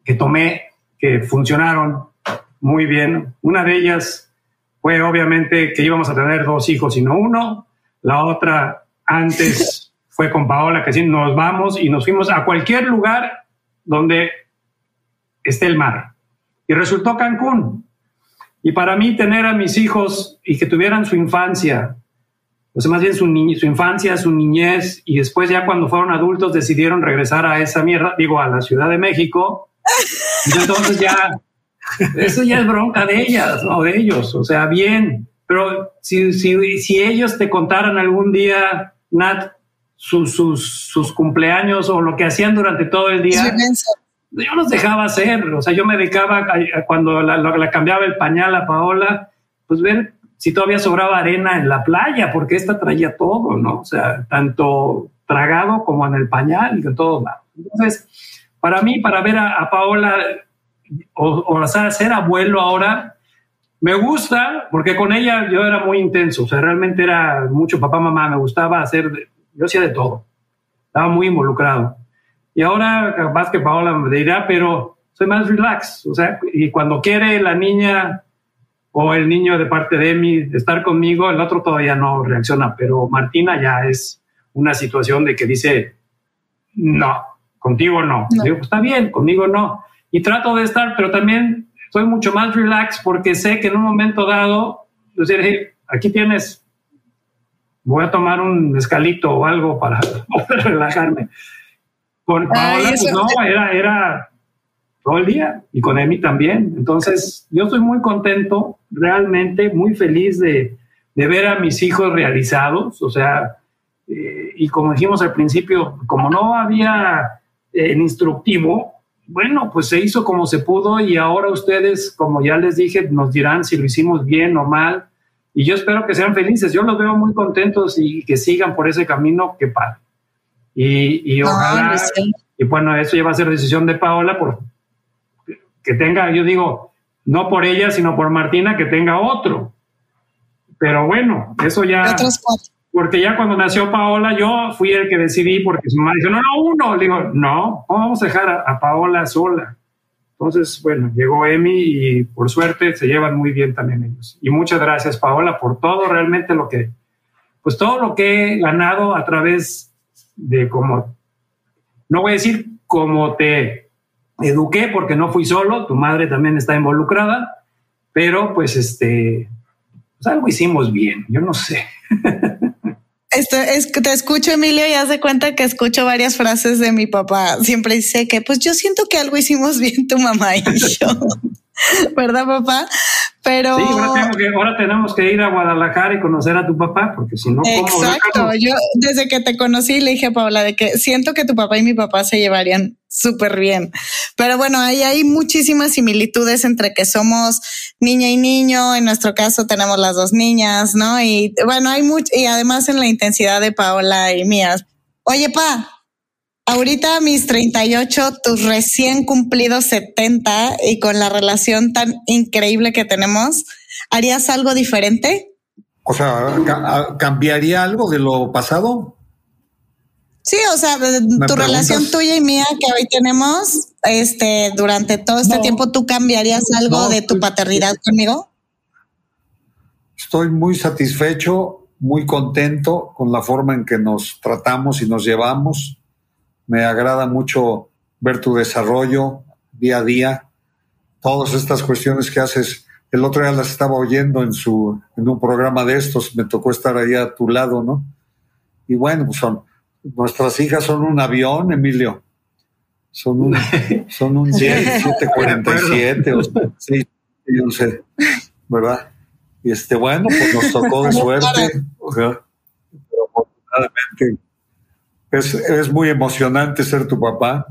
que 0.04 0.14
tomé 0.14 0.69
que 1.00 1.22
funcionaron 1.22 2.04
muy 2.60 2.86
bien. 2.86 3.34
Una 3.40 3.64
de 3.64 3.76
ellas 3.76 4.32
fue 4.80 5.00
obviamente 5.02 5.72
que 5.72 5.82
íbamos 5.82 6.08
a 6.10 6.14
tener 6.14 6.44
dos 6.44 6.68
hijos 6.68 6.96
y 6.96 7.02
no 7.02 7.16
uno. 7.16 7.66
La 8.02 8.24
otra 8.24 8.84
antes 9.06 9.92
fue 10.08 10.30
con 10.30 10.46
Paola, 10.46 10.84
que 10.84 10.92
sí, 10.92 11.04
nos 11.04 11.34
vamos 11.34 11.80
y 11.80 11.88
nos 11.88 12.04
fuimos 12.04 12.30
a 12.30 12.44
cualquier 12.44 12.84
lugar 12.84 13.44
donde 13.84 14.30
esté 15.42 15.66
el 15.66 15.78
mar. 15.78 16.12
Y 16.68 16.74
resultó 16.74 17.16
Cancún. 17.16 17.86
Y 18.62 18.72
para 18.72 18.94
mí 18.96 19.16
tener 19.16 19.46
a 19.46 19.54
mis 19.54 19.78
hijos 19.78 20.38
y 20.44 20.58
que 20.58 20.66
tuvieran 20.66 21.06
su 21.06 21.16
infancia, 21.16 21.96
o 22.74 22.80
sea, 22.80 22.90
más 22.90 23.00
bien 23.00 23.14
su, 23.14 23.24
su 23.58 23.66
infancia, 23.66 24.16
su 24.18 24.30
niñez, 24.30 25.02
y 25.06 25.16
después 25.16 25.48
ya 25.48 25.64
cuando 25.64 25.88
fueron 25.88 26.12
adultos 26.12 26.52
decidieron 26.52 27.00
regresar 27.00 27.46
a 27.46 27.60
esa 27.60 27.82
mierda, 27.82 28.14
digo, 28.18 28.38
a 28.38 28.48
la 28.48 28.60
Ciudad 28.60 28.90
de 28.90 28.98
México, 28.98 29.69
entonces 30.60 31.00
ya, 31.00 31.30
eso 32.16 32.42
ya 32.42 32.60
es 32.60 32.66
bronca 32.66 33.06
de 33.06 33.20
ellas 33.20 33.62
o 33.64 33.82
de 33.82 33.96
ellos, 33.98 34.34
o 34.34 34.44
sea, 34.44 34.66
bien. 34.66 35.28
Pero 35.46 35.92
si, 36.00 36.32
si, 36.32 36.78
si 36.78 37.02
ellos 37.02 37.36
te 37.36 37.50
contaran 37.50 37.98
algún 37.98 38.32
día, 38.32 38.94
Nat, 39.10 39.52
sus, 39.96 40.32
sus, 40.32 40.88
sus, 40.88 41.12
cumpleaños 41.12 41.90
o 41.90 42.00
lo 42.00 42.16
que 42.16 42.24
hacían 42.24 42.54
durante 42.54 42.84
todo 42.84 43.10
el 43.10 43.22
día, 43.22 43.54
yo 44.30 44.54
los 44.54 44.68
dejaba 44.68 45.04
hacer. 45.04 45.44
O 45.52 45.60
sea, 45.60 45.72
yo 45.72 45.84
me 45.84 45.96
dedicaba 45.96 46.46
cuando 46.86 47.20
la, 47.20 47.36
la 47.36 47.70
cambiaba 47.70 48.04
el 48.04 48.16
pañal 48.16 48.54
a 48.54 48.66
Paola, 48.66 49.30
pues 49.66 49.82
ver 49.82 50.14
si 50.36 50.54
todavía 50.54 50.78
sobraba 50.78 51.18
arena 51.18 51.58
en 51.58 51.68
la 51.68 51.84
playa, 51.84 52.32
porque 52.32 52.56
esta 52.56 52.80
traía 52.80 53.14
todo, 53.16 53.58
¿no? 53.58 53.80
O 53.80 53.84
sea, 53.84 54.24
tanto 54.26 55.10
tragado 55.26 55.84
como 55.84 56.06
en 56.06 56.14
el 56.14 56.28
pañal 56.28 56.78
y 56.78 56.82
de 56.82 56.94
todos 56.94 57.22
lados. 57.22 57.42
Entonces, 57.56 58.08
para 58.60 58.82
mí, 58.82 59.00
para 59.00 59.22
ver 59.22 59.38
a, 59.38 59.68
Paola 59.70 60.16
o, 61.14 61.44
o 61.46 61.66
ser 61.66 62.12
abuelo 62.12 62.60
ahora, 62.60 63.16
me 63.80 63.94
gusta 63.94 64.68
porque 64.70 64.94
con 64.94 65.12
ella 65.12 65.48
yo 65.50 65.64
era 65.64 65.84
muy 65.84 65.98
intenso, 65.98 66.44
o 66.44 66.48
sea, 66.48 66.60
realmente 66.60 67.02
era 67.02 67.46
mucho 67.50 67.80
papá, 67.80 67.98
mamá, 67.98 68.28
me 68.28 68.36
gustaba 68.36 68.80
hacer, 68.82 69.28
yo 69.54 69.64
hacía 69.64 69.80
de 69.80 69.88
todo, 69.90 70.26
estaba 70.86 71.08
muy 71.08 71.28
involucrado. 71.28 71.96
Y 72.54 72.62
ahora 72.62 73.14
capaz 73.16 73.50
que 73.50 73.60
Paola 73.60 73.92
me 73.92 74.14
dirá, 74.14 74.46
pero 74.46 74.98
soy 75.12 75.26
más 75.26 75.48
relax, 75.48 76.06
o 76.06 76.14
sea, 76.14 76.38
y 76.52 76.70
cuando 76.70 77.00
quiere 77.00 77.40
la 77.40 77.54
niña 77.54 78.22
o 78.92 79.14
el 79.14 79.28
niño 79.28 79.56
de 79.56 79.66
parte 79.66 79.96
de 79.96 80.14
mí 80.14 80.48
estar 80.52 80.82
conmigo, 80.82 81.30
el 81.30 81.40
otro 81.40 81.62
todavía 81.62 81.94
no 81.94 82.22
reacciona, 82.22 82.74
pero 82.76 83.08
Martina 83.08 83.60
ya 83.60 83.88
es 83.88 84.22
una 84.52 84.74
situación 84.74 85.24
de 85.24 85.36
que 85.36 85.46
dice, 85.46 85.94
no, 86.74 87.22
contigo 87.60 88.02
no. 88.02 88.26
Digo, 88.30 88.56
pues 88.56 88.62
está 88.62 88.80
bien, 88.80 89.12
conmigo 89.12 89.46
no. 89.46 89.84
Y 90.10 90.22
trato 90.22 90.56
de 90.56 90.64
estar, 90.64 90.94
pero 90.96 91.12
también 91.12 91.68
soy 91.92 92.04
mucho 92.04 92.32
más 92.32 92.56
relax 92.56 93.00
porque 93.04 93.36
sé 93.36 93.60
que 93.60 93.68
en 93.68 93.76
un 93.76 93.82
momento 93.82 94.26
dado, 94.26 94.86
yo 95.14 95.24
diré, 95.24 95.74
aquí 95.86 96.10
tienes, 96.10 96.66
voy 97.84 98.04
a 98.04 98.10
tomar 98.10 98.40
un 98.40 98.76
escalito 98.76 99.30
o 99.30 99.46
algo 99.46 99.78
para 99.78 100.00
relajarme. 100.48 101.28
Con 102.24 102.48
Paola, 102.48 102.88
pues 102.88 103.12
no, 103.12 103.26
era, 103.44 103.72
era 103.72 104.30
todo 105.04 105.18
el 105.18 105.26
día 105.26 105.62
y 105.72 105.80
con 105.80 105.98
Emi 105.98 106.20
también. 106.20 106.74
Entonces, 106.76 107.46
yo 107.50 107.64
estoy 107.64 107.80
muy 107.80 108.00
contento, 108.00 108.78
realmente 108.90 109.70
muy 109.72 109.94
feliz 109.94 110.38
de, 110.38 110.76
de 111.14 111.26
ver 111.26 111.46
a 111.46 111.58
mis 111.58 111.82
hijos 111.82 112.12
realizados. 112.12 113.02
O 113.02 113.10
sea, 113.10 113.56
eh, 114.06 114.52
y 114.56 114.68
como 114.68 114.92
dijimos 114.92 115.22
al 115.22 115.32
principio, 115.32 115.98
como 116.06 116.30
no 116.30 116.54
había 116.54 117.39
en 117.72 118.00
instructivo, 118.00 118.92
bueno, 119.26 119.70
pues 119.72 119.88
se 119.88 120.00
hizo 120.00 120.24
como 120.24 120.46
se 120.46 120.58
pudo 120.58 120.98
y 120.98 121.16
ahora 121.16 121.50
ustedes, 121.50 122.10
como 122.10 122.44
ya 122.44 122.56
les 122.56 122.76
dije, 122.76 123.08
nos 123.10 123.32
dirán 123.32 123.64
si 123.64 123.76
lo 123.76 123.84
hicimos 123.84 124.24
bien 124.24 124.56
o 124.56 124.64
mal. 124.64 125.06
Y 125.54 125.64
yo 125.64 125.74
espero 125.76 126.06
que 126.06 126.14
sean 126.14 126.34
felices. 126.34 126.72
Yo 126.72 126.82
los 126.82 126.98
veo 126.98 127.16
muy 127.16 127.32
contentos 127.32 127.96
y 127.98 128.24
que 128.24 128.36
sigan 128.36 128.74
por 128.74 128.88
ese 128.88 129.06
camino 129.06 129.56
que 129.58 129.68
padre. 129.68 129.98
Y, 130.74 131.36
y 131.36 131.42
ojalá, 131.42 131.96
y 132.56 132.64
bueno, 132.64 132.96
eso 132.96 133.16
ya 133.16 133.22
va 133.22 133.30
a 133.30 133.34
ser 133.34 133.48
decisión 133.48 133.86
de 133.86 133.94
Paola, 133.94 134.38
por 134.38 134.58
que 135.82 135.94
tenga, 135.94 136.30
yo 136.32 136.44
digo, 136.44 136.92
no 137.24 137.48
por 137.48 137.64
ella, 137.64 137.90
sino 137.90 138.16
por 138.16 138.30
Martina, 138.30 138.76
que 138.76 138.84
tenga 138.84 139.20
otro. 139.20 139.72
Pero 140.78 141.06
bueno, 141.06 141.54
eso 141.64 141.84
ya 141.84 142.16
porque 142.92 143.20
ya 143.20 143.36
cuando 143.36 143.56
nació 143.56 143.90
Paola, 143.90 144.36
yo 144.36 144.72
fui 144.76 144.92
el 144.92 145.08
que 145.08 145.16
decidí, 145.16 145.60
porque 145.60 145.88
su 145.88 145.96
mamá 145.96 146.12
dijo, 146.16 146.30
no, 146.30 146.38
no, 146.38 146.62
uno. 146.62 146.96
Le 146.96 147.04
digo, 147.04 147.30
no, 147.32 147.84
vamos 147.88 148.22
a 148.22 148.26
dejar 148.26 148.64
a, 148.66 148.80
Paola 148.80 149.26
sola. 149.26 149.76
Entonces, 150.32 150.80
bueno, 150.82 151.12
llegó 151.14 151.46
Emi 151.46 151.82
y 151.82 152.24
por 152.24 152.50
suerte 152.50 152.96
se 152.96 153.06
llevan 153.06 153.36
muy 153.36 153.52
bien 153.52 153.74
también 153.74 154.02
ellos. 154.02 154.38
Y 154.40 154.50
muchas 154.50 154.80
gracias, 154.80 155.18
Paola, 155.18 155.60
por 155.60 155.78
todo 155.78 156.06
realmente 156.08 156.54
lo 156.54 156.68
que, 156.68 156.90
pues 157.62 157.76
todo 157.76 158.00
lo 158.00 158.14
que 158.14 158.54
he 158.54 158.58
ganado 158.58 159.14
a 159.14 159.24
través 159.24 159.94
de 160.34 160.68
cómo, 160.68 161.14
no 162.08 162.22
voy 162.22 162.32
a 162.32 162.34
decir 162.34 162.66
cómo 162.86 163.36
te 163.36 163.90
eduqué, 164.40 164.88
porque 164.88 165.14
no 165.14 165.30
fui 165.30 165.44
solo, 165.44 165.86
tu 165.86 165.94
madre 165.94 166.26
también 166.26 166.56
está 166.56 166.74
involucrada, 166.74 167.64
pero 168.12 168.54
pues 168.54 168.76
este, 168.76 169.48
pues 170.16 170.26
algo 170.26 170.48
hicimos 170.48 170.90
bien, 170.90 171.26
yo 171.28 171.40
no 171.40 171.52
sé. 171.52 171.84
Es 173.52 173.86
que 173.86 174.00
te 174.00 174.12
escucho, 174.12 174.52
Emilio, 174.52 174.86
y 174.86 174.92
haz 174.92 175.08
de 175.08 175.20
cuenta 175.20 175.54
que 175.54 175.64
escucho 175.64 176.04
varias 176.04 176.36
frases 176.36 176.78
de 176.78 176.92
mi 176.92 177.06
papá. 177.06 177.58
Siempre 177.62 177.94
dice 177.94 178.28
que, 178.28 178.40
pues 178.40 178.58
yo 178.58 178.74
siento 178.74 179.04
que 179.08 179.18
algo 179.18 179.36
hicimos 179.36 179.78
bien 179.78 180.06
tu 180.06 180.18
mamá 180.18 180.56
y 180.56 180.62
yo. 180.62 181.08
¿Verdad, 182.16 182.46
papá? 182.46 182.86
Pero. 183.42 183.76
Sí, 183.78 183.84
ahora, 184.54 184.76
tenemos 184.76 185.14
que 185.14 185.32
ir 185.32 185.40
a 185.40 185.48
Guadalajara 185.48 186.14
y 186.14 186.20
conocer 186.20 186.56
a 186.56 186.66
tu 186.66 186.76
papá, 186.76 187.14
porque 187.16 187.36
si 187.36 187.50
no. 187.50 187.62
Exacto. 187.64 188.50
Yo, 188.58 188.74
desde 188.96 189.28
que 189.28 189.40
te 189.40 189.56
conocí, 189.56 190.00
le 190.00 190.12
dije 190.12 190.26
a 190.26 190.30
Paula 190.32 190.62
de 190.62 190.76
que 190.76 190.98
siento 190.98 191.32
que 191.32 191.44
tu 191.44 191.54
papá 191.54 191.78
y 191.78 191.82
mi 191.82 191.94
papá 191.94 192.24
se 192.24 192.38
llevarían 192.38 192.98
súper 193.08 193.58
bien. 193.58 193.92
Pero 194.36 194.58
bueno, 194.58 194.78
ahí 194.78 195.02
hay 195.02 195.24
muchísimas 195.24 195.92
similitudes 195.92 196.64
entre 196.64 196.92
que 196.92 197.06
somos 197.06 197.60
niña 198.00 198.28
y 198.28 198.36
niño. 198.36 198.96
En 198.96 199.04
nuestro 199.04 199.34
caso 199.34 199.66
tenemos 199.66 199.98
las 199.98 200.16
dos 200.16 200.32
niñas, 200.32 200.94
¿no? 200.94 201.20
Y 201.20 201.54
bueno, 201.64 201.90
hay 201.90 202.02
mucho, 202.02 202.32
y 202.34 202.46
además 202.46 202.88
en 202.88 202.98
la 202.98 203.06
intensidad 203.06 203.60
de 203.60 203.72
Paola 203.72 204.32
y 204.34 204.44
mías. 204.44 204.84
Oye, 205.24 205.50
pa, 205.50 206.00
Ahorita 206.72 207.20
mis 207.20 207.48
38, 207.48 208.38
tus 208.44 208.62
recién 208.62 209.24
cumplidos 209.24 209.86
70 209.86 210.76
y 210.84 211.00
con 211.00 211.18
la 211.18 211.28
relación 211.28 211.92
tan 211.92 212.14
increíble 212.26 212.92
que 212.92 213.04
tenemos, 213.04 213.64
¿harías 214.08 214.48
algo 214.50 214.72
diferente? 214.72 215.50
O 216.04 216.14
sea, 216.14 216.58
¿cambiaría 217.18 217.82
algo 217.82 218.08
de 218.08 218.20
lo 218.20 218.52
pasado? 218.52 219.16
Sí, 220.50 220.56
o 220.74 220.76
sea, 220.76 220.98
tu 221.46 221.54
relación 221.54 222.10
tuya 222.10 222.34
y 222.34 222.40
mía 222.40 222.64
que 222.68 222.92
hoy 222.92 223.06
tenemos, 223.08 223.92
este, 224.02 224.72
durante 224.76 225.16
todo 225.16 225.38
este 225.38 225.60
tiempo, 225.60 225.92
¿tú 225.92 226.06
cambiarías 226.06 226.64
algo 226.76 227.08
de 227.08 227.22
tu 227.22 227.38
paternidad 227.38 227.94
conmigo? 228.04 228.50
Estoy 230.16 230.48
muy 230.50 230.74
satisfecho, 230.74 231.86
muy 232.00 232.26
contento 232.26 233.12
con 233.16 233.30
la 233.30 233.42
forma 233.42 233.74
en 233.74 233.84
que 233.84 233.98
nos 233.98 234.40
tratamos 234.40 235.02
y 235.02 235.08
nos 235.08 235.24
llevamos 235.24 236.00
me 236.70 236.84
agrada 236.84 237.26
mucho 237.26 237.88
ver 238.20 238.40
tu 238.40 238.54
desarrollo 238.54 239.42
día 239.72 239.98
a 239.98 240.04
día, 240.04 240.44
todas 241.20 241.52
estas 241.52 241.82
cuestiones 241.82 242.30
que 242.30 242.38
haces. 242.38 242.86
El 243.10 243.24
otro 243.24 243.42
día 243.42 243.50
las 243.50 243.70
estaba 243.70 243.94
oyendo 243.94 244.44
en, 244.44 244.52
su, 244.52 245.02
en 245.16 245.28
un 245.28 245.40
programa 245.40 245.84
de 245.84 245.96
estos, 245.96 246.36
me 246.36 246.44
tocó 246.44 246.70
estar 246.70 246.96
ahí 246.96 247.16
a 247.16 247.34
tu 247.34 247.48
lado, 247.48 247.82
¿no? 247.82 248.04
Y 248.86 248.94
bueno, 248.94 249.26
pues 249.26 249.38
son, 249.38 249.62
nuestras 250.02 250.58
hijas 250.60 250.84
son 250.84 251.02
un 251.02 251.20
avión, 251.20 251.72
Emilio. 251.72 252.22
Son 253.10 253.40
un, 253.40 253.56
son 254.08 254.36
un 254.36 254.52
747, 254.52 256.32
sí, 256.78 257.02
yo 257.46 257.64
no 257.64 257.70
sé, 257.70 258.02
¿verdad? 258.68 259.10
Y 259.62 259.72
este, 259.72 259.96
bueno, 259.96 260.26
pues 260.28 260.54
nos 260.54 260.72
tocó 260.72 261.04
de 261.04 261.12
suerte, 261.12 261.82
o 261.98 262.12
sea, 262.12 262.40
pero 262.90 263.28
afortunadamente 263.28 264.38
es, 265.32 265.92
muy 265.92 266.08
emocionante 266.08 266.82
ser 266.82 267.06
tu 267.06 267.18
papá. 267.18 267.66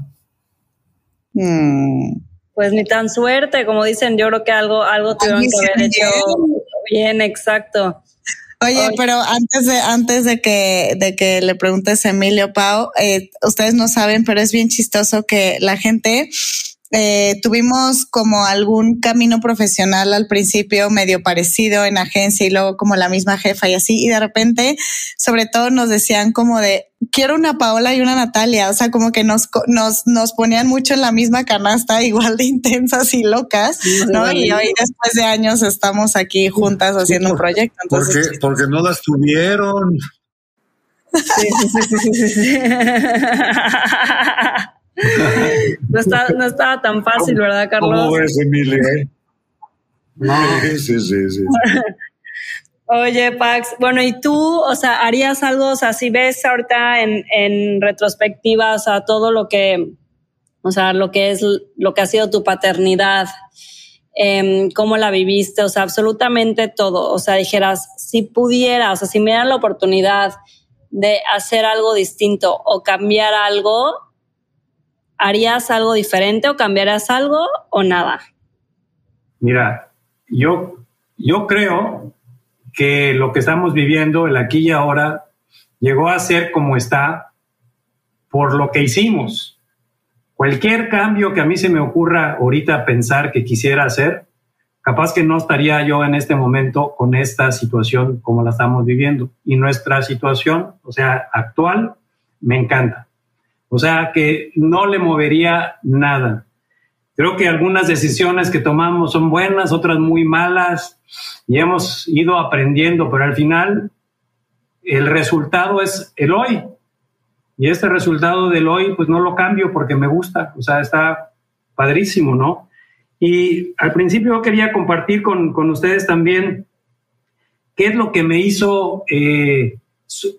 Mm. 1.33 2.19
Pues 2.53 2.73
ni 2.73 2.83
tan 2.83 3.09
suerte, 3.09 3.65
como 3.65 3.83
dicen, 3.85 4.17
yo 4.17 4.27
creo 4.27 4.43
que 4.43 4.51
algo, 4.51 4.83
algo 4.83 5.15
tuvieron 5.15 5.41
que 5.41 5.67
haber 5.67 5.85
hecho 5.85 6.05
bien, 6.91 7.21
exacto. 7.21 8.03
Oye, 8.61 8.89
pero 8.97 9.13
antes 9.21 9.65
de, 9.65 9.79
antes 9.79 10.25
de 10.25 10.41
que, 10.41 10.95
de 10.97 11.15
que 11.15 11.41
le 11.41 11.55
preguntes 11.55 12.05
a 12.05 12.09
Emilio 12.09 12.51
Pau, 12.51 12.89
eh, 12.99 13.29
ustedes 13.41 13.73
no 13.73 13.87
saben, 13.87 14.25
pero 14.25 14.41
es 14.41 14.51
bien 14.51 14.67
chistoso 14.67 15.23
que 15.23 15.57
la 15.61 15.77
gente 15.77 16.29
eh, 16.91 17.39
tuvimos 17.43 18.07
como 18.07 18.45
algún 18.45 18.99
camino 18.99 19.39
profesional 19.41 20.11
al 20.11 20.25
principio 20.25 20.89
medio 20.89 21.21
parecido 21.21 21.85
en 21.85 21.99
agencia 21.99 22.47
y 22.47 22.49
luego 22.49 22.77
como 22.77 22.95
la 22.95 23.09
misma 23.09 23.37
jefa 23.37 23.69
y 23.69 23.75
así, 23.75 24.03
y 24.03 24.09
de 24.09 24.19
repente, 24.19 24.75
sobre 25.15 25.45
todo 25.45 25.69
nos 25.69 25.89
decían 25.89 26.31
como 26.31 26.59
de, 26.59 26.87
quiero 27.11 27.35
una 27.35 27.59
Paola 27.59 27.93
y 27.93 28.01
una 28.01 28.15
Natalia, 28.15 28.69
o 28.69 28.73
sea, 28.73 28.89
como 28.89 29.11
que 29.11 29.23
nos, 29.23 29.49
nos, 29.67 30.07
nos 30.07 30.33
ponían 30.33 30.67
mucho 30.67 30.95
en 30.95 31.01
la 31.01 31.11
misma 31.11 31.45
canasta, 31.45 32.01
igual 32.03 32.37
de 32.37 32.45
intensas 32.45 33.13
y 33.13 33.23
locas, 33.23 33.79
¿no? 34.11 34.31
Y 34.31 34.51
hoy 34.51 34.73
después 34.79 35.13
de 35.13 35.23
años 35.23 35.61
estamos 35.61 36.15
aquí 36.15 36.49
juntas 36.49 36.95
haciendo 36.95 37.31
un 37.31 37.37
proyecto. 37.37 37.77
Entonces, 37.83 38.39
porque, 38.39 38.39
porque 38.39 38.63
no 38.67 38.81
las 38.81 39.01
tuvieron. 39.01 39.95
Sí, 41.13 41.47
sí, 41.59 41.67
sí, 41.81 42.13
sí, 42.13 42.29
sí. 42.29 42.59
no, 45.89 46.37
no 46.37 46.45
estaba 46.45 46.81
tan 46.81 47.03
fácil, 47.03 47.35
¿verdad, 47.35 47.69
Carlos? 47.69 47.99
¿Cómo 47.99 48.11
ves, 48.13 48.37
Emilia? 48.39 48.77
Eh? 48.77 49.07
sí, 50.77 50.99
sí, 50.99 51.29
sí. 51.29 51.43
Oye, 52.91 53.31
Pax, 53.33 53.75
bueno, 53.79 54.01
¿y 54.01 54.19
tú, 54.19 54.35
o 54.35 54.75
sea, 54.75 55.05
harías 55.05 55.43
algo, 55.43 55.67
o 55.69 55.75
sea, 55.75 55.93
si 55.93 56.09
ves 56.09 56.43
ahorita 56.43 57.01
en, 57.01 57.23
en 57.31 57.81
retrospectiva, 57.81 58.73
o 58.73 58.79
sea, 58.79 59.05
todo 59.05 59.31
lo 59.31 59.47
que, 59.47 59.93
o 60.63 60.71
sea, 60.71 60.93
lo 60.93 61.11
que 61.11 61.29
es, 61.29 61.45
lo 61.77 61.93
que 61.93 62.01
ha 62.01 62.07
sido 62.07 62.31
tu 62.31 62.43
paternidad, 62.43 63.27
eh, 64.15 64.69
cómo 64.75 64.97
la 64.97 65.11
viviste, 65.11 65.63
o 65.63 65.69
sea, 65.69 65.83
absolutamente 65.83 66.67
todo, 66.67 67.11
o 67.13 67.19
sea, 67.19 67.35
dijeras, 67.35 67.89
si 67.97 68.23
pudiera, 68.23 68.91
o 68.91 68.95
sea, 68.95 69.07
si 69.07 69.19
me 69.19 69.31
dieran 69.31 69.49
la 69.49 69.55
oportunidad 69.55 70.33
de 70.89 71.19
hacer 71.31 71.65
algo 71.65 71.93
distinto 71.93 72.59
o 72.65 72.81
cambiar 72.81 73.35
algo, 73.35 73.93
¿harías 75.19 75.69
algo 75.69 75.93
diferente 75.93 76.49
o 76.49 76.55
cambiarás 76.55 77.09
algo 77.09 77.45
o 77.69 77.83
nada? 77.83 78.19
Mira, 79.39 79.91
yo, 80.27 80.77
yo 81.17 81.45
creo 81.45 82.13
que 82.73 83.13
lo 83.13 83.31
que 83.33 83.39
estamos 83.39 83.73
viviendo, 83.73 84.27
el 84.27 84.37
aquí 84.37 84.59
y 84.59 84.71
ahora, 84.71 85.25
llegó 85.79 86.09
a 86.09 86.19
ser 86.19 86.51
como 86.51 86.77
está 86.77 87.33
por 88.29 88.55
lo 88.55 88.71
que 88.71 88.81
hicimos. 88.81 89.59
Cualquier 90.33 90.87
cambio 90.89 91.33
que 91.33 91.41
a 91.41 91.45
mí 91.45 91.57
se 91.57 91.69
me 91.69 91.81
ocurra 91.81 92.37
ahorita 92.39 92.85
pensar 92.85 93.31
que 93.31 93.43
quisiera 93.43 93.83
hacer, 93.83 94.25
capaz 94.81 95.13
que 95.13 95.23
no 95.23 95.37
estaría 95.37 95.85
yo 95.85 96.03
en 96.05 96.15
este 96.15 96.35
momento 96.35 96.95
con 96.97 97.13
esta 97.13 97.51
situación 97.51 98.21
como 98.21 98.43
la 98.43 98.51
estamos 98.51 98.85
viviendo. 98.85 99.29
Y 99.43 99.57
nuestra 99.57 100.01
situación, 100.01 100.75
o 100.83 100.91
sea, 100.93 101.27
actual, 101.33 101.95
me 102.39 102.57
encanta. 102.57 103.08
O 103.69 103.77
sea 103.79 104.11
que 104.13 104.51
no 104.55 104.87
le 104.87 104.99
movería 104.99 105.75
nada. 105.83 106.45
Creo 107.15 107.37
que 107.37 107.47
algunas 107.47 107.87
decisiones 107.87 108.49
que 108.49 108.59
tomamos 108.59 109.11
son 109.11 109.29
buenas, 109.29 109.71
otras 109.71 109.99
muy 109.99 110.25
malas 110.25 110.99
y 111.47 111.59
hemos 111.59 112.07
ido 112.07 112.39
aprendiendo, 112.39 113.09
pero 113.11 113.25
al 113.25 113.35
final 113.35 113.91
el 114.83 115.05
resultado 115.05 115.81
es 115.81 116.13
el 116.15 116.31
hoy. 116.31 116.63
Y 117.57 117.69
este 117.69 117.89
resultado 117.89 118.49
del 118.49 118.67
hoy, 118.67 118.95
pues 118.95 119.09
no 119.09 119.19
lo 119.19 119.35
cambio 119.35 119.73
porque 119.73 119.95
me 119.95 120.07
gusta, 120.07 120.53
o 120.57 120.61
sea, 120.61 120.79
está 120.79 121.33
padrísimo, 121.75 122.35
¿no? 122.35 122.69
Y 123.19 123.73
al 123.77 123.91
principio 123.91 124.41
quería 124.41 124.71
compartir 124.71 125.21
con, 125.21 125.53
ustedes 125.69 126.07
también 126.07 126.67
qué 127.75 127.87
es 127.87 127.95
lo 127.95 128.13
que 128.13 128.23
me 128.23 128.39
hizo 128.39 129.03
eh, 129.11 129.77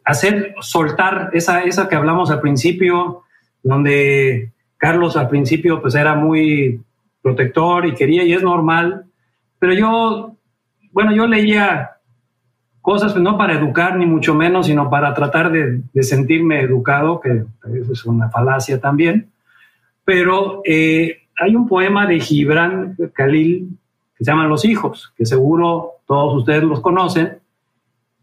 hacer 0.04 0.54
soltar 0.60 1.30
esa, 1.32 1.62
esa 1.62 1.88
que 1.88 1.96
hablamos 1.96 2.30
al 2.30 2.40
principio, 2.40 3.22
donde 3.62 4.52
Carlos 4.76 5.16
al 5.16 5.28
principio 5.28 5.80
pues 5.80 5.94
era 5.94 6.14
muy 6.14 6.80
protector 7.22 7.86
y 7.86 7.94
quería, 7.94 8.24
y 8.24 8.32
es 8.32 8.42
normal, 8.42 9.04
pero 9.58 9.74
yo, 9.74 10.36
bueno, 10.92 11.14
yo 11.14 11.26
leía 11.26 11.90
cosas 12.80 13.12
pues, 13.12 13.22
no 13.22 13.36
para 13.36 13.54
educar 13.54 13.96
ni 13.96 14.06
mucho 14.06 14.34
menos, 14.34 14.66
sino 14.66 14.88
para 14.88 15.14
tratar 15.14 15.52
de, 15.52 15.82
sentirme 16.02 16.60
educado, 16.60 17.20
que 17.20 17.44
es 17.90 18.04
una 18.06 18.30
falacia 18.30 18.80
también, 18.80 19.30
pero 20.04 20.62
eh, 20.64 21.18
hay 21.38 21.54
un 21.54 21.68
poema 21.68 22.06
de 22.06 22.20
Gibran 22.20 22.96
Khalil 23.12 23.68
que 24.16 24.24
se 24.24 24.30
llama 24.30 24.46
Los 24.46 24.64
hijos, 24.64 25.12
que 25.16 25.26
seguro 25.26 25.92
todos 26.06 26.38
ustedes 26.38 26.62
los 26.62 26.80
conocen, 26.80 27.39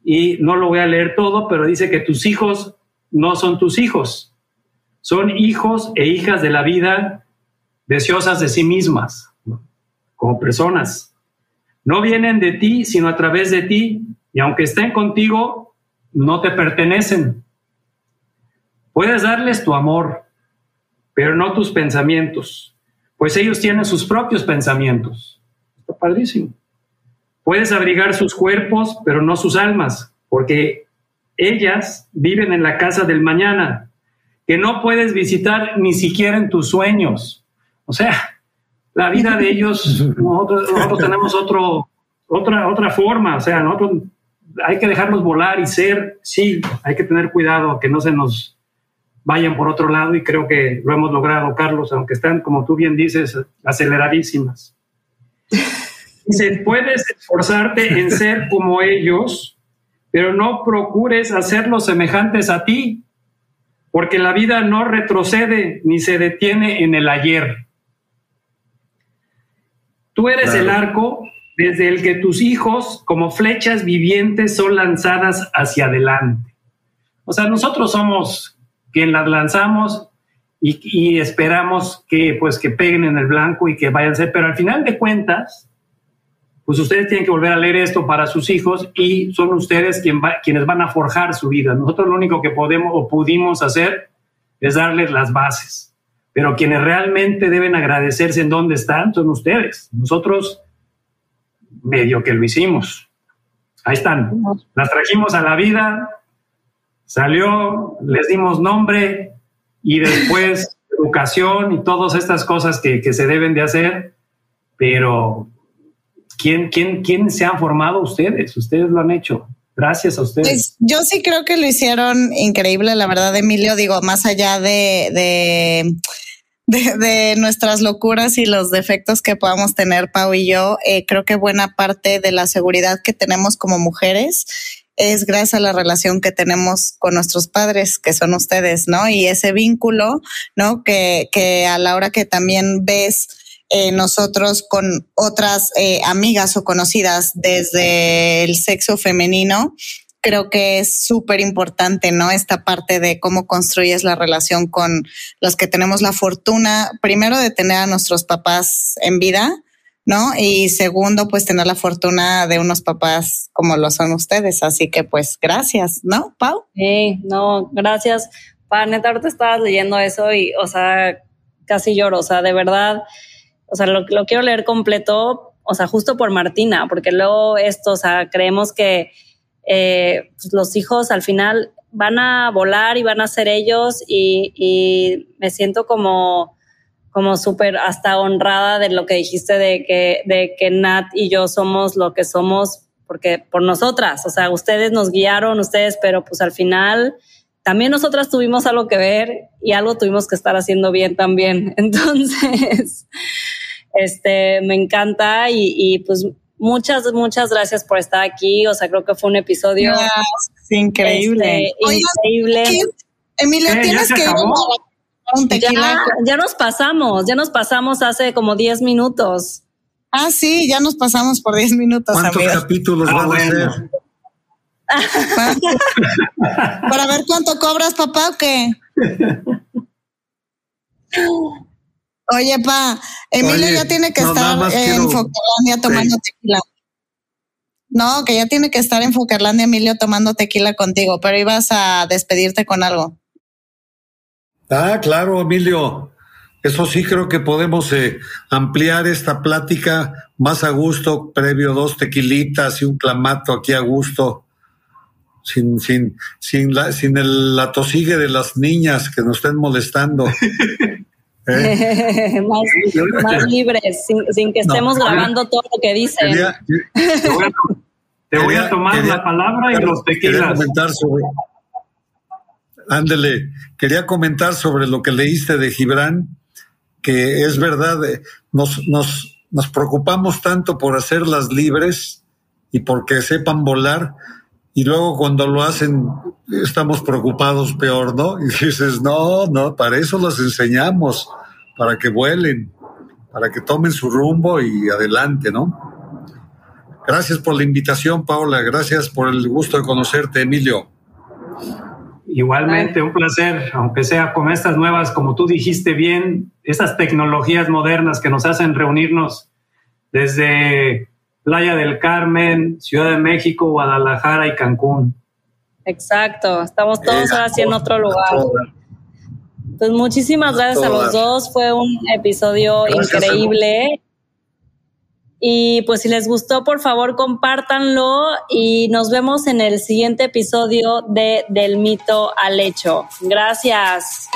y 0.10 0.38
no 0.40 0.56
lo 0.56 0.70
voy 0.70 0.80
a 0.80 0.86
leer 0.86 1.16
todo, 1.18 1.50
pero 1.50 1.68
dice 1.68 1.90
que 1.90 2.00
tus 2.00 2.26
hijos 2.26 2.78
no 3.12 3.36
son 3.36 3.60
tus 3.60 3.78
hijos, 3.78 4.34
son 5.02 5.30
hijos 5.32 5.92
e 5.96 6.08
hijas 6.08 6.42
de 6.42 6.50
la 6.50 6.64
vida 6.64 7.26
deseosas 7.88 8.40
de 8.40 8.48
sí 8.48 8.64
mismas, 8.64 9.36
como 10.16 10.40
personas. 10.40 11.14
No 11.84 12.02
vienen 12.02 12.40
de 12.40 12.54
ti, 12.54 12.86
sino 12.86 13.10
a 13.10 13.18
través 13.18 13.52
de 13.52 13.64
ti, 13.64 14.08
y 14.32 14.40
aunque 14.40 14.64
estén 14.64 14.94
contigo, 14.94 15.76
no 16.14 16.40
te 16.40 16.52
pertenecen. 16.52 17.44
Puedes 18.94 19.24
darles 19.24 19.66
tu 19.66 19.74
amor, 19.74 20.24
pero 21.14 21.36
no 21.36 21.52
tus 21.52 21.70
pensamientos. 21.70 22.78
pues 23.18 23.36
ellos 23.36 23.60
tienen 23.60 23.84
sus 23.84 24.06
propios 24.06 24.46
pensamientos. 24.46 25.42
Está 25.80 25.98
padrísimo. 25.98 26.54
Puedes 27.48 27.72
abrigar 27.72 28.14
sus 28.14 28.36
cuerpos, 28.36 28.98
pero 29.06 29.22
no 29.22 29.38
sus 29.38 29.56
almas, 29.56 30.14
porque 30.28 30.88
ellas 31.38 32.10
viven 32.12 32.52
en 32.52 32.62
la 32.62 32.78
casa 32.78 33.06
del 33.06 33.22
mañana, 33.22 33.90
que 34.46 34.58
no 34.58 34.82
puedes 34.82 35.14
visitar 35.14 35.80
ni 35.80 35.94
siquiera 35.94 36.36
en 36.36 36.50
tus 36.50 36.68
sueños. 36.68 37.46
O 37.86 37.94
sea, 37.94 38.12
la 38.94 39.10
vida 39.12 39.38
de 39.38 39.50
ellos, 39.50 40.14
nosotros, 40.18 41.00
tenemos 41.00 41.34
otro, 41.34 41.88
otra, 42.26 42.68
otra 42.68 42.90
forma, 42.90 43.38
o 43.38 43.40
sea, 43.40 43.62
nosotros 43.62 44.02
hay 44.66 44.78
que 44.78 44.90
dejarlos 44.90 45.24
volar 45.24 45.58
y 45.62 45.68
ser, 45.68 46.20
sí, 46.24 46.60
hay 46.84 46.98
que 46.98 47.06
tener 47.06 47.32
cuidado 47.32 47.80
que 47.80 47.88
no 47.88 48.02
se 48.02 48.12
nos 48.12 48.60
vayan 49.24 49.56
por 49.56 49.70
otro 49.70 49.88
lado 49.88 50.16
y 50.16 50.22
creo 50.22 50.50
que 50.50 50.82
lo 50.84 50.94
hemos 50.94 51.14
logrado, 51.14 51.56
Carlos, 51.56 51.94
aunque 51.94 52.14
están, 52.14 52.42
como 52.42 52.66
tú 52.66 52.76
bien 52.76 52.98
dices, 52.98 53.40
aceleradísimas. 53.64 54.76
Dice, 56.28 56.62
puedes 56.64 57.10
esforzarte 57.10 58.00
en 58.00 58.12
ser 58.12 58.48
como 58.50 58.82
ellos, 58.82 59.58
pero 60.12 60.34
no 60.34 60.64
procures 60.64 61.32
hacerlos 61.32 61.86
semejantes 61.86 62.50
a 62.50 62.66
ti, 62.66 63.04
porque 63.92 64.20
la 64.20 64.34
vida 64.34 64.62
no 64.62 64.84
retrocede 64.84 65.82
ni 65.84 66.00
se 66.00 66.18
detiene 66.18 66.84
en 66.84 66.96
el 66.96 67.10
ayer. 67.10 67.68
Tú 70.14 70.30
eres 70.30 70.54
el 70.54 70.70
arco 70.70 71.24
desde 71.58 71.88
el 71.88 72.02
que 72.02 72.16
tus 72.16 72.42
hijos, 72.42 73.04
como 73.06 73.32
flechas 73.32 73.86
vivientes, 73.86 74.56
son 74.56 74.76
lanzadas 74.76 75.50
hacia 75.54 75.86
adelante. 75.86 76.56
O 77.26 77.34
sea, 77.34 77.48
nosotros 77.48 77.92
somos 77.92 78.58
quien 78.92 79.12
las 79.12 79.28
lanzamos 79.28 80.10
y, 80.60 81.20
esperamos 81.20 82.04
que, 82.08 82.36
pues, 82.40 82.58
que 82.58 82.72
peguen 82.72 83.04
en 83.04 83.18
el 83.18 83.28
blanco 83.28 83.68
y 83.68 83.76
que 83.76 83.90
vayan 83.90 84.14
a 84.14 84.16
ser, 84.16 84.32
pero 84.32 84.48
al 84.48 84.56
final 84.56 84.84
de 84.84 84.98
cuentas, 84.98 85.70
pues 86.68 86.80
ustedes 86.80 87.08
tienen 87.08 87.24
que 87.24 87.32
volver 87.32 87.54
a 87.54 87.58
leer 87.58 87.78
esto 87.78 88.06
para 88.06 88.28
sus 88.28 88.50
hijos 88.50 88.92
y 88.94 89.32
son 89.32 89.54
ustedes 89.54 90.02
quien 90.02 90.20
quienes 90.44 90.66
van 90.66 90.82
a 90.82 90.90
forjar 90.90 91.34
su 91.34 91.48
vida. 91.48 91.74
Nosotros 91.74 92.10
lo 92.10 92.16
único 92.16 92.42
que 92.42 92.50
podemos 92.50 92.92
o 92.94 93.08
pudimos 93.08 93.64
hacer 93.64 94.10
es 94.60 94.76
darles 94.76 95.10
las 95.10 95.32
bases, 95.32 95.96
pero 96.34 96.58
quienes 96.58 96.84
realmente 96.84 97.50
deben 97.50 97.74
agradecerse 97.74 98.42
en 98.42 98.50
dónde 98.50 98.76
están 98.76 99.14
son 99.14 99.30
ustedes. 99.30 99.90
Nosotros 99.94 100.62
medio 101.84 102.22
que 102.22 102.34
lo 102.34 102.44
hicimos. 102.44 103.10
Ahí 103.86 103.94
están. 103.94 104.44
Las 104.76 104.90
trajimos 104.90 105.34
a 105.34 105.42
la 105.42 105.56
vida, 105.56 106.10
Salió, 107.08 107.98
les 108.02 108.28
dimos 108.28 108.60
nombre 108.60 109.32
y 109.82 110.00
después 110.00 110.78
educación 111.00 111.72
y 111.72 111.84
todas 111.86 112.16
estas 112.16 112.44
cosas 112.44 112.82
que, 112.82 113.02
se 113.14 113.28
deben 113.28 113.54
de 113.54 113.62
hacer, 113.62 114.14
pero 114.76 115.48
¿quién, 116.38 116.70
quién, 116.70 117.04
¿quién 117.04 117.30
se 117.30 117.46
han 117.46 117.60
formado 117.60 118.02
ustedes? 118.02 118.56
Ustedes 118.56 118.90
lo 118.90 119.00
han 119.00 119.12
hecho. 119.12 119.48
Gracias 119.76 120.18
a 120.18 120.24
ustedes. 120.24 120.48
Pues, 120.48 120.76
yo 120.80 121.04
sí 121.04 121.22
creo 121.22 121.46
que 121.46 121.58
lo 121.58 121.68
hicieron 121.68 122.34
increíble, 122.34 122.96
la 122.96 123.06
verdad, 123.06 123.36
Emilio. 123.36 123.76
Digo, 123.76 124.02
más 124.02 124.26
allá 124.26 124.60
de, 124.60 125.10
de, 126.66 126.94
de, 126.98 127.36
nuestras 127.38 127.82
locuras 127.82 128.40
y 128.40 128.46
los 128.46 128.72
defectos 128.72 129.22
que 129.22 129.36
podamos 129.36 129.76
tener, 129.76 130.12
Pau 130.12 130.34
y 130.34 130.48
yo, 130.48 130.78
eh, 130.84 131.06
creo 131.06 131.26
que 131.26 131.36
buena 131.36 131.76
parte 131.76 132.20
de 132.20 132.32
la 132.32 132.48
seguridad 132.48 133.00
que 133.04 133.14
tenemos 133.14 133.56
como 133.56 133.78
mujeres 133.78 134.46
es 134.96 135.28
gracias 135.28 135.54
a 135.54 135.60
la 135.60 135.74
relación 135.74 136.22
que 136.22 136.32
tenemos 136.32 136.96
con 136.98 137.14
nuestros 137.14 137.48
padres, 137.48 138.00
que 138.00 138.14
son 138.14 138.34
ustedes, 138.34 138.88
¿no? 138.88 139.08
Y 139.08 139.28
ese 139.28 139.52
vínculo, 139.52 140.22
¿no? 140.56 140.84
Que, 140.84 141.30
que 141.32 141.68
a 141.68 141.78
la 141.78 141.96
hora 141.96 142.10
que 142.10 142.26
también 142.26 142.84
ves 142.84 143.28
eh, 143.70 143.92
nosotros 143.92 144.66
con 144.68 145.10
otras 145.16 145.72
eh, 145.76 146.02
amigas 146.06 146.56
o 146.58 146.64
conocidas 146.64 147.32
desde 147.36 148.44
el 148.44 148.56
sexo 148.56 148.98
femenino, 148.98 149.76
creo 150.22 150.50
que 150.50 150.80
es 150.80 151.04
súper 151.04 151.40
importante, 151.40 152.12
¿no? 152.12 152.32
Esta 152.32 152.64
parte 152.64 153.00
de 153.00 153.20
cómo 153.20 153.48
construyes 153.48 154.04
la 154.04 154.16
relación 154.16 154.68
con 154.68 155.04
los 155.42 155.56
que 155.56 155.68
tenemos 155.68 156.02
la 156.02 156.14
fortuna, 156.14 156.92
primero 157.02 157.38
de 157.38 157.52
tener 157.52 157.78
a 157.78 157.88
nuestros 157.88 158.24
papás 158.24 158.96
en 159.02 159.20
vida, 159.20 159.64
¿no? 160.06 160.32
Y 160.38 160.70
segundo, 160.70 161.28
pues 161.28 161.46
tener 161.46 161.68
la 161.68 161.76
fortuna 161.76 162.48
de 162.48 162.60
unos 162.60 162.82
papás 162.82 163.50
como 163.54 163.76
lo 163.76 163.92
son 163.92 164.14
ustedes. 164.14 164.64
Así 164.64 164.90
que 164.90 165.04
pues 165.04 165.38
gracias, 165.42 166.02
¿no, 166.04 166.36
Pau? 166.40 166.66
Sí, 166.74 167.20
no, 167.24 167.70
gracias. 167.74 168.30
Pa, 168.70 168.86
neta, 168.86 169.10
ahorita 169.10 169.28
estabas 169.28 169.62
leyendo 169.62 170.00
eso 170.00 170.34
y, 170.34 170.54
o 170.62 170.68
sea, 170.68 171.18
casi 171.66 171.96
lloro, 171.96 172.20
o 172.20 172.24
sea, 172.24 172.42
de 172.42 172.54
verdad, 172.54 173.04
o 173.68 173.76
sea, 173.76 173.86
lo, 173.86 174.06
lo 174.08 174.26
quiero 174.26 174.44
leer 174.44 174.64
completo, 174.64 175.54
o 175.64 175.74
sea, 175.74 175.88
justo 175.88 176.18
por 176.18 176.32
Martina, 176.32 176.88
porque 176.90 177.12
luego 177.12 177.58
esto, 177.58 177.92
o 177.92 177.98
sea, 177.98 178.30
creemos 178.30 178.74
que 178.74 179.12
eh, 179.66 180.30
pues, 180.36 180.54
los 180.54 180.76
hijos 180.76 181.12
al 181.12 181.22
final 181.22 181.72
van 181.92 182.20
a 182.20 182.52
volar 182.52 182.98
y 182.98 183.04
van 183.04 183.22
a 183.22 183.28
ser 183.28 183.48
ellos 183.48 184.04
y, 184.08 184.54
y 184.56 185.36
me 185.40 185.50
siento 185.50 185.86
como 185.86 186.58
como 187.18 187.36
súper 187.36 187.78
hasta 187.78 188.20
honrada 188.20 188.78
de 188.78 188.90
lo 188.90 189.08
que 189.08 189.16
dijiste 189.16 189.58
de 189.58 189.84
que, 189.88 190.22
de 190.26 190.54
que 190.56 190.70
Nat 190.70 191.08
y 191.16 191.32
yo 191.32 191.48
somos 191.48 191.96
lo 191.96 192.14
que 192.14 192.24
somos 192.24 192.90
porque 193.08 193.44
por 193.50 193.64
nosotras, 193.64 194.24
o 194.28 194.30
sea, 194.30 194.52
ustedes 194.52 194.92
nos 194.92 195.10
guiaron, 195.10 195.60
ustedes, 195.60 195.98
pero 196.00 196.24
pues 196.24 196.42
al 196.42 196.52
final 196.52 197.16
también 197.68 197.92
nosotras 197.92 198.30
tuvimos 198.30 198.66
algo 198.66 198.88
que 198.88 198.96
ver 198.96 199.50
y 199.62 199.74
algo 199.74 199.98
tuvimos 199.98 200.26
que 200.26 200.36
estar 200.36 200.56
haciendo 200.56 200.90
bien 200.90 201.18
también. 201.18 201.74
Entonces, 201.78 203.10
este, 203.94 204.62
me 204.62 204.74
encanta 204.74 205.50
y, 205.50 206.02
pues 206.08 206.26
muchas, 206.58 207.12
muchas 207.12 207.50
gracias 207.50 207.84
por 207.84 207.98
estar 207.98 208.24
aquí. 208.24 208.66
O 208.68 208.74
sea, 208.74 208.88
creo 208.88 209.04
que 209.04 209.16
fue 209.16 209.32
un 209.32 209.36
episodio 209.36 209.92
increíble. 210.70 211.66
Este, 211.66 211.98
increíble. 211.98 212.64
Emilia, 213.38 213.82
tienes 213.82 214.14
que 214.14 214.24
ya, 216.26 216.38
nos 216.38 216.56
pasamos, 216.56 217.26
ya 217.28 217.36
nos 217.36 217.50
pasamos 217.50 218.02
hace 218.02 218.34
como 218.34 218.56
10 218.56 218.82
minutos. 218.82 219.64
Ah, 220.10 220.32
sí, 220.32 220.70
ya 220.70 220.80
nos 220.80 220.96
pasamos 220.96 221.42
por 221.42 221.58
10 221.58 221.74
minutos. 221.74 222.16
¿Cuántos 222.18 222.44
capítulos 222.48 223.12
van 223.12 223.30
a 223.30 223.36
ah, 223.36 223.40
ser? 223.42 223.90
Para 226.90 227.08
ver 227.08 227.26
cuánto 227.28 227.60
cobras, 227.60 227.94
papá, 227.94 228.30
o 228.30 228.38
qué. 228.38 228.72
Oye, 232.34 232.56
pa, 232.64 233.00
Emilio 233.32 233.70
ya 233.70 233.86
tiene 233.86 234.12
que 234.12 234.22
estar 234.22 234.58
en 234.74 235.04
Focarlandia 235.04 235.82
tomando 235.82 236.18
tequila. 236.18 236.60
No, 237.90 238.26
que 238.26 238.36
ya 238.36 238.48
tiene 238.48 238.70
que 238.70 238.80
estar 238.80 239.02
en 239.02 239.14
Focarlandia, 239.14 239.66
Emilio, 239.66 239.96
tomando 239.98 240.34
tequila 240.34 240.74
contigo, 240.74 241.20
pero 241.22 241.38
ibas 241.38 241.68
a 241.72 242.06
despedirte 242.08 242.66
con 242.66 242.84
algo. 242.84 243.18
Ah, 244.70 245.00
claro, 245.02 245.42
Emilio. 245.42 246.12
Eso 246.64 246.86
sí 246.86 247.04
creo 247.04 247.30
que 247.30 247.40
podemos 247.40 247.94
eh, 247.94 248.20
ampliar 248.50 249.08
esta 249.08 249.42
plática 249.42 250.32
más 250.38 250.66
a 250.66 250.72
gusto, 250.72 251.32
previo 251.32 251.74
dos 251.74 251.96
tequilitas 251.96 252.82
y 252.82 252.86
un 252.86 252.98
clamato 252.98 253.54
aquí 253.54 253.72
a 253.72 253.80
gusto, 253.80 254.47
sin, 255.48 255.80
sin, 255.80 256.18
sin, 256.40 256.74
la, 256.74 256.92
sin 256.92 257.18
el, 257.18 257.56
la 257.56 257.72
tosigue 257.72 258.18
de 258.18 258.28
las 258.28 258.58
niñas 258.58 259.10
que 259.10 259.22
nos 259.22 259.38
estén 259.38 259.56
molestando. 259.56 260.28
¿Eh? 261.48 262.42
más, 262.48 263.46
libres, 263.48 264.06
sin, 264.32 264.52
que 264.52 264.60
estemos 264.60 264.98
grabando 264.98 265.48
todo 265.48 265.62
lo 265.74 265.82
que 265.82 265.94
dicen. 265.94 266.36
te 268.30 268.38
voy 268.38 268.56
a 268.56 268.70
tomar 268.70 269.04
la 269.06 269.24
palabra 269.24 269.72
y 269.72 269.82
los 269.82 270.04
tequilas. 270.04 270.60
Ándele, 272.90 273.50
quería 273.78 274.06
comentar 274.06 274.54
sobre 274.54 274.88
lo 274.88 275.02
que 275.02 275.14
leíste 275.14 275.58
de 275.58 275.72
Gibran, 275.72 276.38
que 277.02 277.44
es 277.44 277.58
verdad, 277.58 278.04
eh, 278.04 278.22
nos, 278.52 278.86
nos, 278.88 279.46
nos 279.50 279.70
preocupamos 279.70 280.42
tanto 280.42 280.78
por 280.78 280.98
hacerlas 280.98 281.52
libres 281.52 282.26
y 282.72 282.82
porque 282.82 283.22
sepan 283.22 283.64
volar, 283.64 284.14
y 284.78 284.84
luego 284.84 285.18
cuando 285.18 285.48
lo 285.48 285.64
hacen 285.64 286.08
estamos 286.64 287.02
preocupados 287.02 287.74
peor, 287.74 288.16
¿no? 288.16 288.38
Y 288.40 288.44
dices, 288.64 289.02
no, 289.02 289.48
no, 289.48 289.76
para 289.76 289.98
eso 289.98 290.20
las 290.20 290.38
enseñamos, 290.38 291.28
para 291.76 291.98
que 291.98 292.10
vuelen, 292.10 292.72
para 293.32 293.50
que 293.50 293.60
tomen 293.62 293.92
su 293.92 294.08
rumbo 294.12 294.62
y 294.62 294.88
adelante, 294.88 295.52
¿no? 295.52 295.76
Gracias 297.08 297.40
por 297.40 297.56
la 297.56 297.64
invitación, 297.64 298.24
Paula, 298.24 298.62
gracias 298.62 299.10
por 299.10 299.30
el 299.30 299.50
gusto 299.50 299.78
de 299.78 299.84
conocerte, 299.84 300.42
Emilio. 300.42 300.92
Igualmente, 302.28 303.02
un 303.02 303.14
placer, 303.14 303.72
aunque 303.74 304.04
sea 304.04 304.32
con 304.32 304.52
estas 304.52 304.78
nuevas, 304.78 305.10
como 305.10 305.34
tú 305.34 305.48
dijiste 305.48 305.96
bien, 305.96 306.52
estas 306.64 306.98
tecnologías 306.98 307.68
modernas 307.68 308.22
que 308.22 308.30
nos 308.30 308.46
hacen 308.46 308.76
reunirnos 308.76 309.50
desde 310.12 311.07
Playa 311.48 311.76
del 311.76 311.98
Carmen, 312.00 312.76
Ciudad 312.82 313.12
de 313.12 313.18
México, 313.20 313.72
Guadalajara 313.72 314.48
y 314.48 314.56
Cancún. 314.58 315.16
Exacto, 315.86 316.62
estamos 316.62 317.00
todos 317.00 317.32
así 317.32 317.62
en 317.62 317.72
otro 317.72 318.00
lugar. 318.00 318.36
Pues 319.78 319.90
muchísimas 319.92 320.58
gracias 320.58 320.84
a 320.84 320.90
los 320.90 321.14
dos. 321.14 321.54
Fue 321.54 321.72
un 321.72 322.00
episodio 322.14 322.86
increíble. 322.90 324.02
Y 325.40 325.84
pues 325.84 326.02
si 326.02 326.10
les 326.10 326.28
gustó, 326.28 326.66
por 326.66 326.82
favor, 326.82 327.16
compártanlo 327.16 328.24
y 328.50 328.90
nos 328.90 329.10
vemos 329.10 329.48
en 329.48 329.62
el 329.62 329.80
siguiente 329.80 330.26
episodio 330.26 331.04
de 331.08 331.46
Del 331.48 331.78
mito 331.78 332.34
al 332.38 332.60
hecho. 332.60 333.08
Gracias. 333.22 334.28